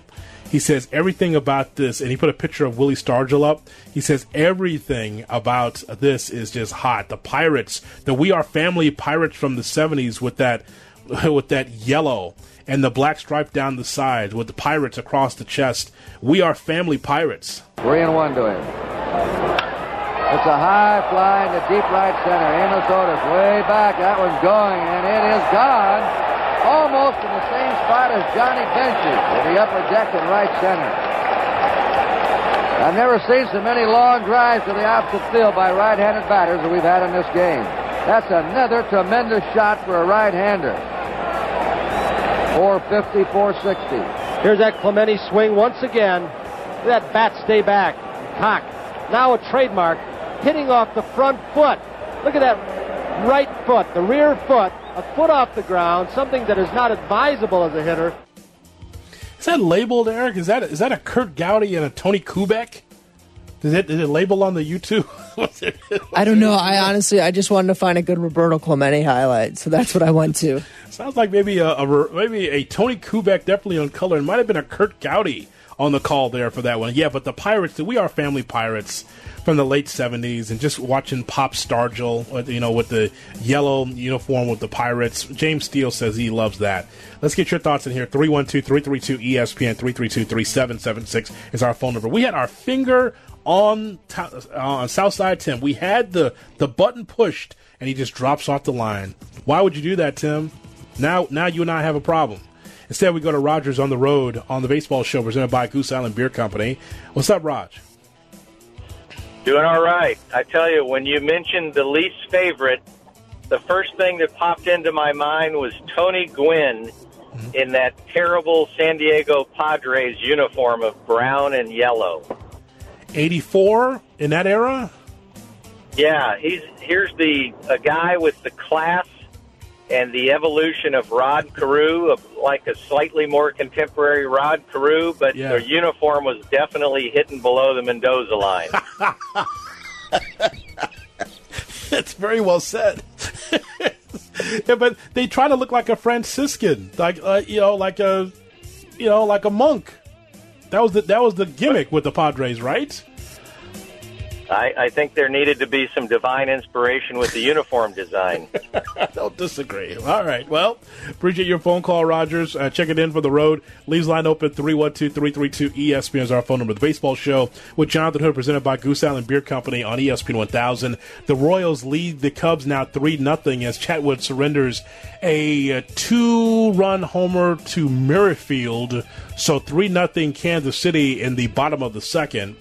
he 0.52 0.58
says 0.58 0.86
everything 0.92 1.34
about 1.34 1.76
this, 1.76 2.02
and 2.02 2.10
he 2.10 2.16
put 2.18 2.28
a 2.28 2.34
picture 2.34 2.66
of 2.66 2.76
Willie 2.76 2.94
Stargell 2.94 3.42
up. 3.42 3.70
He 3.90 4.02
says 4.02 4.26
everything 4.34 5.24
about 5.30 5.82
this 5.88 6.28
is 6.28 6.50
just 6.50 6.74
hot. 6.74 7.08
The 7.08 7.16
Pirates, 7.16 7.80
the 8.04 8.12
We 8.12 8.30
Are 8.32 8.42
Family 8.42 8.90
Pirates 8.90 9.34
from 9.34 9.56
the 9.56 9.62
'70s, 9.62 10.20
with 10.20 10.36
that, 10.36 10.62
with 11.24 11.48
that 11.48 11.70
yellow 11.70 12.34
and 12.66 12.84
the 12.84 12.90
black 12.90 13.18
stripe 13.18 13.54
down 13.54 13.76
the 13.76 13.84
side, 13.84 14.34
with 14.34 14.46
the 14.46 14.52
pirates 14.52 14.98
across 14.98 15.34
the 15.34 15.44
chest. 15.44 15.90
We 16.20 16.42
are 16.42 16.54
Family 16.54 16.98
Pirates. 16.98 17.62
Three 17.78 18.02
and 18.02 18.14
one 18.14 18.34
to 18.34 18.44
him. 18.44 18.60
It's 18.60 20.46
a 20.46 20.58
high 20.58 21.00
fly 21.08 21.46
in 21.46 21.52
the 21.52 21.60
deep 21.60 21.90
right 21.90 22.14
center. 22.24 22.52
Amos 22.60 22.84
Otis 22.90 23.24
way 23.32 23.64
back. 23.66 23.96
That 23.96 24.18
one's 24.18 24.42
going, 24.42 24.80
and 24.80 25.06
it 25.06 25.34
is 25.34 25.44
gone. 25.50 26.31
Almost 26.62 27.18
in 27.18 27.30
the 27.34 27.46
same 27.50 27.72
spot 27.82 28.14
as 28.14 28.22
Johnny 28.34 28.62
Bench's 28.70 29.22
in 29.42 29.54
the 29.54 29.60
upper 29.60 29.82
deck 29.90 30.14
in 30.14 30.22
right 30.30 30.50
center. 30.62 30.92
I've 32.82 32.94
never 32.94 33.18
seen 33.26 33.46
so 33.52 33.60
many 33.62 33.84
long 33.84 34.24
drives 34.24 34.64
to 34.66 34.72
the 34.72 34.84
opposite 34.84 35.22
field 35.32 35.54
by 35.54 35.72
right-handed 35.72 36.28
batters 36.28 36.60
that 36.62 36.70
we've 36.70 36.82
had 36.82 37.02
in 37.02 37.12
this 37.12 37.26
game. 37.34 37.62
That's 38.06 38.26
another 38.30 38.82
tremendous 38.90 39.44
shot 39.54 39.84
for 39.84 40.02
a 40.02 40.04
right-hander. 40.04 40.74
450, 42.56 43.30
460. 43.32 44.42
Here's 44.42 44.58
that 44.58 44.80
Clemente 44.80 45.16
swing 45.30 45.54
once 45.54 45.82
again. 45.82 46.22
That 46.86 47.12
bat 47.12 47.32
stay 47.44 47.62
back. 47.62 47.94
Cock. 48.38 48.62
Now 49.10 49.34
a 49.34 49.38
trademark. 49.50 49.98
Hitting 50.42 50.70
off 50.70 50.94
the 50.94 51.02
front 51.02 51.38
foot. 51.54 51.78
Look 52.24 52.34
at 52.34 52.40
that 52.40 52.58
right 53.26 53.48
foot, 53.66 53.86
the 53.94 54.02
rear 54.02 54.36
foot, 54.48 54.72
a 54.96 55.02
foot 55.14 55.30
off 55.30 55.54
the 55.54 55.62
ground, 55.62 56.08
something 56.10 56.44
that 56.46 56.58
is 56.58 56.70
not 56.72 56.90
advisable 56.92 57.64
as 57.64 57.74
a 57.74 57.82
hitter. 57.82 58.14
Is 59.38 59.46
that 59.46 59.60
labeled, 59.60 60.08
Eric? 60.08 60.36
Is 60.36 60.46
that 60.46 60.62
is 60.62 60.78
that 60.78 60.92
a 60.92 60.96
Curt 60.98 61.34
Gowdy 61.34 61.74
and 61.74 61.84
a 61.84 61.90
Tony 61.90 62.20
Kubek? 62.20 62.82
Is 63.62 63.72
it, 63.74 63.88
is 63.90 64.00
it 64.00 64.08
labeled 64.08 64.42
on 64.42 64.54
the 64.54 64.62
YouTube? 64.68 65.04
What's 65.36 65.62
it- 65.62 65.78
I 66.14 66.24
don't 66.24 66.40
know. 66.40 66.52
I 66.52 66.78
honestly, 66.78 67.20
I 67.20 67.30
just 67.30 67.48
wanted 67.50 67.68
to 67.68 67.74
find 67.76 67.96
a 67.96 68.02
good 68.02 68.18
Roberto 68.18 68.58
Clemente 68.58 69.02
highlight, 69.02 69.56
so 69.56 69.70
that's 69.70 69.94
what 69.94 70.02
I 70.02 70.10
went 70.10 70.34
to. 70.36 70.62
Sounds 70.90 71.16
like 71.16 71.30
maybe 71.30 71.58
a, 71.58 71.68
a 71.74 72.12
maybe 72.12 72.48
a 72.48 72.64
Tony 72.64 72.96
Kubek 72.96 73.44
definitely 73.44 73.78
on 73.78 73.88
color. 73.88 74.18
It 74.18 74.22
might 74.22 74.38
have 74.38 74.46
been 74.48 74.56
a 74.56 74.62
Curt 74.64 74.98
Gowdy 75.00 75.48
on 75.78 75.92
the 75.92 76.00
call 76.00 76.30
there 76.30 76.50
for 76.50 76.62
that 76.62 76.80
one. 76.80 76.94
Yeah, 76.94 77.08
but 77.08 77.24
the 77.24 77.32
Pirates, 77.32 77.80
we 77.80 77.96
are 77.96 78.08
family 78.08 78.42
Pirates 78.42 79.04
from 79.44 79.56
the 79.56 79.64
late 79.64 79.86
70s 79.86 80.50
and 80.50 80.60
just 80.60 80.78
watching 80.78 81.24
Pop 81.24 81.54
Stargell, 81.54 82.32
uh, 82.32 82.50
you 82.50 82.60
know, 82.60 82.70
with 82.70 82.88
the 82.88 83.10
yellow 83.40 83.84
uniform 83.86 84.48
with 84.48 84.60
the 84.60 84.68
Pirates. 84.68 85.24
James 85.24 85.64
Steele 85.64 85.90
says 85.90 86.16
he 86.16 86.30
loves 86.30 86.58
that. 86.58 86.86
Let's 87.20 87.34
get 87.34 87.50
your 87.50 87.60
thoughts 87.60 87.86
in 87.86 87.92
here. 87.92 88.06
312 88.06 88.64
332 88.64 89.18
ESPN 89.18 89.76
332 89.76 90.24
3776 90.24 91.32
is 91.52 91.62
our 91.62 91.74
phone 91.74 91.94
number. 91.94 92.08
We 92.08 92.22
had 92.22 92.34
our 92.34 92.46
finger 92.46 93.14
on 93.44 93.98
uh, 94.16 94.40
on 94.56 94.88
Southside 94.88 95.40
Tim. 95.40 95.60
We 95.60 95.74
had 95.74 96.12
the 96.12 96.34
the 96.58 96.68
button 96.68 97.06
pushed 97.06 97.56
and 97.80 97.88
he 97.88 97.94
just 97.94 98.14
drops 98.14 98.48
off 98.48 98.64
the 98.64 98.72
line. 98.72 99.14
Why 99.44 99.60
would 99.60 99.74
you 99.74 99.82
do 99.82 99.96
that, 99.96 100.16
Tim? 100.16 100.52
Now 100.98 101.26
now 101.30 101.46
you 101.46 101.62
and 101.62 101.70
I 101.70 101.82
have 101.82 101.96
a 101.96 102.00
problem. 102.00 102.40
Instead, 102.92 103.14
we 103.14 103.20
go 103.22 103.32
to 103.32 103.38
Rogers 103.38 103.78
on 103.78 103.88
the 103.88 103.96
road 103.96 104.42
on 104.50 104.60
the 104.60 104.68
baseball 104.68 105.02
show 105.02 105.22
presented 105.22 105.50
by 105.50 105.66
Goose 105.66 105.90
Island 105.90 106.14
Beer 106.14 106.28
Company. 106.28 106.78
What's 107.14 107.30
up, 107.30 107.42
Raj? 107.42 107.80
Doing 109.46 109.64
all 109.64 109.80
right. 109.80 110.18
I 110.34 110.42
tell 110.42 110.70
you, 110.70 110.84
when 110.84 111.06
you 111.06 111.18
mentioned 111.18 111.72
the 111.72 111.84
least 111.84 112.30
favorite, 112.30 112.82
the 113.48 113.58
first 113.60 113.96
thing 113.96 114.18
that 114.18 114.34
popped 114.34 114.66
into 114.66 114.92
my 114.92 115.14
mind 115.14 115.56
was 115.56 115.72
Tony 115.96 116.26
Gwynn 116.26 116.88
mm-hmm. 116.88 117.54
in 117.54 117.72
that 117.72 117.94
terrible 118.08 118.68
San 118.76 118.98
Diego 118.98 119.44
Padres 119.44 120.20
uniform 120.20 120.82
of 120.82 121.06
brown 121.06 121.54
and 121.54 121.72
yellow. 121.72 122.22
84 123.14 124.02
in 124.18 124.28
that 124.28 124.46
era? 124.46 124.90
Yeah, 125.96 126.36
he's 126.36 126.60
here's 126.78 127.14
the 127.16 127.54
a 127.70 127.78
guy 127.78 128.18
with 128.18 128.42
the 128.42 128.50
class 128.50 129.06
and 129.90 130.12
the 130.12 130.32
evolution 130.32 130.94
of 130.94 131.10
Rod 131.10 131.54
Carew, 131.54 132.10
of 132.10 132.24
like 132.42 132.66
a 132.66 132.74
slightly 132.74 133.26
more 133.26 133.52
contemporary 133.52 134.26
Rod 134.26 134.62
Carew, 134.72 135.12
but 135.18 135.34
Yeah. 135.36 135.48
their 135.50 135.60
uniform 135.60 136.24
was 136.24 136.44
definitely 136.50 137.10
hitting 137.10 137.40
below 137.40 137.74
the 137.74 137.82
Mendoza 137.82 138.34
line. 138.34 138.68
That's 141.90 142.14
very 142.14 142.40
well 142.40 142.60
said. 142.60 143.02
yeah, 144.66 144.74
but 144.76 144.96
they 145.14 145.26
try 145.26 145.48
to 145.48 145.54
look 145.56 145.72
like 145.72 145.88
a 145.90 145.96
Franciscan, 145.96 146.90
like 146.96 147.18
uh, 147.22 147.42
you 147.46 147.60
know, 147.60 147.74
like 147.74 148.00
a 148.00 148.32
you 148.98 149.06
know, 149.06 149.24
like 149.24 149.44
a 149.44 149.50
monk. 149.50 149.92
That 150.70 150.80
was 150.82 150.92
the 150.92 151.02
that 151.02 151.20
was 151.22 151.34
the 151.34 151.44
gimmick 151.46 151.92
with 151.92 152.04
the 152.04 152.12
Padres, 152.12 152.62
right? 152.62 153.02
I, 154.52 154.74
I 154.76 154.88
think 154.90 155.14
there 155.14 155.28
needed 155.28 155.58
to 155.60 155.66
be 155.66 155.88
some 155.94 156.06
divine 156.06 156.48
inspiration 156.48 157.18
with 157.18 157.32
the 157.32 157.40
uniform 157.40 157.92
design. 157.94 158.48
I 158.96 159.06
don't 159.14 159.36
disagree. 159.36 159.96
All 159.96 160.24
right. 160.24 160.48
Well, 160.48 160.78
appreciate 161.08 161.48
your 161.48 161.58
phone 161.58 161.82
call, 161.82 162.04
Rogers. 162.04 162.54
Uh, 162.54 162.70
check 162.70 162.88
it 162.88 162.98
in 162.98 163.12
for 163.12 163.20
the 163.20 163.30
road. 163.30 163.62
Leaves 163.86 164.06
line 164.06 164.26
open 164.26 164.50
312 164.50 165.12
332 165.12 165.70
ESPN 165.70 166.20
is 166.20 166.30
our 166.30 166.42
phone 166.42 166.58
number. 166.58 166.74
The 166.74 166.80
baseball 166.80 167.14
show 167.14 167.50
with 167.76 167.88
Jonathan 167.88 168.22
Hood 168.22 168.34
presented 168.34 168.62
by 168.62 168.76
Goose 168.76 169.02
Island 169.02 169.26
Beer 169.26 169.40
Company 169.40 169.82
on 169.82 169.98
ESPN 169.98 170.36
1000. 170.36 170.98
The 171.26 171.34
Royals 171.36 171.84
lead 171.84 172.20
the 172.20 172.30
Cubs 172.30 172.66
now 172.66 172.84
3 172.84 173.16
nothing 173.16 173.64
as 173.64 173.78
Chatwood 173.78 174.20
surrenders 174.20 174.82
a 175.22 175.82
two 175.94 176.72
run 176.72 177.02
homer 177.02 177.56
to 177.56 177.88
Merrifield. 177.88 179.06
So 179.36 179.58
3 179.58 179.88
nothing 179.88 180.32
Kansas 180.32 180.76
City 180.76 181.22
in 181.22 181.36
the 181.36 181.46
bottom 181.48 181.82
of 181.82 181.94
the 181.94 182.00
second. 182.00 182.56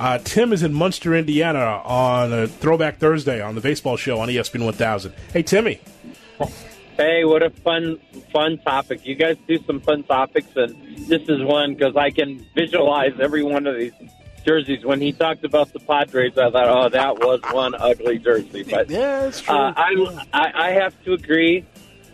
Uh, 0.00 0.18
Tim 0.18 0.52
is 0.52 0.62
in 0.62 0.74
Munster, 0.74 1.14
Indiana 1.14 1.80
on 1.84 2.32
a 2.32 2.46
Throwback 2.48 2.98
Thursday 2.98 3.40
on 3.40 3.54
the 3.54 3.60
baseball 3.60 3.96
show 3.96 4.18
on 4.20 4.28
ESPN 4.28 4.64
1000. 4.64 5.12
Hey, 5.32 5.42
Timmy. 5.42 5.80
Hey, 6.96 7.24
what 7.24 7.42
a 7.42 7.50
fun, 7.50 7.98
fun 8.32 8.58
topic. 8.58 9.04
You 9.04 9.14
guys 9.14 9.36
do 9.48 9.58
some 9.64 9.80
fun 9.80 10.04
topics, 10.04 10.48
and 10.54 10.76
this 11.08 11.22
is 11.28 11.42
one 11.42 11.74
because 11.74 11.96
I 11.96 12.10
can 12.10 12.44
visualize 12.54 13.18
every 13.20 13.42
one 13.42 13.66
of 13.66 13.76
these 13.76 13.92
jerseys. 14.44 14.84
When 14.84 15.00
he 15.00 15.12
talked 15.12 15.44
about 15.44 15.72
the 15.72 15.80
Padres, 15.80 16.38
I 16.38 16.50
thought, 16.50 16.68
oh, 16.68 16.88
that 16.90 17.18
was 17.18 17.40
one 17.50 17.74
ugly 17.74 18.18
jersey. 18.18 18.62
But 18.62 18.90
yeah, 18.90 19.26
it's 19.26 19.40
true. 19.40 19.56
Uh, 19.56 19.72
I, 19.76 20.26
I, 20.32 20.68
I 20.68 20.70
have 20.70 20.94
to 21.04 21.14
agree 21.14 21.64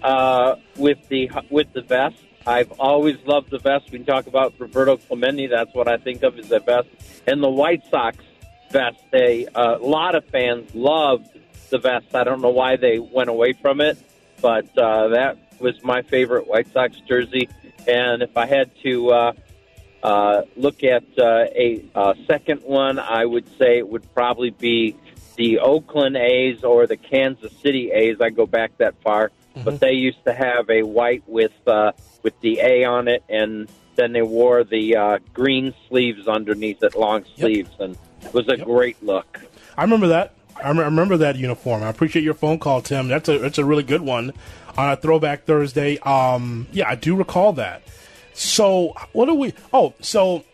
uh, 0.03 0.57
with 0.77 0.99
the 1.09 1.31
with 1.51 1.73
the 1.75 1.83
vest. 1.83 2.17
I've 2.47 2.73
always 2.73 3.17
loved 3.27 3.51
the 3.51 3.59
vest. 3.59 3.91
We 3.91 3.99
can 3.99 4.07
talk 4.07 4.27
about 4.27 4.55
Roberto 4.59 4.97
Clemente. 4.97 5.47
That's 5.47 5.75
what 5.75 5.89
I 5.89 5.99
think 5.99 6.23
of 6.23 6.39
as 6.39 6.49
the 6.49 6.61
vest. 6.61 6.89
And 7.27 7.43
the 7.43 7.51
White 7.51 7.85
Sox 7.91 8.25
vest. 8.71 8.99
They 9.11 9.47
a 9.55 9.77
lot 9.77 10.15
of 10.15 10.25
fans 10.27 10.75
loved 10.75 11.29
the 11.71 11.79
vest. 11.79 12.15
I 12.15 12.25
don't 12.25 12.41
know 12.41 12.51
why 12.51 12.77
they 12.77 12.99
went 12.99 13.29
away 13.29 13.53
from 13.53 13.81
it, 13.81 13.99
but 14.41 14.77
uh, 14.79 15.09
that 15.09 15.39
was 15.61 15.83
my 15.83 16.03
favorite 16.03 16.47
White 16.47 16.73
Sox 16.73 16.97
jersey. 17.07 17.49
And 17.87 18.23
if 18.23 18.37
I 18.37 18.47
had 18.47 18.71
to 18.83 19.11
uh, 19.11 19.33
uh, 20.03 20.43
look 20.57 20.83
at 20.83 21.05
uh, 21.19 21.45
a, 21.55 21.85
uh 21.95 22.15
second 22.27 22.63
one, 22.63 22.99
I 22.99 23.25
would 23.25 23.47
say 23.59 23.79
it 23.79 23.89
would 23.89 24.13
probably 24.15 24.51
be 24.51 24.97
the 25.37 25.59
Oakland 25.59 26.17
A's 26.17 26.65
or 26.65 26.87
the 26.87 26.97
Kansas 26.97 27.53
City 27.63 27.91
A's. 27.93 28.21
I 28.21 28.31
go 28.31 28.47
back 28.47 28.77
that 28.79 28.95
far, 29.03 29.31
but 29.65 29.81
they 29.81 29.93
used 29.93 30.25
to 30.25 30.33
have 30.33 30.69
a 30.71 30.83
white 30.83 31.23
with 31.27 31.53
uh, 31.67 31.93
with 32.23 32.39
the 32.41 32.61
A 32.61 32.85
on 32.85 33.09
it, 33.09 33.23
and 33.29 33.69
then 33.97 34.13
they 34.13 34.23
wore 34.23 34.65
the 34.65 34.97
uh, 34.97 35.19
green 35.35 35.75
sleeves 35.89 36.29
underneath 36.29 36.83
it, 36.83 36.95
long 36.95 37.25
sleeves, 37.37 37.71
and 37.79 37.97
it 38.23 38.33
was 38.33 38.49
a 38.49 38.57
great 38.57 39.03
look. 39.03 39.41
I 39.77 39.83
remember 39.83 40.09
that. 40.09 40.35
I 40.57 40.69
rem- 40.69 40.81
I 40.81 40.85
remember 40.85 41.17
that 41.19 41.37
uniform. 41.37 41.83
I 41.83 41.89
appreciate 41.89 42.23
your 42.23 42.35
phone 42.35 42.59
call, 42.59 42.83
Tim. 42.83 43.09
That's 43.09 43.29
a 43.29 43.39
that's 43.39 43.59
a 43.59 43.65
really 43.65 43.83
good 43.83 44.03
one 44.03 44.33
on 44.77 44.93
a 44.93 44.97
Throwback 44.97 45.45
Thursday. 45.45 45.99
Um, 45.99 46.67
yeah, 46.73 46.89
I 46.89 46.95
do 46.95 47.17
recall 47.17 47.53
that. 47.55 47.83
So 48.35 48.95
what 49.13 49.27
do 49.27 49.35
we? 49.35 49.55
Oh, 49.73 49.95
so 50.01 50.45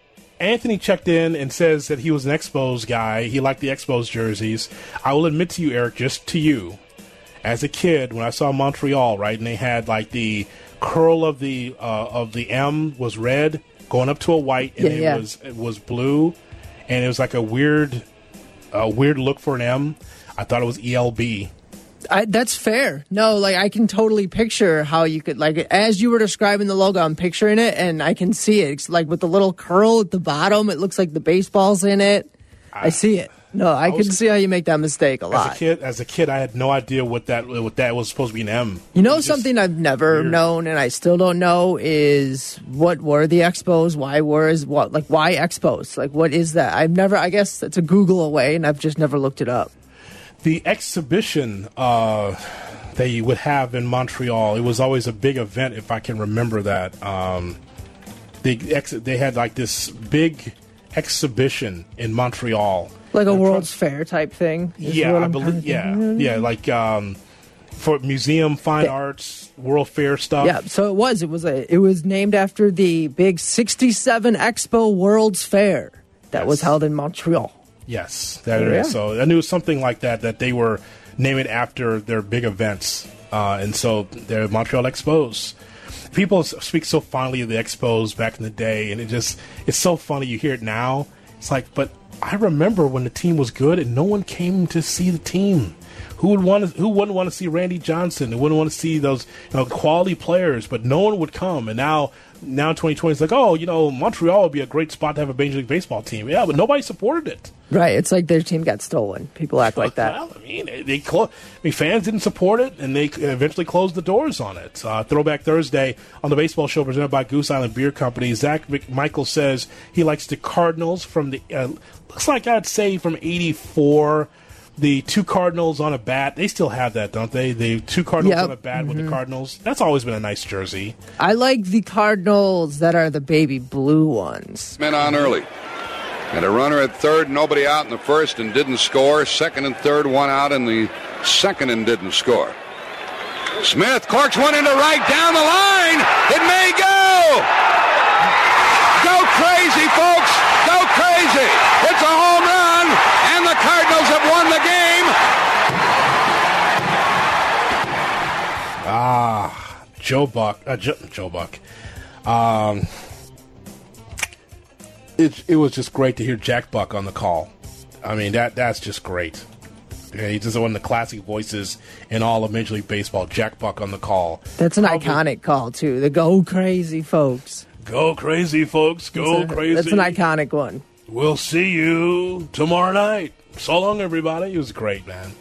Anthony 0.40 0.79
checked 0.79 1.09
in 1.09 1.35
and 1.35 1.52
says 1.52 1.88
that 1.88 2.00
he 2.00 2.11
was 2.11 2.26
an 2.26 2.33
Expos 2.33 2.87
guy. 2.87 3.24
He 3.24 3.40
liked 3.40 3.61
the 3.61 3.68
Expos 3.68 4.11
jerseys. 4.11 4.68
I 5.05 5.12
will 5.12 5.26
admit 5.26 5.50
to 5.50 5.62
you, 5.62 5.72
Eric, 5.72 5.96
just 5.96 6.26
to 6.29 6.38
you, 6.38 6.79
as 7.44 7.62
a 7.62 7.68
kid, 7.68 8.12
when 8.12 8.24
I 8.24 8.31
saw 8.31 8.52
Montreal, 8.52 9.18
right, 9.18 9.38
and 9.38 9.46
they 9.46 9.57
had 9.57 9.88
like 9.88 10.11
the 10.11 10.46
curl 10.87 11.25
of 11.25 11.38
the 11.38 11.75
uh, 11.79 12.07
of 12.07 12.33
the 12.33 12.51
M 12.51 12.96
was 12.99 13.18
red, 13.18 13.62
going 13.88 14.09
up 14.09 14.18
to 14.20 14.33
a 14.33 14.38
white, 14.38 14.75
and 14.77 14.87
Yeah, 14.87 14.92
it 14.92 15.01
yeah. 15.01 15.16
was 15.16 15.38
it 15.44 15.57
was 15.57 15.79
blue, 15.79 16.35
and 16.88 17.05
it 17.05 17.09
was 17.09 17.18
like 17.18 17.35
a 17.35 17.42
weird 17.42 18.03
a 18.72 18.88
weird 18.88 19.18
look 19.18 19.38
for 19.40 19.55
an 19.55 19.62
M. 19.62 19.96
I 20.38 20.44
thought 20.44 20.62
it 20.62 20.66
was 20.66 20.79
ELB. 20.83 21.51
I, 22.09 22.25
that's 22.27 22.55
fair. 22.55 23.05
No, 23.11 23.37
like 23.38 23.57
I 23.57 23.68
can 23.68 23.87
totally 23.88 24.29
picture 24.29 24.85
how 24.85 25.05
you 25.05 25.20
could 25.22 25.38
like 25.38 25.59
as 25.70 26.01
you 26.01 26.11
were 26.11 26.18
describing 26.18 26.68
the 26.68 26.75
logo. 26.75 27.01
I'm 27.01 27.16
picturing 27.16 27.59
it, 27.59 27.75
and 27.77 28.03
I 28.03 28.14
can 28.14 28.33
see 28.33 28.61
it. 28.61 28.70
It's 28.70 28.88
like 28.88 29.09
with 29.09 29.20
the 29.20 29.29
little 29.29 29.53
curl 29.53 30.01
at 30.01 30.11
the 30.11 30.20
bottom. 30.20 30.70
It 30.70 30.79
looks 30.79 30.99
like 30.99 31.12
the 31.12 31.20
baseball's 31.20 31.83
in 31.85 32.01
it. 32.01 32.33
I, 32.72 32.90
see 32.90 33.18
it. 33.18 33.31
No, 33.53 33.73
I, 33.73 33.91
can 33.91 34.05
see 34.05 34.27
how 34.27 34.35
you 34.35 34.49
make 34.49 34.67
that 34.67 34.79
mistake 34.81 35.23
a 35.23 35.29
lot. 35.29 35.51
As 35.51 35.57
a 35.57 35.59
kid, 35.59 35.79
as 35.81 36.01
a 36.01 36.05
kid, 36.05 36.29
I 36.29 36.39
had 36.39 36.55
no 36.55 36.71
idea 36.71 37.05
what 37.05 37.27
that 37.27 37.47
what 37.47 37.77
that 37.77 37.97
was 37.97 38.09
supposed 38.09 38.31
to 38.31 38.35
be 38.35 38.43
an 38.43 38.49
M. 38.49 38.81
You 38.93 39.03
know 39.03 39.21
something 39.21 39.57
I've 39.57 39.79
never 39.79 40.23
known 40.23 40.67
and 40.67 40.79
I 40.79 40.89
still 40.89 41.17
don't 41.17 41.39
know 41.39 41.79
is 41.81 42.57
what 42.67 43.01
were 43.01 43.27
the 43.27 43.41
expos? 43.41 43.97
Why 43.97 44.21
were 44.21 44.49
is 44.49 44.67
what 44.67 44.93
like 44.93 45.07
why 45.07 45.37
expos? 45.37 45.97
Like 45.97 46.11
what 46.11 46.35
is 46.35 46.53
that? 46.53 46.75
I've 46.75 46.91
never 46.91 47.17
I 47.17 47.31
guess 47.31 47.63
it's 47.63 47.79
a 47.79 47.83
Google 47.83 48.23
away 48.23 48.57
and 48.57 48.67
I've 48.67 48.79
just 48.79 48.99
never 48.99 49.19
looked 49.19 49.41
it 49.41 49.49
up. 49.49 49.73
The 50.43 50.63
exhibition 50.67 51.69
uh, 51.77 52.37
that 52.95 53.09
you 53.09 53.25
would 53.25 53.39
have 53.39 53.75
in 53.75 53.87
Montreal, 53.87 54.57
it 54.57 54.61
was 54.61 54.81
always 54.81 55.07
a 55.07 55.13
big 55.13 55.39
event, 55.39 55.75
if 55.75 55.91
I 55.91 56.01
can 56.01 56.19
remember 56.19 56.63
that. 56.63 57.03
Um, 57.03 57.57
the 58.43 58.75
ex- 58.75 58.91
they 58.93 59.17
had 59.17 59.35
like 59.35 59.55
this 59.55 59.91
big 59.91 60.53
exhibition 60.95 61.85
in 61.99 62.13
Montreal. 62.13 62.91
Like 63.16 63.26
a 63.26 63.35
World's 63.35 63.72
Fair 63.72 64.05
type 64.05 64.33
thing. 64.33 64.72
Yeah, 64.79 65.16
I 65.16 65.26
believe. 65.29 65.64
Yeah, 65.66 65.96
yeah, 65.96 66.37
like 66.37 66.68
um, 66.68 67.16
for 67.70 67.98
museum, 67.98 68.57
fine 68.57 68.87
arts, 68.87 69.50
World 69.57 69.88
Fair 69.88 70.16
stuff. 70.18 70.46
Yeah, 70.46 70.61
so 70.61 70.88
it 70.90 70.94
was. 70.94 71.22
It 71.22 71.31
was 71.31 71.44
a. 71.44 71.72
It 71.72 71.79
was 71.79 72.05
named 72.05 72.35
after 72.35 72.70
the 72.70 73.09
big 73.09 73.40
'67 73.40 74.35
Expo 74.35 74.94
World's 74.94 75.42
Fair 75.44 75.92
that 76.31 76.46
was 76.46 76.61
held 76.61 76.83
in 76.85 76.94
Montreal. 76.94 77.52
Yes, 77.87 78.38
that 78.44 78.62
it 78.62 78.70
Yeah. 78.72 78.81
is. 78.83 78.90
So 78.90 79.20
I 79.20 79.24
knew 79.24 79.40
something 79.42 79.81
like 79.81 80.00
that 80.00 80.20
that 80.20 80.38
they 80.38 80.52
were 80.52 80.81
naming 81.18 81.46
after 81.46 81.98
their 82.00 82.20
big 82.20 82.44
events, 82.44 83.09
uh, 83.33 83.59
and 83.62 83.74
so 83.74 84.09
they're 84.12 84.46
Montreal 84.48 84.85
Expos. 84.85 85.55
People 86.12 86.42
speak 86.42 86.85
so 86.85 87.00
fondly 87.00 87.40
of 87.42 87.48
the 87.48 87.55
Expos 87.57 88.14
back 88.16 88.37
in 88.38 88.42
the 88.42 88.50
day, 88.50 88.92
and 88.92 89.00
it 89.00 89.07
just 89.07 89.38
it's 89.66 89.79
so 89.79 89.96
funny. 89.96 90.26
You 90.26 90.38
hear 90.38 90.52
it 90.55 90.62
now. 90.62 91.07
It's 91.38 91.50
like, 91.50 91.72
but 91.74 91.90
I 92.22 92.37
remember 92.37 92.87
when 92.87 93.05
the 93.05 93.11
team 93.11 93.37
was 93.37 93.50
good, 93.50 93.79
and 93.79 93.94
no 93.94 94.05
one 94.05 94.22
came 94.22 94.66
to 94.68 94.83
see 94.83 95.11
the 95.11 95.18
team. 95.18 95.74
Who 96.18 96.29
would 96.29 96.42
want 96.42 96.70
to? 96.70 96.79
Who 96.79 96.88
wouldn't 96.88 97.14
want 97.14 97.26
to 97.26 97.35
see 97.35 97.46
Randy 97.46 97.79
Johnson? 97.79 98.33
Who 98.33 98.38
wouldn't 98.38 98.57
want 98.57 98.70
to 98.70 98.76
see 98.76 98.98
those 98.98 99.26
you 99.50 99.59
know, 99.59 99.66
quality 99.66 100.14
players? 100.14 100.66
But 100.66 100.85
no 100.85 101.00
one 101.00 101.18
would 101.18 101.33
come, 101.33 101.68
and 101.68 101.76
now 101.76 102.12
now 102.42 102.70
2020, 102.70 103.12
is 103.12 103.20
like, 103.20 103.33
oh, 103.33 103.55
you 103.55 103.66
know, 103.66 103.90
Montreal 103.90 104.44
would 104.44 104.52
be 104.52 104.61
a 104.61 104.66
great 104.66 104.92
spot 104.92 105.14
to 105.14 105.20
have 105.20 105.31
a 105.31 105.35
Major 105.35 105.59
League 105.59 105.66
Baseball 105.66 106.02
team. 106.02 106.29
Yeah, 106.29 106.46
but 106.46 106.57
nobody 106.57 106.83
supported 106.83 107.29
it. 107.29 107.50
Right. 107.70 107.96
It's 107.96 108.12
like 108.12 108.29
their 108.29 108.42
team 108.42 108.62
got 108.62 108.81
stolen. 108.81 109.29
People 109.35 109.61
act 109.61 109.76
like 109.76 109.96
that. 109.96 110.12
Well, 110.12 110.33
I 110.37 110.38
mean, 110.38 110.66
they, 110.66 110.83
they 110.83 110.98
clo- 111.00 111.24
I 111.24 111.31
mean, 111.64 111.72
fans 111.72 112.05
didn't 112.05 112.20
support 112.20 112.61
it, 112.61 112.79
and 112.79 112.94
they 112.94 113.07
eventually 113.07 113.64
closed 113.64 113.94
the 113.94 114.02
doors 114.02 114.40
on 114.40 114.57
it. 114.57 114.85
Uh, 114.85 115.02
Throwback 115.02 115.42
Thursday 115.42 115.96
on 116.22 116.31
the 116.31 116.37
baseball 116.37 116.68
show 116.68 116.85
presented 116.85 117.11
by 117.11 117.24
Goose 117.24 117.50
Island 117.50 117.74
Beer 117.74 117.90
Company. 117.90 118.33
Zach 118.35 118.68
Michael 118.88 119.24
says 119.24 119.66
he 119.92 120.05
likes 120.05 120.26
the 120.26 120.37
Cardinals 120.37 121.05
from 121.05 121.31
the 121.31 121.42
uh, 121.52 121.68
looks 122.09 122.29
like 122.29 122.47
I'd 122.47 122.66
say 122.66 122.99
from 122.99 123.16
'84. 123.21 124.29
The 124.79 125.01
two 125.03 125.25
Cardinals 125.25 125.81
on 125.81 125.95
a 125.95 125.99
bat. 125.99 126.37
They 126.37 126.49
still 126.49 126.69
have 126.69 126.92
that, 126.92 127.11
don't 127.11 127.33
they? 127.33 127.53
The 127.53 127.81
two 127.81 128.05
Cardinals 128.05 128.37
Yep. 128.37 128.44
on 128.44 128.50
a 128.50 128.57
bat 128.57 128.87
with 128.87 128.98
Mhm. 128.98 129.04
the 129.07 129.11
Cardinals. 129.11 129.59
That's 129.63 129.81
always 129.81 130.04
been 130.04 130.13
a 130.13 130.21
nice 130.21 130.42
jersey. 130.44 130.96
I 131.19 131.33
like 131.33 131.65
the 131.65 131.81
Cardinals 131.81 132.79
that 132.81 132.94
are 132.94 133.09
the 133.09 133.23
baby 133.23 133.59
blue 133.59 134.04
ones. 134.04 134.77
Men 134.79 134.94
on 134.94 135.15
early. 135.15 135.44
And 136.35 136.44
a 136.44 136.50
runner 136.50 136.79
at 136.79 136.94
third, 136.94 137.31
nobody 137.31 137.67
out 137.67 137.87
in 137.87 137.90
the 137.90 137.96
first 137.96 138.38
and 138.38 138.52
didn't 138.52 138.77
score. 138.79 139.25
Second 139.25 139.65
and 139.65 139.75
third, 139.79 140.07
one 140.07 140.29
out 140.29 140.52
in 140.52 140.67
the 140.67 140.90
second 141.25 141.71
and 141.71 141.87
didn't 141.87 142.13
score. 142.13 142.50
Smith 143.63 144.07
corks 144.09 144.37
one 144.37 144.54
into 144.54 144.71
right 144.71 145.09
down 145.09 145.33
the 145.33 145.40
line. 145.40 146.00
It 146.37 146.46
may 146.46 146.73
go. 146.77 146.83
Go 147.40 147.86
Joe 160.07 160.29
Buck, 160.29 160.61
uh, 160.69 160.77
Joe, 160.77 160.94
Joe 161.11 161.29
Buck. 161.29 161.59
Um, 162.25 162.87
it 165.19 165.42
it 165.48 165.57
was 165.57 165.73
just 165.73 165.92
great 165.92 166.17
to 166.19 166.25
hear 166.25 166.37
Jack 166.37 166.71
Buck 166.71 166.94
on 166.94 167.07
the 167.07 167.11
call. 167.11 167.50
I 168.04 168.15
mean 168.15 168.31
that 168.33 168.54
that's 168.54 168.79
just 168.79 169.02
great. 169.02 169.44
He's 170.15 170.44
just 170.44 170.57
one 170.57 170.77
of 170.77 170.81
the 170.81 170.87
classic 170.87 171.25
voices 171.25 171.79
in 172.09 172.23
all 172.23 172.44
of 172.44 172.52
Major 172.52 172.75
League 172.75 172.87
Baseball. 172.87 173.27
Jack 173.27 173.59
Buck 173.59 173.81
on 173.81 173.90
the 173.90 173.98
call. 173.98 174.40
That's 174.59 174.79
an 174.79 174.85
iconic 174.85 175.42
call 175.42 175.73
too. 175.73 175.98
The 175.98 176.09
go 176.09 176.44
crazy 176.44 177.02
folks. 177.02 177.67
Go 177.85 178.15
crazy, 178.15 178.65
folks. 178.65 179.11
Go 179.11 179.40
That's 179.40 179.50
a- 179.50 179.54
crazy. 179.57 179.75
That's 179.75 179.92
an 179.92 179.98
iconic 179.98 180.52
one. 180.52 180.83
We'll 181.09 181.37
see 181.37 181.71
you 181.73 182.48
tomorrow 182.52 182.92
night. 182.92 183.33
So 183.59 183.81
long, 183.81 184.00
everybody. 184.00 184.54
It 184.54 184.59
was 184.59 184.71
great, 184.71 185.04
man. 185.04 185.33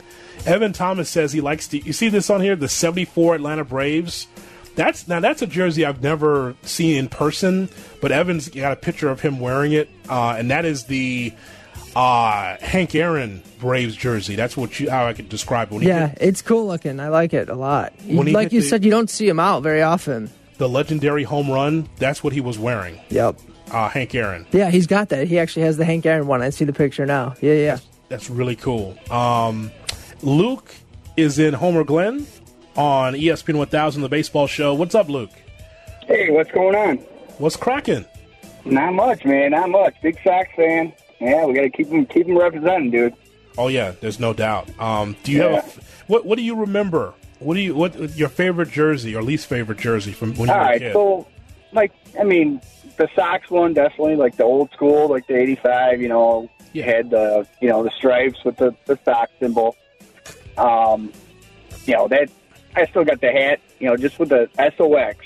Evan 0.47 0.73
Thomas 0.73 1.07
says 1.09 1.33
he 1.33 1.41
likes 1.41 1.67
to. 1.69 1.77
You 1.79 1.93
see 1.93 2.09
this 2.09 2.31
on 2.31 2.41
here? 2.41 2.55
The 2.55 2.67
74 2.67 3.35
Atlanta 3.35 3.63
Braves. 3.63 4.27
That's 4.75 5.07
now 5.07 5.19
that's 5.19 5.41
a 5.41 5.47
jersey 5.47 5.85
I've 5.85 6.03
never 6.03 6.55
seen 6.63 6.97
in 6.97 7.07
person, 7.09 7.69
but 8.01 8.11
Evan's 8.11 8.49
got 8.49 8.73
a 8.73 8.75
picture 8.75 9.09
of 9.09 9.21
him 9.21 9.39
wearing 9.39 9.71
it, 9.71 9.89
uh, 10.09 10.35
and 10.37 10.51
that 10.51 10.65
is 10.65 10.83
the 10.85 11.33
uh, 11.95 12.57
Hank 12.59 12.93
Aaron 12.95 13.41
Braves 13.59 13.95
jersey. 13.95 14.35
That's 14.35 14.57
what 14.57 14.79
you 14.79 14.89
how 14.89 15.05
I 15.07 15.13
could 15.13 15.29
describe 15.29 15.71
it. 15.71 15.75
When 15.75 15.83
Yeah, 15.83 16.07
hit 16.09 16.17
it's 16.21 16.41
cool 16.41 16.67
looking. 16.67 16.99
I 16.99 17.07
like 17.07 17.33
it 17.33 17.49
a 17.49 17.55
lot. 17.55 17.93
Like 18.07 18.51
you 18.51 18.61
the- 18.61 18.67
said, 18.67 18.83
you 18.83 18.91
don't 18.91 19.09
see 19.09 19.27
him 19.27 19.39
out 19.39 19.63
very 19.63 19.81
often. 19.81 20.29
the 20.57 20.67
legendary 20.69 21.23
home 21.23 21.49
run. 21.49 21.87
That's 21.97 22.23
what 22.23 22.33
he 22.33 22.41
was 22.41 22.57
wearing. 22.59 22.99
Yep. 23.09 23.39
Uh, 23.71 23.89
Hank 23.89 24.13
Aaron. 24.13 24.45
Yeah, 24.51 24.69
he's 24.69 24.87
got 24.87 25.09
that. 25.09 25.27
He 25.27 25.39
actually 25.39 25.63
has 25.63 25.77
the 25.77 25.85
Hank 25.85 26.05
Aaron 26.05 26.27
one. 26.27 26.41
I 26.41 26.49
see 26.51 26.65
the 26.65 26.73
picture 26.73 27.05
now. 27.05 27.33
Yeah, 27.41 27.53
yeah. 27.53 27.77
That's 28.09 28.29
really 28.29 28.55
cool. 28.55 28.95
Um, 29.11 29.71
Luke 30.21 30.73
is 31.17 31.39
in 31.39 31.53
Homer 31.53 31.83
Glen 31.83 32.27
on 32.75 33.13
ESPN 33.13 33.55
1000, 33.55 34.01
the 34.01 34.09
baseball 34.09 34.47
show. 34.47 34.73
What's 34.73 34.95
up, 34.95 35.09
Luke? 35.09 35.29
Hey, 36.07 36.29
what's 36.29 36.51
going 36.51 36.75
on? 36.75 36.97
What's 37.37 37.55
cracking? 37.55 38.05
Not 38.63 38.93
much, 38.93 39.25
man. 39.25 39.51
Not 39.51 39.69
much. 39.69 39.95
Big 40.01 40.17
Sox 40.23 40.49
fan. 40.55 40.93
Yeah, 41.19 41.45
we 41.45 41.53
got 41.53 41.61
to 41.61 41.69
keep 41.69 41.89
them 41.89 42.05
keep 42.05 42.27
them 42.27 42.37
representing, 42.37 42.91
dude. 42.91 43.13
Oh 43.57 43.67
yeah, 43.69 43.93
there's 44.01 44.19
no 44.19 44.33
doubt. 44.33 44.67
Um, 44.79 45.15
do 45.23 45.31
you 45.31 45.43
Yeah. 45.43 45.55
have 45.61 45.77
a, 45.77 45.81
what? 46.11 46.25
What 46.25 46.37
do 46.37 46.43
you 46.43 46.55
remember? 46.55 47.13
What 47.39 47.55
do 47.55 47.61
you 47.61 47.75
what 47.75 48.15
your 48.17 48.29
favorite 48.29 48.69
jersey 48.71 49.15
or 49.15 49.21
least 49.23 49.47
favorite 49.47 49.77
jersey 49.77 50.11
from 50.11 50.33
when 50.35 50.49
you 50.49 50.53
All 50.55 50.61
were 50.61 50.71
a 50.71 50.79
kid? 50.79 50.93
so 50.93 51.27
like, 51.71 51.91
I 52.19 52.23
mean, 52.23 52.59
the 52.97 53.07
Sox 53.15 53.49
one 53.49 53.73
definitely 53.73 54.15
like 54.15 54.35
the 54.35 54.43
old 54.43 54.71
school, 54.71 55.09
like 55.09 55.27
the 55.27 55.35
'85. 55.35 56.01
You 56.01 56.09
know, 56.09 56.49
you 56.73 56.83
had 56.83 57.09
the 57.11 57.47
you 57.61 57.69
know 57.69 57.83
the 57.83 57.91
stripes 57.91 58.43
with 58.43 58.57
the 58.57 58.75
the 58.85 58.97
Sox 59.05 59.31
symbol. 59.39 59.75
Um, 60.57 61.11
you 61.85 61.93
know 61.93 62.07
that 62.09 62.29
I 62.75 62.85
still 62.85 63.03
got 63.05 63.21
the 63.21 63.31
hat. 63.31 63.59
You 63.79 63.87
know, 63.87 63.97
just 63.97 64.19
with 64.19 64.29
the 64.29 64.49
SOX. 64.57 65.25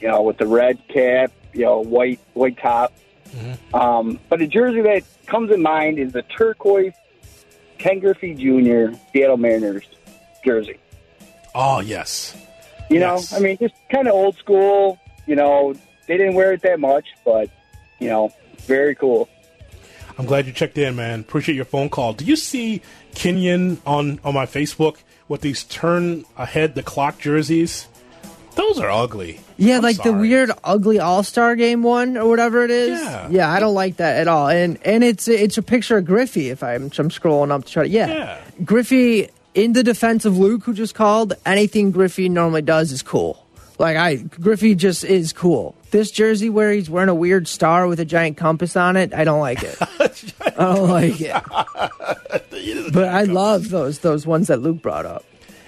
You 0.00 0.08
know, 0.08 0.22
with 0.22 0.38
the 0.38 0.46
red 0.46 0.86
cap. 0.88 1.32
You 1.52 1.62
know, 1.64 1.80
white 1.80 2.20
white 2.34 2.58
top. 2.58 2.92
Um, 3.72 4.18
but 4.28 4.38
the 4.40 4.46
jersey 4.46 4.82
that 4.82 5.04
comes 5.26 5.50
in 5.50 5.62
mind 5.62 5.98
is 5.98 6.12
the 6.12 6.22
turquoise 6.22 6.92
Ken 7.78 7.98
Griffey 7.98 8.34
Jr. 8.34 8.94
Seattle 9.12 9.38
Mariners 9.38 9.84
jersey. 10.44 10.78
oh 11.54 11.80
yes, 11.80 12.36
You 12.90 13.00
know, 13.00 13.22
I 13.32 13.38
mean, 13.40 13.56
just 13.58 13.74
kind 13.90 14.06
of 14.06 14.12
old 14.14 14.36
school. 14.36 14.98
You 15.26 15.36
know, 15.36 15.72
they 16.06 16.16
didn't 16.18 16.34
wear 16.34 16.52
it 16.52 16.60
that 16.62 16.78
much, 16.80 17.06
but 17.24 17.48
you 18.00 18.08
know, 18.08 18.32
very 18.58 18.94
cool. 18.94 19.28
I'm 20.18 20.26
glad 20.26 20.46
you 20.46 20.52
checked 20.52 20.76
in, 20.76 20.94
man. 20.96 21.20
Appreciate 21.20 21.54
your 21.54 21.64
phone 21.64 21.88
call. 21.88 22.12
Do 22.12 22.24
you 22.26 22.36
see 22.36 22.82
Kenyon 23.14 23.80
on 23.86 24.20
on 24.24 24.34
my 24.34 24.44
Facebook 24.44 24.96
with 25.28 25.40
these 25.40 25.64
turn 25.64 26.24
ahead 26.36 26.74
the 26.74 26.82
clock 26.82 27.18
jerseys? 27.18 27.88
Those 28.54 28.78
are 28.78 28.90
ugly. 28.90 29.40
Yeah, 29.56 29.76
I'm 29.78 29.82
like 29.82 30.02
the 30.02 30.12
weird, 30.12 30.50
ugly 30.62 30.98
All 30.98 31.22
Star 31.22 31.56
Game 31.56 31.82
one 31.82 32.16
or 32.16 32.28
whatever 32.28 32.64
it 32.64 32.70
is. 32.70 33.00
Yeah. 33.00 33.28
yeah, 33.30 33.50
I 33.50 33.60
don't 33.60 33.74
like 33.74 33.96
that 33.96 34.18
at 34.18 34.28
all. 34.28 34.48
And 34.48 34.78
and 34.84 35.02
it's 35.02 35.26
it's 35.26 35.56
a 35.56 35.62
picture 35.62 35.96
of 35.96 36.04
Griffey. 36.04 36.50
If 36.50 36.62
I'm, 36.62 36.84
I'm 36.84 36.90
scrolling 36.90 37.50
up 37.50 37.64
to 37.64 37.72
try 37.72 37.82
to 37.84 37.88
yeah. 37.88 38.08
Yeah. 38.08 38.40
Griffey 38.64 39.30
in 39.54 39.72
the 39.72 39.82
defense 39.82 40.24
of 40.24 40.38
Luke, 40.38 40.64
who 40.64 40.74
just 40.74 40.94
called. 40.94 41.34
Anything 41.46 41.92
Griffey 41.92 42.28
normally 42.28 42.62
does 42.62 42.92
is 42.92 43.02
cool. 43.02 43.46
Like 43.78 43.96
I, 43.96 44.16
Griffey 44.16 44.74
just 44.74 45.02
is 45.02 45.32
cool. 45.32 45.74
This 45.90 46.10
jersey 46.10 46.50
where 46.50 46.72
he's 46.72 46.88
wearing 46.88 47.08
a 47.08 47.14
weird 47.14 47.48
star 47.48 47.86
with 47.86 48.00
a 48.00 48.04
giant 48.04 48.36
compass 48.36 48.76
on 48.76 48.96
it, 48.96 49.12
I 49.14 49.24
don't 49.24 49.40
like 49.40 49.62
it. 49.62 49.76
I 50.40 50.50
don't 50.50 50.88
like 50.88 51.20
it. 51.20 52.41
but 52.92 53.08
I 53.08 53.24
love 53.24 53.68
those 53.70 54.00
those 54.00 54.26
ones 54.26 54.48
that 54.48 54.60
Luke 54.60 54.82
brought 54.82 55.06
up. 55.06 55.24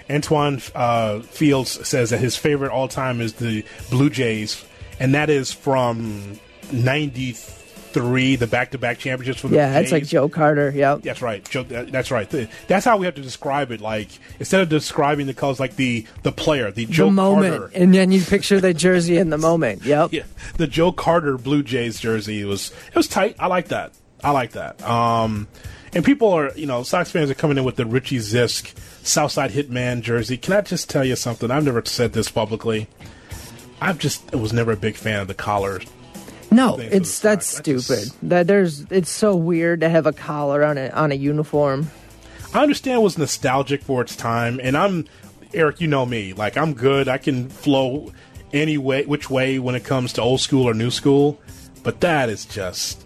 Antoine 0.09 0.61
uh, 0.75 1.19
Fields 1.21 1.87
says 1.87 2.11
that 2.11 2.19
his 2.19 2.35
favorite 2.35 2.71
all 2.71 2.87
time 2.87 3.21
is 3.21 3.33
the 3.33 3.65
Blue 3.89 4.09
Jays, 4.09 4.63
and 4.99 5.15
that 5.15 5.29
is 5.31 5.51
from 5.51 6.39
'93, 6.71 8.35
the 8.35 8.45
back-to-back 8.45 8.99
championships 8.99 9.41
for 9.41 9.47
the 9.47 9.55
Yeah, 9.55 9.79
it's 9.79 9.91
like 9.91 10.03
Jays. 10.03 10.11
Joe 10.11 10.29
Carter. 10.29 10.69
Yep. 10.69 11.01
That's 11.01 11.21
right. 11.23 11.43
Joe, 11.49 11.63
that, 11.63 11.91
that's 11.91 12.11
right. 12.11 12.29
That's 12.67 12.85
how 12.85 12.97
we 12.97 13.05
have 13.05 13.15
to 13.15 13.21
describe 13.21 13.71
it. 13.71 13.81
Like 13.81 14.09
instead 14.39 14.61
of 14.61 14.69
describing 14.69 15.25
the 15.25 15.33
colors, 15.33 15.59
like 15.59 15.75
the 15.75 16.05
the 16.23 16.31
player, 16.31 16.69
the 16.71 16.85
Joe 16.85 17.05
the 17.05 17.11
moment, 17.11 17.57
Carter, 17.57 17.71
and 17.75 17.93
then 17.93 18.11
you 18.11 18.21
picture 18.21 18.59
the 18.59 18.73
jersey 18.75 19.17
in 19.17 19.29
the 19.31 19.37
moment. 19.37 19.83
Yep. 19.85 20.13
yeah, 20.13 20.23
the 20.57 20.67
Joe 20.67 20.91
Carter 20.91 21.37
Blue 21.37 21.63
Jays 21.63 21.99
jersey 21.99 22.43
was 22.43 22.71
it 22.89 22.95
was 22.95 23.07
tight. 23.07 23.35
I 23.39 23.47
like 23.47 23.69
that. 23.69 23.93
I 24.23 24.31
like 24.31 24.51
that. 24.51 24.81
Um, 24.83 25.47
and 25.95 26.03
people 26.05 26.31
are 26.31 26.51
you 26.55 26.67
know 26.67 26.83
Sox 26.83 27.09
fans 27.09 27.31
are 27.31 27.35
coming 27.35 27.57
in 27.57 27.63
with 27.63 27.77
the 27.77 27.85
Richie 27.85 28.17
Zisk 28.17 28.77
Southside 29.03 29.51
Hitman 29.51 30.01
jersey. 30.01 30.37
Can 30.37 30.53
I 30.53 30.61
just 30.61 30.89
tell 30.89 31.05
you 31.05 31.15
something? 31.15 31.49
I've 31.49 31.63
never 31.63 31.83
said 31.85 32.13
this 32.13 32.29
publicly. 32.29 32.87
I've 33.81 33.97
just 33.97 34.33
was 34.35 34.53
never 34.53 34.73
a 34.73 34.77
big 34.77 34.95
fan 34.95 35.21
of 35.21 35.27
the 35.27 35.33
collar. 35.33 35.79
No, 36.51 36.77
it's 36.77 37.19
that's 37.19 37.47
stupid. 37.47 38.09
That 38.21 38.47
there's 38.47 38.85
it's 38.91 39.09
so 39.09 39.35
weird 39.35 39.81
to 39.81 39.89
have 39.89 40.05
a 40.05 40.13
collar 40.13 40.63
on 40.63 40.77
a 40.77 40.89
on 40.89 41.11
a 41.11 41.15
uniform. 41.15 41.89
I 42.53 42.61
understand 42.61 42.99
it 42.99 43.03
was 43.03 43.17
nostalgic 43.17 43.81
for 43.81 44.01
its 44.01 44.15
time, 44.15 44.59
and 44.61 44.77
I'm 44.77 45.07
Eric. 45.53 45.81
You 45.81 45.87
know 45.87 46.05
me. 46.05 46.33
Like 46.33 46.57
I'm 46.57 46.73
good. 46.73 47.07
I 47.07 47.17
can 47.17 47.49
flow 47.49 48.11
any 48.53 48.77
way, 48.77 49.05
which 49.05 49.29
way 49.29 49.59
when 49.59 49.75
it 49.75 49.83
comes 49.83 50.13
to 50.13 50.21
old 50.21 50.39
school 50.39 50.69
or 50.69 50.73
new 50.73 50.91
school. 50.91 51.39
But 51.83 52.01
that 52.01 52.29
is 52.29 52.45
just. 52.45 53.04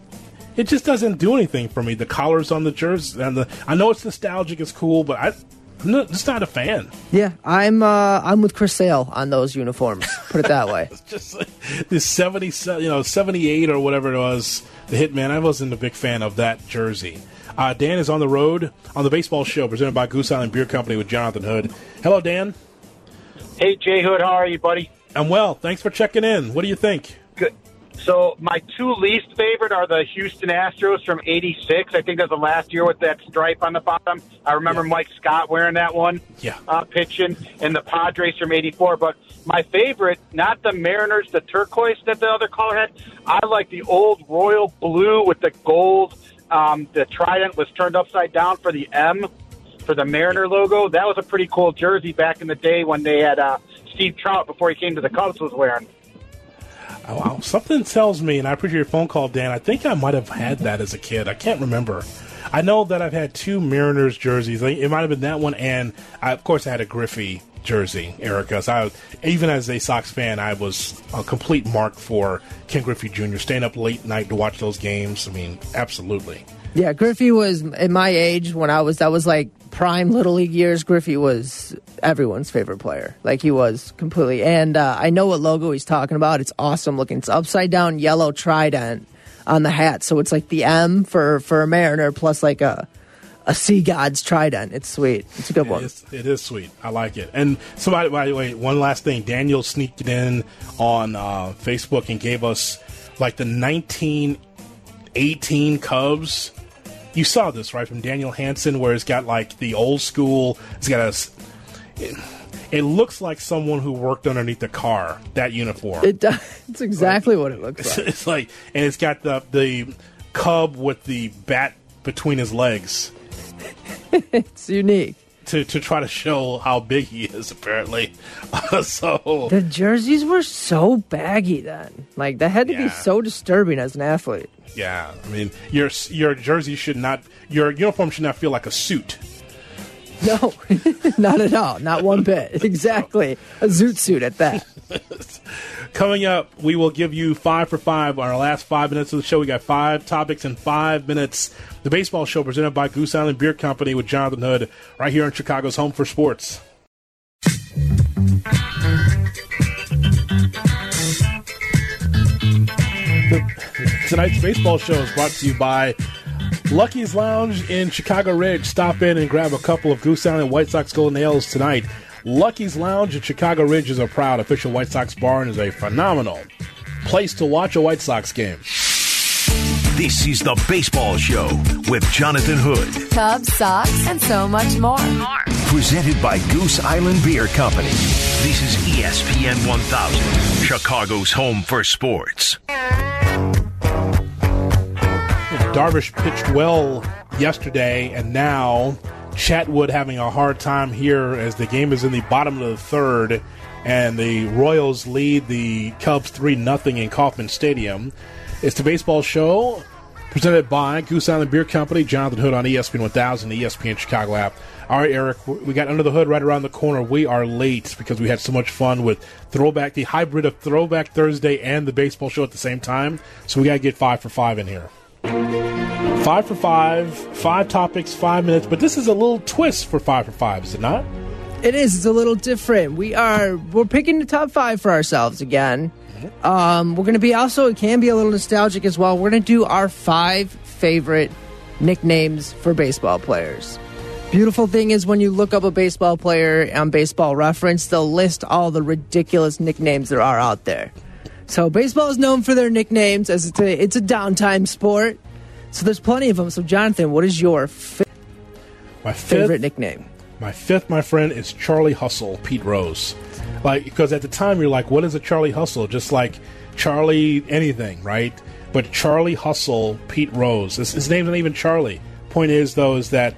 It 0.58 0.68
just 0.68 0.86
doesn't 0.86 1.18
do 1.18 1.36
anything 1.36 1.70
for 1.70 1.82
me. 1.82 1.94
The 1.94 2.06
collars 2.06 2.52
on 2.52 2.64
the 2.64 2.72
jersey 2.72 3.22
and 3.22 3.38
the. 3.38 3.48
I 3.68 3.76
know 3.76 3.92
it's 3.92 4.04
nostalgic, 4.04 4.60
it's 4.60 4.72
cool, 4.72 5.04
but 5.04 5.18
I, 5.18 5.34
I'm 5.82 5.92
not, 5.92 6.08
just 6.10 6.28
not 6.28 6.44
a 6.44 6.46
fan. 6.46 6.92
Yeah, 7.12 7.32
I'm 7.46 7.82
uh 7.82 8.22
I'm 8.24 8.42
with 8.42 8.54
Chris 8.54 8.74
Sale 8.74 9.10
on 9.14 9.30
those 9.30 9.56
uniforms. 9.56 10.06
Put 10.30 10.42
it 10.46 10.48
that 10.50 10.68
way. 10.68 10.90
it's 10.92 11.02
Just 11.02 11.36
like 11.36 11.48
this 11.88 12.06
seventy, 12.06 12.48
you 12.82 12.90
know, 12.90 13.02
seventy 13.02 13.48
eight 13.50 13.70
or 13.70 13.80
whatever 13.80 14.14
it 14.14 14.18
was. 14.18 14.64
The 14.88 14.98
Hitman. 14.98 15.32
I 15.32 15.40
wasn't 15.40 15.72
a 15.72 15.78
big 15.78 15.94
fan 15.94 16.22
of 16.22 16.36
that 16.38 16.68
jersey. 16.68 17.20
Uh, 17.58 17.74
Dan 17.74 18.00
is 18.00 18.10
on 18.10 18.20
the 18.20 18.28
road 18.28 18.72
on 18.96 19.04
the 19.04 19.10
baseball 19.10 19.44
show 19.44 19.68
presented 19.68 19.94
by 19.94 20.08
Goose 20.08 20.32
Island 20.32 20.52
Beer 20.52 20.66
Company 20.66 20.96
with 20.98 21.08
Jonathan 21.08 21.44
Hood. 21.44 21.74
Hello, 22.04 22.20
Dan. 22.22 22.54
Hey, 23.58 23.76
Jay 23.76 24.02
Hood, 24.02 24.22
how 24.22 24.32
are 24.34 24.48
you, 24.48 24.58
buddy? 24.60 24.90
I'm 25.16 25.28
well. 25.30 25.56
Thanks 25.56 25.82
for 25.82 25.90
checking 25.90 26.24
in. 26.24 26.54
What 26.54 26.62
do 26.62 26.68
you 26.68 26.76
think? 26.76 27.18
Good. 27.36 27.54
So 28.04 28.36
my 28.40 28.62
two 28.78 28.94
least 28.94 29.28
favorite 29.36 29.72
are 29.72 29.86
the 29.86 30.04
Houston 30.14 30.50
Astros 30.50 31.04
from 31.06 31.20
'86. 31.26 31.94
I 31.94 32.02
think 32.02 32.20
that's 32.20 32.30
the 32.30 32.38
last 32.38 32.74
year 32.74 32.86
with 32.86 33.00
that 33.00 33.20
stripe 33.28 33.62
on 33.62 33.74
the 33.74 33.82
bottom. 33.82 34.22
I 34.46 34.54
remember 34.54 34.84
Mike 34.84 35.10
Scott 35.18 35.50
wearing 35.50 35.76
that 35.76 35.94
one, 35.94 36.22
yeah, 36.40 36.58
uh, 36.68 36.84
pitching, 36.86 37.36
and 37.62 37.76
the 37.76 37.82
Padres 37.82 38.38
from 38.38 38.52
'84. 38.52 38.98
But 38.98 39.16
my 39.46 39.64
favorite, 39.64 40.20
not 40.34 40.64
the 40.64 40.72
Mariners, 40.72 41.30
the 41.32 41.42
turquoise 41.42 41.98
that 42.06 42.20
the 42.20 42.28
other 42.28 42.48
caller 42.48 42.78
had. 42.78 42.92
I 43.26 43.46
like 43.46 43.70
the 43.70 43.84
old 43.84 44.24
royal 44.28 44.74
blue 44.80 45.26
with 45.26 45.40
the 45.42 45.52
gold. 45.64 46.18
Um, 46.50 46.88
the 46.94 47.06
trident 47.06 47.58
was 47.58 47.68
turned 47.72 47.96
upside 47.96 48.34
down 48.34 48.58
for 48.58 48.72
the 48.72 48.90
M 48.92 49.28
for 49.86 49.94
the 49.94 50.06
Mariner 50.06 50.48
logo. 50.48 50.88
That 50.88 51.06
was 51.06 51.18
a 51.18 51.24
pretty 51.24 51.48
cool 51.52 51.72
jersey 51.72 52.14
back 52.14 52.42
in 52.42 52.48
the 52.48 52.56
day 52.56 52.84
when 52.84 53.04
they 53.04 53.20
had 53.20 53.40
uh, 53.40 53.58
Steve 53.94 54.18
Trout 54.18 54.48
before 54.48 54.70
he 54.70 54.76
came 54.76 54.96
to 54.96 55.02
the 55.02 55.10
Cubs 55.10 55.40
was 55.40 55.52
wearing. 55.52 55.88
Wow. 57.14 57.40
Something 57.42 57.84
tells 57.84 58.22
me, 58.22 58.40
and 58.40 58.48
I 58.48 58.52
appreciate 58.52 58.78
your 58.78 58.86
phone 58.86 59.08
call, 59.08 59.28
Dan. 59.28 59.52
I 59.52 59.60
think 59.60 59.86
I 59.86 59.94
might 59.94 60.14
have 60.14 60.30
had 60.30 60.60
that 60.60 60.82
as 60.82 60.94
a 60.94 60.98
kid. 60.98 61.28
I 61.28 61.34
can't 61.34 61.62
remember. 61.62 62.04
I 62.52 62.62
know 62.62 62.84
that 62.86 63.02
I've 63.02 63.14
had 63.14 63.34
two 63.34 63.60
Mariners 63.62 64.18
jerseys. 64.18 64.62
It 64.62 64.90
might 64.90 65.02
have 65.02 65.10
been 65.10 65.20
that 65.22 65.40
one, 65.40 65.54
and 65.54 65.94
I, 66.22 66.32
of 66.32 66.44
course 66.44 66.66
I 66.66 66.72
had 66.72 66.82
a 66.82 66.86
Griffey 66.86 67.42
jersey, 67.64 68.16
Erica. 68.20 68.62
So 68.62 68.74
I, 68.74 68.92
even 69.28 69.50
as 69.50 69.70
a 69.70 69.80
Sox 69.80 70.12
fan, 70.12 70.40
I 70.40 70.54
was 70.54 71.00
a 71.14 71.24
complete 71.24 71.66
mark 71.68 71.96
for 71.96 72.42
Ken 72.68 72.84
Griffey 72.84 73.10
Jr. 73.10 73.38
Staying 73.38 73.64
up 73.64 73.76
late 73.76 74.06
night 74.06 74.30
to 74.30 74.36
watch 74.36 74.58
those 74.60 74.78
games. 74.78 75.28
I 75.28 75.32
mean, 75.32 75.60
absolutely. 75.76 76.46
Yeah, 76.74 76.94
Griffey 76.94 77.32
was 77.32 77.64
at 77.64 77.92
my 77.92 78.10
age 78.10 78.54
when 78.54 78.70
I 78.70 78.82
was 78.82 78.98
that 78.98 79.12
was 79.12 79.28
like 79.28 79.50
prime 79.72 80.12
little 80.12 80.34
league 80.34 80.52
years. 80.52 80.84
Griffey 80.84 81.18
was 81.18 81.76
everyone's 82.04 82.50
favorite 82.50 82.80
player. 82.80 83.16
Like 83.24 83.42
he 83.42 83.52
was 83.52 83.94
completely. 83.98 84.44
And 84.44 84.76
uh, 84.78 84.98
I 85.00 85.10
know 85.10 85.28
what 85.28 85.40
logo 85.42 85.72
he's 85.72 85.86
talking 85.86 86.16
about. 86.16 86.40
It's 86.42 86.54
awesome 86.60 86.98
looking. 86.98 87.18
It's 87.20 87.30
upside 87.30 87.72
down 87.72 88.00
yellow 88.00 88.32
trident 88.32 89.08
on 89.48 89.64
the 89.64 89.72
hat, 89.72 90.04
so 90.04 90.20
it's 90.20 90.32
like 90.32 90.50
the 90.50 90.64
M 90.64 91.04
for 91.04 91.40
for 91.40 91.64
a 91.64 91.68
Mariner 91.68 92.12
plus 92.12 92.44
like 92.44 92.62
a 92.62 92.88
a 93.48 93.56
sea 93.56 93.82
god's 93.82 94.22
trident. 94.22 94.74
It's 94.74 94.88
sweet. 94.88 95.26
It's 95.38 95.50
a 95.50 95.54
good 95.54 95.66
It 95.66 95.70
one. 95.70 95.84
is- 95.84 96.06
it 96.12 96.28
is 96.28 96.42
sweet. 96.42 96.70
I 96.84 96.90
like 96.92 97.18
it. 97.18 97.32
And 97.34 97.58
somebody, 97.78 98.10
by 98.10 98.28
the 98.28 98.36
way, 98.36 98.54
one 98.54 98.80
last 98.80 99.04
thing. 99.04 99.24
Daniel 99.24 99.64
sneaked 99.64 100.02
in 100.08 100.44
on 100.78 101.16
uh, 101.16 101.54
Facebook 101.60 102.10
and 102.10 102.20
gave 102.20 102.44
us 102.44 102.78
like 103.20 103.38
the 103.38 103.46
1918 103.46 105.80
Cubs. 105.80 106.52
You 107.14 107.24
saw 107.24 107.52
this 107.52 107.74
right 107.74 107.88
from 107.88 108.02
Daniel 108.02 108.32
Hansen, 108.32 108.80
where 108.80 108.94
it's 108.94 109.04
got 109.04 109.26
like 109.26 109.58
the 109.58 109.74
old 109.74 110.02
school. 110.02 110.58
It's 110.76 110.88
got 110.88 111.00
a. 111.00 111.30
It, 112.04 112.16
it 112.72 112.82
looks 112.84 113.20
like 113.20 113.40
someone 113.40 113.80
who 113.80 113.92
worked 113.92 114.28
underneath 114.28 114.60
the 114.60 114.70
car. 114.70 115.20
That 115.34 115.52
uniform. 115.54 116.06
It 116.06 116.20
does. 116.20 116.40
It's 116.70 116.82
exactly 116.82 117.36
what 117.36 117.52
it 117.52 117.62
looks 117.62 117.98
like. 117.98 118.08
it's 118.08 118.28
like, 118.28 118.50
and 118.76 118.86
it's 118.86 118.98
got 118.98 119.24
the 119.24 119.44
the 119.52 119.92
cub 120.34 120.76
with 120.76 121.04
the 121.06 121.30
bat 121.48 121.74
between 122.04 122.38
his 122.38 122.54
legs. 122.54 123.12
it's 124.12 124.70
unique 124.70 125.16
to 125.50 125.64
to 125.66 125.80
try 125.80 126.00
to 126.00 126.08
show 126.08 126.58
how 126.60 126.80
big 126.80 127.06
he 127.06 127.26
is. 127.26 127.52
Apparently, 127.52 128.14
so 128.84 129.48
The 129.50 129.62
jerseys 129.62 130.26
were 130.26 130.44
so 130.44 130.98
baggy 130.98 131.62
then. 131.62 132.08
Like 132.16 132.38
that 132.40 132.50
had 132.50 132.68
to 132.70 132.76
be 132.78 132.90
so 132.90 133.22
disturbing 133.22 133.80
as 133.80 133.96
an 133.96 134.02
athlete. 134.02 134.50
yeah. 134.76 135.12
I 135.24 135.28
mean, 135.30 135.52
your 135.72 135.90
your 136.10 136.36
jersey 136.36 136.76
should 136.76 136.98
not 136.98 137.22
your 137.50 137.72
uniform 137.72 138.10
should 138.10 138.24
not 138.24 138.36
feel 138.36 138.52
like 138.52 138.66
a 138.66 138.72
suit. 138.72 139.18
No, 140.26 140.54
not 141.18 141.40
at 141.40 141.54
all. 141.54 141.80
Not 141.80 142.04
one 142.04 142.24
bit. 142.24 142.64
Exactly. 142.70 143.38
A 143.62 143.68
zoot 143.68 143.98
suit 143.98 144.22
at 144.22 144.38
that. 144.40 144.66
Coming 145.94 146.26
up, 146.26 146.52
we 146.62 146.76
will 146.76 146.90
give 146.90 147.14
you 147.14 147.36
five 147.36 147.70
for 147.70 147.78
five 147.78 148.20
our 148.20 148.38
last 148.38 148.66
five 148.66 148.92
minutes 148.92 149.14
of 149.14 149.18
the 149.18 149.24
show. 149.24 149.40
We 149.40 149.46
got 149.46 149.62
five 149.62 150.06
topics 150.06 150.46
in 150.46 150.56
five 150.56 151.08
minutes. 151.08 151.54
The 151.84 151.90
baseball 151.90 152.26
show 152.26 152.44
presented 152.44 152.72
by 152.72 152.88
Goose 152.88 153.16
Island 153.16 153.38
Beer 153.38 153.54
Company 153.54 153.94
with 153.96 154.06
Jonathan 154.06 154.42
Hood, 154.42 154.70
right 155.00 155.12
here 155.12 155.26
in 155.26 155.32
Chicago's 155.32 155.76
home 155.76 155.92
for 155.92 156.06
sports. 156.06 156.62
Tonight's 164.08 164.42
baseball 164.42 164.80
show 164.80 164.94
is 164.94 165.12
brought 165.14 165.32
to 165.32 165.48
you 165.48 165.54
by 165.54 165.94
Lucky's 166.72 167.14
Lounge 167.14 167.70
in 167.70 167.90
Chicago 167.90 168.36
Ridge. 168.36 168.66
Stop 168.66 169.02
in 169.02 169.18
and 169.18 169.30
grab 169.30 169.54
a 169.54 169.60
couple 169.60 169.92
of 169.92 170.02
Goose 170.02 170.26
Island 170.26 170.50
White 170.50 170.70
Sox 170.70 170.92
Golden 170.92 171.18
Ales 171.18 171.52
tonight. 171.52 171.86
Lucky's 172.26 172.76
Lounge 172.76 173.16
in 173.16 173.22
Chicago 173.22 173.64
Ridge 173.64 173.90
is 173.90 174.00
a 174.00 174.08
proud 174.08 174.40
official 174.40 174.72
White 174.72 174.90
Sox 174.90 175.16
bar 175.16 175.42
and 175.42 175.52
is 175.52 175.60
a 175.60 175.72
phenomenal 175.72 176.40
place 177.06 177.34
to 177.36 177.46
watch 177.46 177.76
a 177.76 177.82
White 177.82 178.02
Sox 178.02 178.34
game. 178.34 178.60
This 179.96 180.28
is 180.28 180.40
the 180.40 180.62
Baseball 180.68 181.18
Show 181.18 181.48
with 181.90 182.04
Jonathan 182.12 182.58
Hood, 182.58 183.12
Cubs, 183.12 183.54
Sox, 183.54 184.08
and 184.08 184.22
so 184.22 184.48
much 184.48 184.78
more. 184.78 184.98
presented 185.68 186.22
by 186.22 186.40
Goose 186.52 186.80
Island 186.80 187.24
Beer 187.24 187.48
Company. 187.48 187.90
This 187.90 188.62
is 188.62 188.76
ESPN 188.96 189.68
1000, 189.68 190.66
Chicago's 190.66 191.32
home 191.32 191.62
for 191.62 191.84
sports. 191.84 192.58
Darvish 195.74 196.12
pitched 196.24 196.50
well 196.56 197.04
yesterday, 197.38 198.12
and 198.14 198.34
now 198.34 198.98
Chatwood 199.40 199.90
having 199.90 200.20
a 200.20 200.30
hard 200.30 200.60
time 200.60 200.92
here 200.92 201.34
as 201.34 201.56
the 201.56 201.66
game 201.66 201.94
is 201.94 202.04
in 202.04 202.12
the 202.12 202.20
bottom 202.30 202.62
of 202.62 202.72
the 202.72 202.78
third, 202.78 203.42
and 203.86 204.20
the 204.20 204.48
Royals 204.48 205.08
lead 205.08 205.48
the 205.48 205.92
Cubs 205.92 206.30
3 206.30 206.62
0 206.62 206.80
in 206.86 207.10
Kauffman 207.10 207.48
Stadium. 207.48 208.12
It's 208.62 208.76
the 208.76 208.84
baseball 208.84 209.22
show 209.22 209.82
presented 210.30 210.68
by 210.68 211.00
Goose 211.00 211.30
Island 211.30 211.52
Beer 211.52 211.64
Company, 211.64 212.04
Jonathan 212.04 212.38
Hood 212.38 212.54
on 212.54 212.66
ESPN 212.66 213.00
1000, 213.00 213.48
the 213.48 213.64
ESPN 213.64 213.98
Chicago 213.98 214.36
app. 214.36 214.54
All 214.90 215.00
right, 215.00 215.10
Eric, 215.10 215.48
we 215.48 215.74
got 215.74 215.88
Under 215.88 216.04
the 216.04 216.12
Hood 216.12 216.28
right 216.28 216.44
around 216.44 216.64
the 216.64 216.70
corner. 216.70 217.02
We 217.02 217.26
are 217.26 217.46
late 217.46 217.96
because 217.98 218.20
we 218.20 218.28
had 218.28 218.42
so 218.42 218.52
much 218.52 218.70
fun 218.70 219.04
with 219.04 219.24
Throwback, 219.52 219.94
the 219.94 220.04
hybrid 220.04 220.46
of 220.46 220.58
Throwback 220.58 221.14
Thursday 221.14 221.62
and 221.62 221.88
the 221.88 221.94
baseball 221.94 222.30
show 222.30 222.44
at 222.44 222.52
the 222.52 222.58
same 222.58 222.82
time. 222.82 223.22
So 223.48 223.62
we 223.62 223.68
got 223.68 223.74
to 223.74 223.80
get 223.80 223.96
five 223.96 224.20
for 224.20 224.28
five 224.28 224.60
in 224.60 224.68
here. 224.68 224.90
Five 226.24 226.48
for 226.48 226.56
five, 226.56 227.14
five 227.38 227.68
topics, 227.68 228.14
five 228.14 228.46
minutes. 228.46 228.68
But 228.68 228.80
this 228.80 228.98
is 228.98 229.08
a 229.08 229.14
little 229.14 229.40
twist 229.42 229.88
for 229.88 230.00
five 230.00 230.26
for 230.26 230.32
five, 230.32 230.64
is 230.64 230.74
it 230.74 230.82
not? 230.82 231.06
It 231.62 231.76
is. 231.76 231.96
It's 231.96 232.06
a 232.06 232.12
little 232.12 232.36
different. 232.36 232.94
We 232.94 233.16
are 233.16 233.58
we're 233.58 233.86
picking 233.86 234.20
the 234.20 234.26
top 234.26 234.50
five 234.52 234.82
for 234.82 234.92
ourselves 234.92 235.42
again. 235.42 235.92
Um, 236.44 236.96
we're 236.96 237.04
going 237.04 237.14
to 237.14 237.20
be 237.20 237.34
also 237.34 237.68
it 237.68 237.78
can 237.78 238.00
be 238.00 238.10
a 238.10 238.16
little 238.16 238.32
nostalgic 238.32 238.86
as 238.86 238.98
well. 238.98 239.18
We're 239.18 239.30
going 239.30 239.44
to 239.44 239.46
do 239.46 239.66
our 239.66 239.90
five 239.90 240.50
favorite 240.50 241.32
nicknames 241.80 242.54
for 242.54 242.74
baseball 242.74 243.20
players. 243.20 243.78
Beautiful 244.32 244.68
thing 244.68 244.92
is 244.92 245.06
when 245.06 245.20
you 245.20 245.32
look 245.32 245.54
up 245.54 245.64
a 245.64 245.72
baseball 245.72 246.16
player 246.16 246.70
on 246.76 246.92
Baseball 246.92 247.36
Reference, 247.36 247.88
they'll 247.88 248.12
list 248.12 248.44
all 248.44 248.70
the 248.70 248.84
ridiculous 248.84 249.60
nicknames 249.60 250.10
there 250.10 250.22
are 250.22 250.40
out 250.40 250.66
there. 250.66 250.92
So 251.50 251.68
baseball 251.70 252.10
is 252.10 252.20
known 252.20 252.44
for 252.44 252.54
their 252.54 252.70
nicknames 252.70 253.30
as 253.30 253.48
it's 253.48 253.60
a 253.60 253.84
it's 253.84 253.96
a 253.96 254.02
downtime 254.02 254.68
sport. 254.68 255.20
So 255.72 255.84
there's 255.84 256.00
plenty 256.00 256.30
of 256.30 256.38
them. 256.38 256.52
So 256.52 256.62
Jonathan, 256.62 257.12
what 257.12 257.26
is 257.26 257.42
your 257.42 257.68
fi- 257.68 258.06
My 259.04 259.14
fifth, 259.14 259.30
favorite 259.30 259.60
nickname? 259.60 260.06
My 260.40 260.52
fifth, 260.52 260.92
my 260.92 261.02
friend, 261.02 261.32
is 261.32 261.52
Charlie 261.52 261.94
Hustle, 261.94 262.40
Pete 262.44 262.64
Rose. 262.64 263.16
Like, 263.64 263.84
because 263.84 264.14
at 264.14 264.22
the 264.22 264.28
time 264.28 264.60
you're 264.60 264.70
like, 264.70 264.92
what 264.92 265.04
is 265.04 265.16
a 265.16 265.20
Charlie 265.20 265.52
Hustle? 265.52 265.88
Just 265.88 266.12
like 266.12 266.40
Charlie 266.76 267.44
anything, 267.50 268.04
right? 268.04 268.40
But 268.72 268.92
Charlie 268.92 269.34
Hustle, 269.34 270.00
Pete 270.08 270.32
Rose. 270.34 270.76
His, 270.76 270.92
his 270.92 271.10
name's 271.10 271.28
not 271.28 271.36
even 271.36 271.54
Charlie. 271.54 272.00
Point 272.30 272.52
is, 272.52 272.76
though, 272.76 272.96
is 272.96 273.10
that 273.10 273.34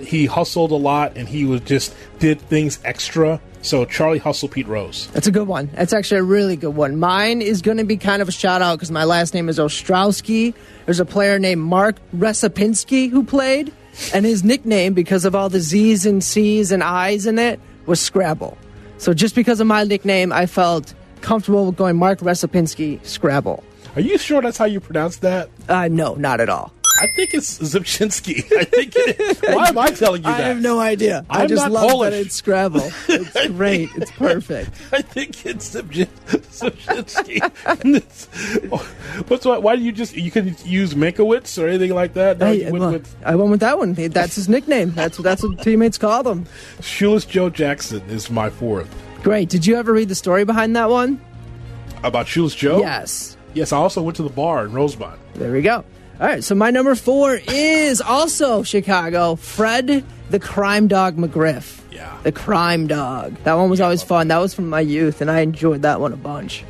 he 0.00 0.26
hustled 0.26 0.70
a 0.70 0.76
lot 0.76 1.16
and 1.16 1.28
he 1.28 1.44
was 1.44 1.60
just 1.62 1.94
did 2.20 2.40
things 2.40 2.78
extra. 2.84 3.40
So 3.62 3.84
Charlie 3.84 4.18
Hustle, 4.18 4.48
Pete 4.48 4.68
Rose. 4.68 5.08
That's 5.08 5.26
a 5.26 5.32
good 5.32 5.48
one. 5.48 5.68
That's 5.74 5.92
actually 5.92 6.20
a 6.20 6.24
really 6.24 6.56
good 6.56 6.76
one. 6.76 6.98
Mine 6.98 7.42
is 7.42 7.62
going 7.62 7.78
to 7.78 7.84
be 7.84 7.96
kind 7.96 8.22
of 8.22 8.28
a 8.28 8.32
shout 8.32 8.62
out 8.62 8.76
because 8.76 8.90
my 8.90 9.04
last 9.04 9.34
name 9.34 9.48
is 9.48 9.58
Ostrowski. 9.58 10.54
There's 10.84 11.00
a 11.00 11.04
player 11.04 11.38
named 11.38 11.62
Mark 11.62 11.96
Resipinski 12.14 13.10
who 13.10 13.24
played, 13.24 13.72
and 14.14 14.24
his 14.24 14.44
nickname, 14.44 14.94
because 14.94 15.24
of 15.24 15.34
all 15.34 15.48
the 15.48 15.60
Z's 15.60 16.06
and 16.06 16.22
C's 16.22 16.70
and 16.70 16.82
I's 16.82 17.26
in 17.26 17.38
it, 17.38 17.58
was 17.86 18.00
Scrabble. 18.00 18.56
So 18.98 19.12
just 19.12 19.34
because 19.34 19.60
of 19.60 19.66
my 19.66 19.84
nickname, 19.84 20.32
I 20.32 20.46
felt 20.46 20.94
comfortable 21.20 21.66
with 21.66 21.76
going 21.76 21.96
Mark 21.96 22.20
Resipinski 22.20 23.04
Scrabble. 23.04 23.64
Are 23.96 24.00
you 24.00 24.18
sure 24.18 24.42
that's 24.42 24.58
how 24.58 24.66
you 24.66 24.78
pronounce 24.78 25.16
that? 25.18 25.48
Uh, 25.68 25.88
no, 25.88 26.14
not 26.14 26.40
at 26.40 26.48
all. 26.48 26.72
I 26.98 27.06
think 27.08 27.34
it's 27.34 27.58
Zipchinsky. 27.58 28.38
I 28.56 28.64
think 28.64 28.94
it 28.96 29.20
is. 29.20 29.40
Why 29.42 29.68
am 29.68 29.78
I 29.78 29.88
telling 29.90 30.22
you 30.22 30.28
that? 30.30 30.40
I 30.40 30.44
have 30.48 30.60
no 30.62 30.80
idea. 30.80 31.24
I 31.28 31.42
I'm 31.42 31.48
just 31.48 31.62
not 31.62 31.72
love 31.72 31.90
Polish. 31.90 32.10
that 32.12 32.20
it's 32.20 32.34
Scrabble. 32.34 32.90
It's 33.08 33.46
great. 33.52 33.90
It's 33.96 34.10
perfect. 34.12 34.70
I 34.92 35.02
think 35.02 35.44
it's 35.44 35.74
Zipchinsky. 35.74 36.06
What's 39.28 39.44
why? 39.44 39.58
Why 39.58 39.76
do 39.76 39.82
you 39.82 39.92
just 39.92 40.16
you 40.16 40.30
could 40.30 40.58
use 40.64 40.94
Minkowitz 40.94 41.62
or 41.62 41.68
anything 41.68 41.94
like 41.94 42.14
that? 42.14 42.38
No, 42.38 42.46
Hey, 42.46 42.70
well, 42.70 42.92
with 42.92 43.14
I 43.24 43.34
went 43.36 43.50
with 43.50 43.60
that 43.60 43.78
one. 43.78 43.92
That's 43.94 44.34
his 44.36 44.48
nickname. 44.48 44.92
That's 44.92 45.18
that's 45.18 45.42
what 45.42 45.60
teammates 45.62 45.98
call 45.98 46.22
them. 46.22 46.46
Shoeless 46.80 47.24
Joe 47.24 47.50
Jackson 47.50 48.02
is 48.08 48.30
my 48.30 48.50
fourth. 48.50 48.88
Great. 49.22 49.48
Did 49.48 49.66
you 49.66 49.76
ever 49.76 49.92
read 49.92 50.08
the 50.08 50.14
story 50.14 50.44
behind 50.44 50.76
that 50.76 50.88
one? 50.88 51.20
About 52.02 52.28
Shoeless 52.28 52.54
Joe? 52.54 52.78
Yes. 52.80 53.36
Yes, 53.54 53.72
I 53.72 53.78
also 53.78 54.02
went 54.02 54.16
to 54.16 54.22
the 54.22 54.28
bar 54.30 54.66
in 54.66 54.72
Rosebud. 54.72 55.18
There 55.34 55.50
we 55.52 55.62
go. 55.62 55.84
All 56.18 56.26
right, 56.26 56.42
so 56.42 56.54
my 56.54 56.70
number 56.70 56.94
four 56.94 57.38
is 57.46 58.00
also 58.00 58.62
Chicago. 58.62 59.36
Fred 59.36 60.02
the 60.30 60.38
Crime 60.38 60.88
Dog 60.88 61.16
McGriff. 61.16 61.80
Yeah. 61.90 62.16
The 62.22 62.32
Crime 62.32 62.86
Dog. 62.86 63.36
That 63.44 63.54
one 63.54 63.68
was 63.68 63.82
always 63.82 64.02
fun. 64.02 64.28
That 64.28 64.38
was 64.38 64.54
from 64.54 64.70
my 64.70 64.80
youth, 64.80 65.20
and 65.20 65.30
I 65.30 65.40
enjoyed 65.40 65.82
that 65.82 66.00
one 66.00 66.14
a 66.14 66.16
bunch. 66.16 66.64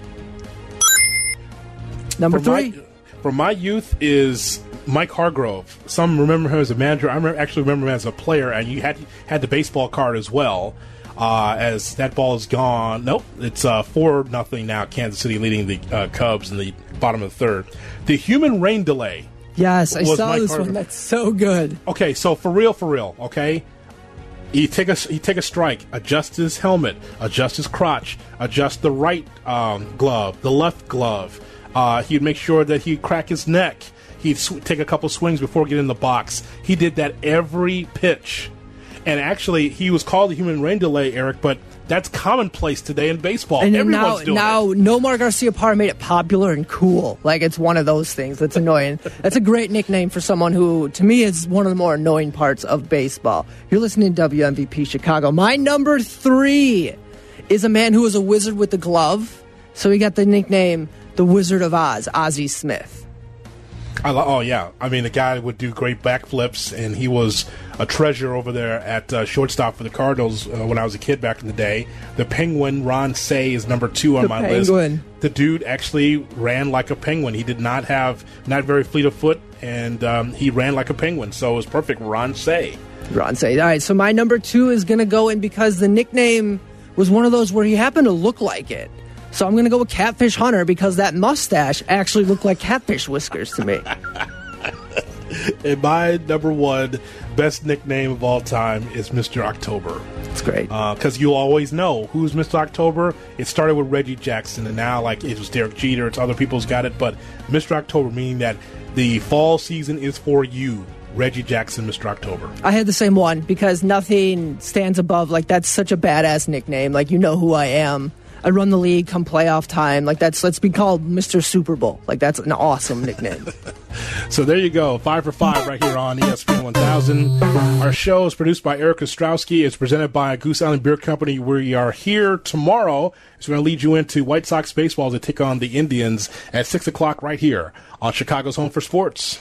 Number 2.19 2.41
From 2.41 2.45
three. 2.45 2.71
My, 2.71 2.83
from 3.23 3.35
my 3.37 3.51
youth 3.53 3.95
is 4.01 4.61
Mike 4.85 5.13
Hargrove. 5.13 5.79
Some 5.87 6.19
remember 6.19 6.49
him 6.49 6.59
as 6.59 6.73
a 6.73 6.75
manager. 6.75 7.09
I 7.09 7.15
remember, 7.15 7.39
actually 7.39 7.63
remember 7.63 7.87
him 7.87 7.95
as 7.95 8.05
a 8.05 8.13
player, 8.13 8.51
and 8.51 8.67
you 8.67 8.83
had 8.83 8.99
had 9.27 9.43
the 9.43 9.49
baseball 9.49 9.89
card 9.89 10.17
as 10.17 10.29
well. 10.29 10.75
Uh, 11.17 11.57
as 11.59 11.95
that 11.95 12.15
ball 12.15 12.35
is 12.35 12.45
gone, 12.47 13.05
nope, 13.05 13.25
it's 13.39 13.65
uh, 13.65 13.83
four 13.83 14.25
nothing 14.25 14.67
now. 14.67 14.85
Kansas 14.85 15.19
City 15.19 15.39
leading 15.39 15.67
the 15.67 15.81
uh, 15.91 16.09
Cubs 16.09 16.51
in 16.51 16.59
the 16.59 16.75
bottom 17.01 17.23
of 17.23 17.31
the 17.31 17.37
third. 17.37 17.67
The 18.05 18.17
human 18.17 18.61
rain 18.61 18.85
delay. 18.85 19.29
Yes, 19.57 19.97
I 19.97 20.05
saw 20.05 20.37
this 20.37 20.51
one. 20.57 20.73
That's 20.73 20.95
so 20.95 21.33
good. 21.33 21.77
Okay, 21.89 22.15
so 22.15 22.35
for 22.35 22.51
real, 22.51 22.73
for 22.73 22.89
real, 22.89 23.17
okay. 23.19 23.65
He 24.53 24.69
take 24.69 24.89
a 24.89 24.95
he 24.95 25.19
take 25.19 25.37
a 25.37 25.43
strike, 25.43 25.85
adjust 25.93 26.37
his 26.37 26.59
helmet, 26.59 26.97
adjust 27.21 27.57
his 27.57 27.67
crotch, 27.67 28.17
adjust 28.39 28.81
the 28.83 28.91
right 28.91 29.27
um, 29.47 29.97
glove, 29.97 30.41
the 30.43 30.51
left 30.51 30.89
glove. 30.89 31.41
Uh, 31.75 32.03
he'd 32.03 32.23
make 32.23 32.37
sure 32.37 32.65
that 32.65 32.83
he'd 32.83 33.03
crack 33.03 33.29
his 33.29 33.47
neck. 33.47 33.83
He'd 34.19 34.39
sw- 34.39 34.61
take 34.65 34.79
a 34.79 34.85
couple 34.85 35.09
swings 35.09 35.41
before 35.41 35.65
getting 35.65 35.81
in 35.81 35.87
the 35.89 35.95
box. 35.95 36.43
He 36.63 36.75
did 36.75 36.97
that 36.97 37.15
every 37.23 37.89
pitch, 37.93 38.51
and 39.05 39.21
actually, 39.21 39.69
he 39.69 39.91
was 39.91 40.03
called 40.03 40.31
the 40.31 40.35
human 40.35 40.63
rain 40.63 40.79
delay, 40.79 41.13
Eric. 41.13 41.41
But 41.41 41.59
that's 41.89 42.09
commonplace 42.09 42.83
today 42.83 43.09
in 43.09 43.19
baseball. 43.19 43.63
And 43.63 43.77
Everyone's 43.77 44.27
now, 44.27 44.65
doing 44.65 44.85
now, 44.85 44.99
Nomar 44.99 45.19
Garciaparra 45.19 45.77
made 45.77 45.91
it 45.91 45.99
popular 45.99 46.53
and 46.53 46.67
cool. 46.69 47.19
Like 47.23 47.43
it's 47.43 47.59
one 47.59 47.77
of 47.77 47.87
those 47.87 48.13
things 48.13 48.39
that's 48.39 48.57
annoying. 48.57 48.99
that's 49.23 49.37
a 49.37 49.41
great 49.41 49.71
nickname 49.71 50.11
for 50.11 50.21
someone 50.21 50.53
who, 50.53 50.89
to 50.91 51.05
me, 51.05 51.23
is 51.23 51.47
one 51.49 51.67
of 51.67 51.71
the 51.71 51.77
more 51.77 51.95
annoying 51.95 52.33
parts 52.33 52.65
of 52.65 52.89
baseball. 52.89 53.47
You're 53.71 53.81
listening 53.81 54.15
to 54.15 54.29
WMVP 54.29 54.87
Chicago. 54.87 55.31
My 55.31 55.57
number 55.57 56.01
three 56.01 56.95
is 57.49 57.65
a 57.65 57.69
man 57.69 57.93
who 57.93 58.03
was 58.03 58.15
a 58.15 58.21
wizard 58.21 58.57
with 58.57 58.71
the 58.71 58.79
glove, 58.79 59.43
so 59.75 59.91
he 59.91 59.99
got 59.99 60.17
the 60.17 60.27
nickname 60.27 60.89
the 61.17 61.25
Wizard 61.25 61.63
of 61.63 61.73
Oz, 61.73 62.09
Ozzie 62.13 62.49
Smith. 62.49 63.06
I 64.05 64.11
lo- 64.11 64.25
oh 64.27 64.41
yeah, 64.41 64.71
I 64.81 64.89
mean 64.89 65.05
the 65.05 65.11
guy 65.11 65.39
would 65.39 65.59
do 65.59 65.71
great 65.73 66.03
backflips, 66.03 66.77
and 66.77 66.95
he 66.97 67.09
was 67.09 67.45
a 67.79 67.87
treasure 67.87 68.35
over 68.35 68.53
there 68.53 68.79
at 68.81 69.13
uh, 69.13 69.25
shortstop 69.25 69.75
for 69.77 69.83
the 69.85 69.91
Cardinals 69.91 70.47
uh, 70.47 70.65
when 70.67 70.79
I 70.79 70.85
was 70.85 70.95
a 70.95 70.99
kid 70.99 71.21
back 71.21 71.41
in 71.41 71.47
the 71.47 71.53
day. 71.53 71.87
The 72.17 72.25
Penguin 72.25 72.85
Ron 72.85 73.15
Cey 73.15 73.55
is 73.55 73.67
number 73.67 73.89
two 73.89 74.17
on 74.17 74.23
The 74.25 74.29
my 74.29 74.41
Penguin. 74.43 74.93
list. 74.93 75.03
The 75.21 75.31
dude 75.31 75.63
actually 75.65 76.19
ran 76.37 76.71
like 76.71 76.91
a 76.91 76.97
penguin. 76.97 77.35
He 77.35 77.43
did 77.43 77.59
not 77.59 77.85
have 77.87 78.25
not 78.47 78.65
very 78.65 78.85
fleet 78.85 79.07
of 79.07 79.15
foot, 79.15 79.41
and 79.63 80.05
um, 80.05 80.33
he 80.33 80.51
ran 80.51 80.75
like 80.75 80.91
a 80.91 80.95
penguin. 80.95 81.33
So 81.33 81.53
it 81.55 81.57
was 81.57 81.67
perfect. 81.67 82.01
Ron 82.01 82.35
Cey. 82.35 82.77
Ron 83.13 83.35
Cey, 83.35 83.59
all 83.59 83.67
right, 83.67 83.83
so 83.83 83.95
my 83.95 84.13
number 84.13 84.39
two 84.39 84.71
is 84.71 84.85
going 84.85 84.99
to 84.99 85.05
go 85.07 85.29
in 85.31 85.41
because 85.41 85.79
the 85.79 85.89
nickname 85.89 86.61
was 86.97 87.09
one 87.11 87.25
of 87.25 87.33
those 87.33 87.53
where 87.53 87.65
he 87.65 87.75
happened 87.77 88.05
to 88.07 88.13
look 88.13 88.41
like 88.41 88.71
it. 88.71 88.91
So 89.37 89.47
I'm 89.47 89.53
going 89.53 89.65
to 89.65 89.71
go 89.71 89.77
with 89.77 89.91
Catfish 89.91 90.35
Hunter 90.35 90.65
because 90.65 90.97
that 90.97 91.15
mustache 91.15 91.83
actually 91.91 92.25
looked 92.25 92.47
like 92.47 92.59
catfish 92.59 93.07
whiskers 93.07 93.53
to 93.53 93.67
me. 93.67 93.79
And 95.63 95.83
my 95.83 96.17
number 96.27 96.51
one 96.51 96.99
best 97.37 97.67
nickname 97.67 98.13
of 98.13 98.25
all 98.25 98.41
time 98.41 98.89
is 98.95 99.11
Mr. 99.11 99.43
October. 99.43 100.01
It's 100.31 100.41
great. 100.41 100.71
Uh, 100.71 100.95
because 100.95 101.21
you'll 101.21 101.35
always 101.35 101.71
know 101.71 102.07
who's 102.07 102.33
Mr. 102.33 102.55
October. 102.55 103.15
It 103.37 103.47
started 103.47 103.75
with 103.75 103.89
Reggie 103.89 104.17
Jackson, 104.17 104.67
and 104.67 104.75
now, 104.75 105.03
like, 105.03 105.23
it 105.23 105.39
was 105.39 105.51
Derek 105.51 105.75
Jeter. 105.75 106.07
It's 106.07 106.17
other 106.17 106.33
people's 106.33 106.65
got 106.65 106.87
it. 106.87 106.97
But 106.97 107.15
Mr. 107.49 107.73
October, 107.73 108.11
meaning 108.11 108.39
that 108.39 108.57
the 108.95 109.19
fall 109.19 109.59
season 109.59 109.99
is 109.99 110.17
for 110.17 110.45
you. 110.45 110.87
Reggie 111.15 111.43
Jackson, 111.43 111.87
Mr. 111.87 112.07
October. 112.07 112.51
I 112.65 112.71
had 112.71 112.87
the 112.87 112.93
same 112.93 113.15
one 113.15 113.41
because 113.41 113.83
nothing 113.83 114.59
stands 114.61 114.99
above. 114.99 115.31
Like, 115.31 115.47
that's 115.47 115.69
such 115.69 115.93
a 115.93 115.97
badass 115.99 116.49
nickname. 116.49 116.93
Like, 116.93 117.11
you 117.11 117.19
know 117.19 117.37
who 117.37 117.53
I 117.53 117.67
am. 117.67 118.13
I 118.45 118.51
run 118.51 118.71
the 118.71 118.79
league 118.79 119.07
come 119.07 119.25
playoff 119.25 119.67
time. 119.67 120.05
Like, 120.05 120.19
that's, 120.19 120.45
let's 120.45 120.59
be 120.59 120.71
called 120.71 121.07
Mr. 121.09 121.43
Super 121.43 121.77
Bowl. 121.77 122.01
Like, 122.07 122.21
that's 122.21 122.39
an 122.39 122.53
awesome 122.53 123.05
nickname. 123.05 123.47
So 124.29 124.45
there 124.45 124.59
you 124.59 124.71
go, 124.71 124.99
five 124.99 125.25
for 125.25 125.33
five 125.33 125.67
right 125.67 125.83
here 125.83 125.97
on 125.97 126.19
ESPN 126.19 126.65
1000. 126.65 127.43
Our 127.83 127.93
show 127.93 128.27
is 128.27 128.35
produced 128.35 128.63
by 128.63 128.77
Eric 128.77 128.99
Ostrowski. 128.99 129.65
It's 129.65 129.77
presented 129.77 130.13
by 130.13 130.37
Goose 130.37 130.61
Island 130.61 130.83
Beer 130.83 130.97
Company. 130.97 131.39
We 131.39 131.75
are 131.75 131.93
here 131.93 132.37
tomorrow. 132.37 133.13
It's 133.39 133.49
going 133.49 133.59
to 133.59 133.65
lead 133.65 133.83
you 133.83 133.95
into 133.95 134.25
White 134.25 134.45
Sox 134.45 134.73
baseball 134.73 135.11
to 135.13 135.19
take 135.19 135.41
on 135.41 135.61
the 135.61 135.79
Indians 135.79 136.29
at 136.53 136.67
six 136.67 136.87
o'clock 136.87 137.23
right 137.23 137.39
here 137.39 137.73
on 138.03 138.13
Chicago's 138.13 138.57
Home 138.57 138.71
for 138.71 138.81
Sports. 138.81 139.41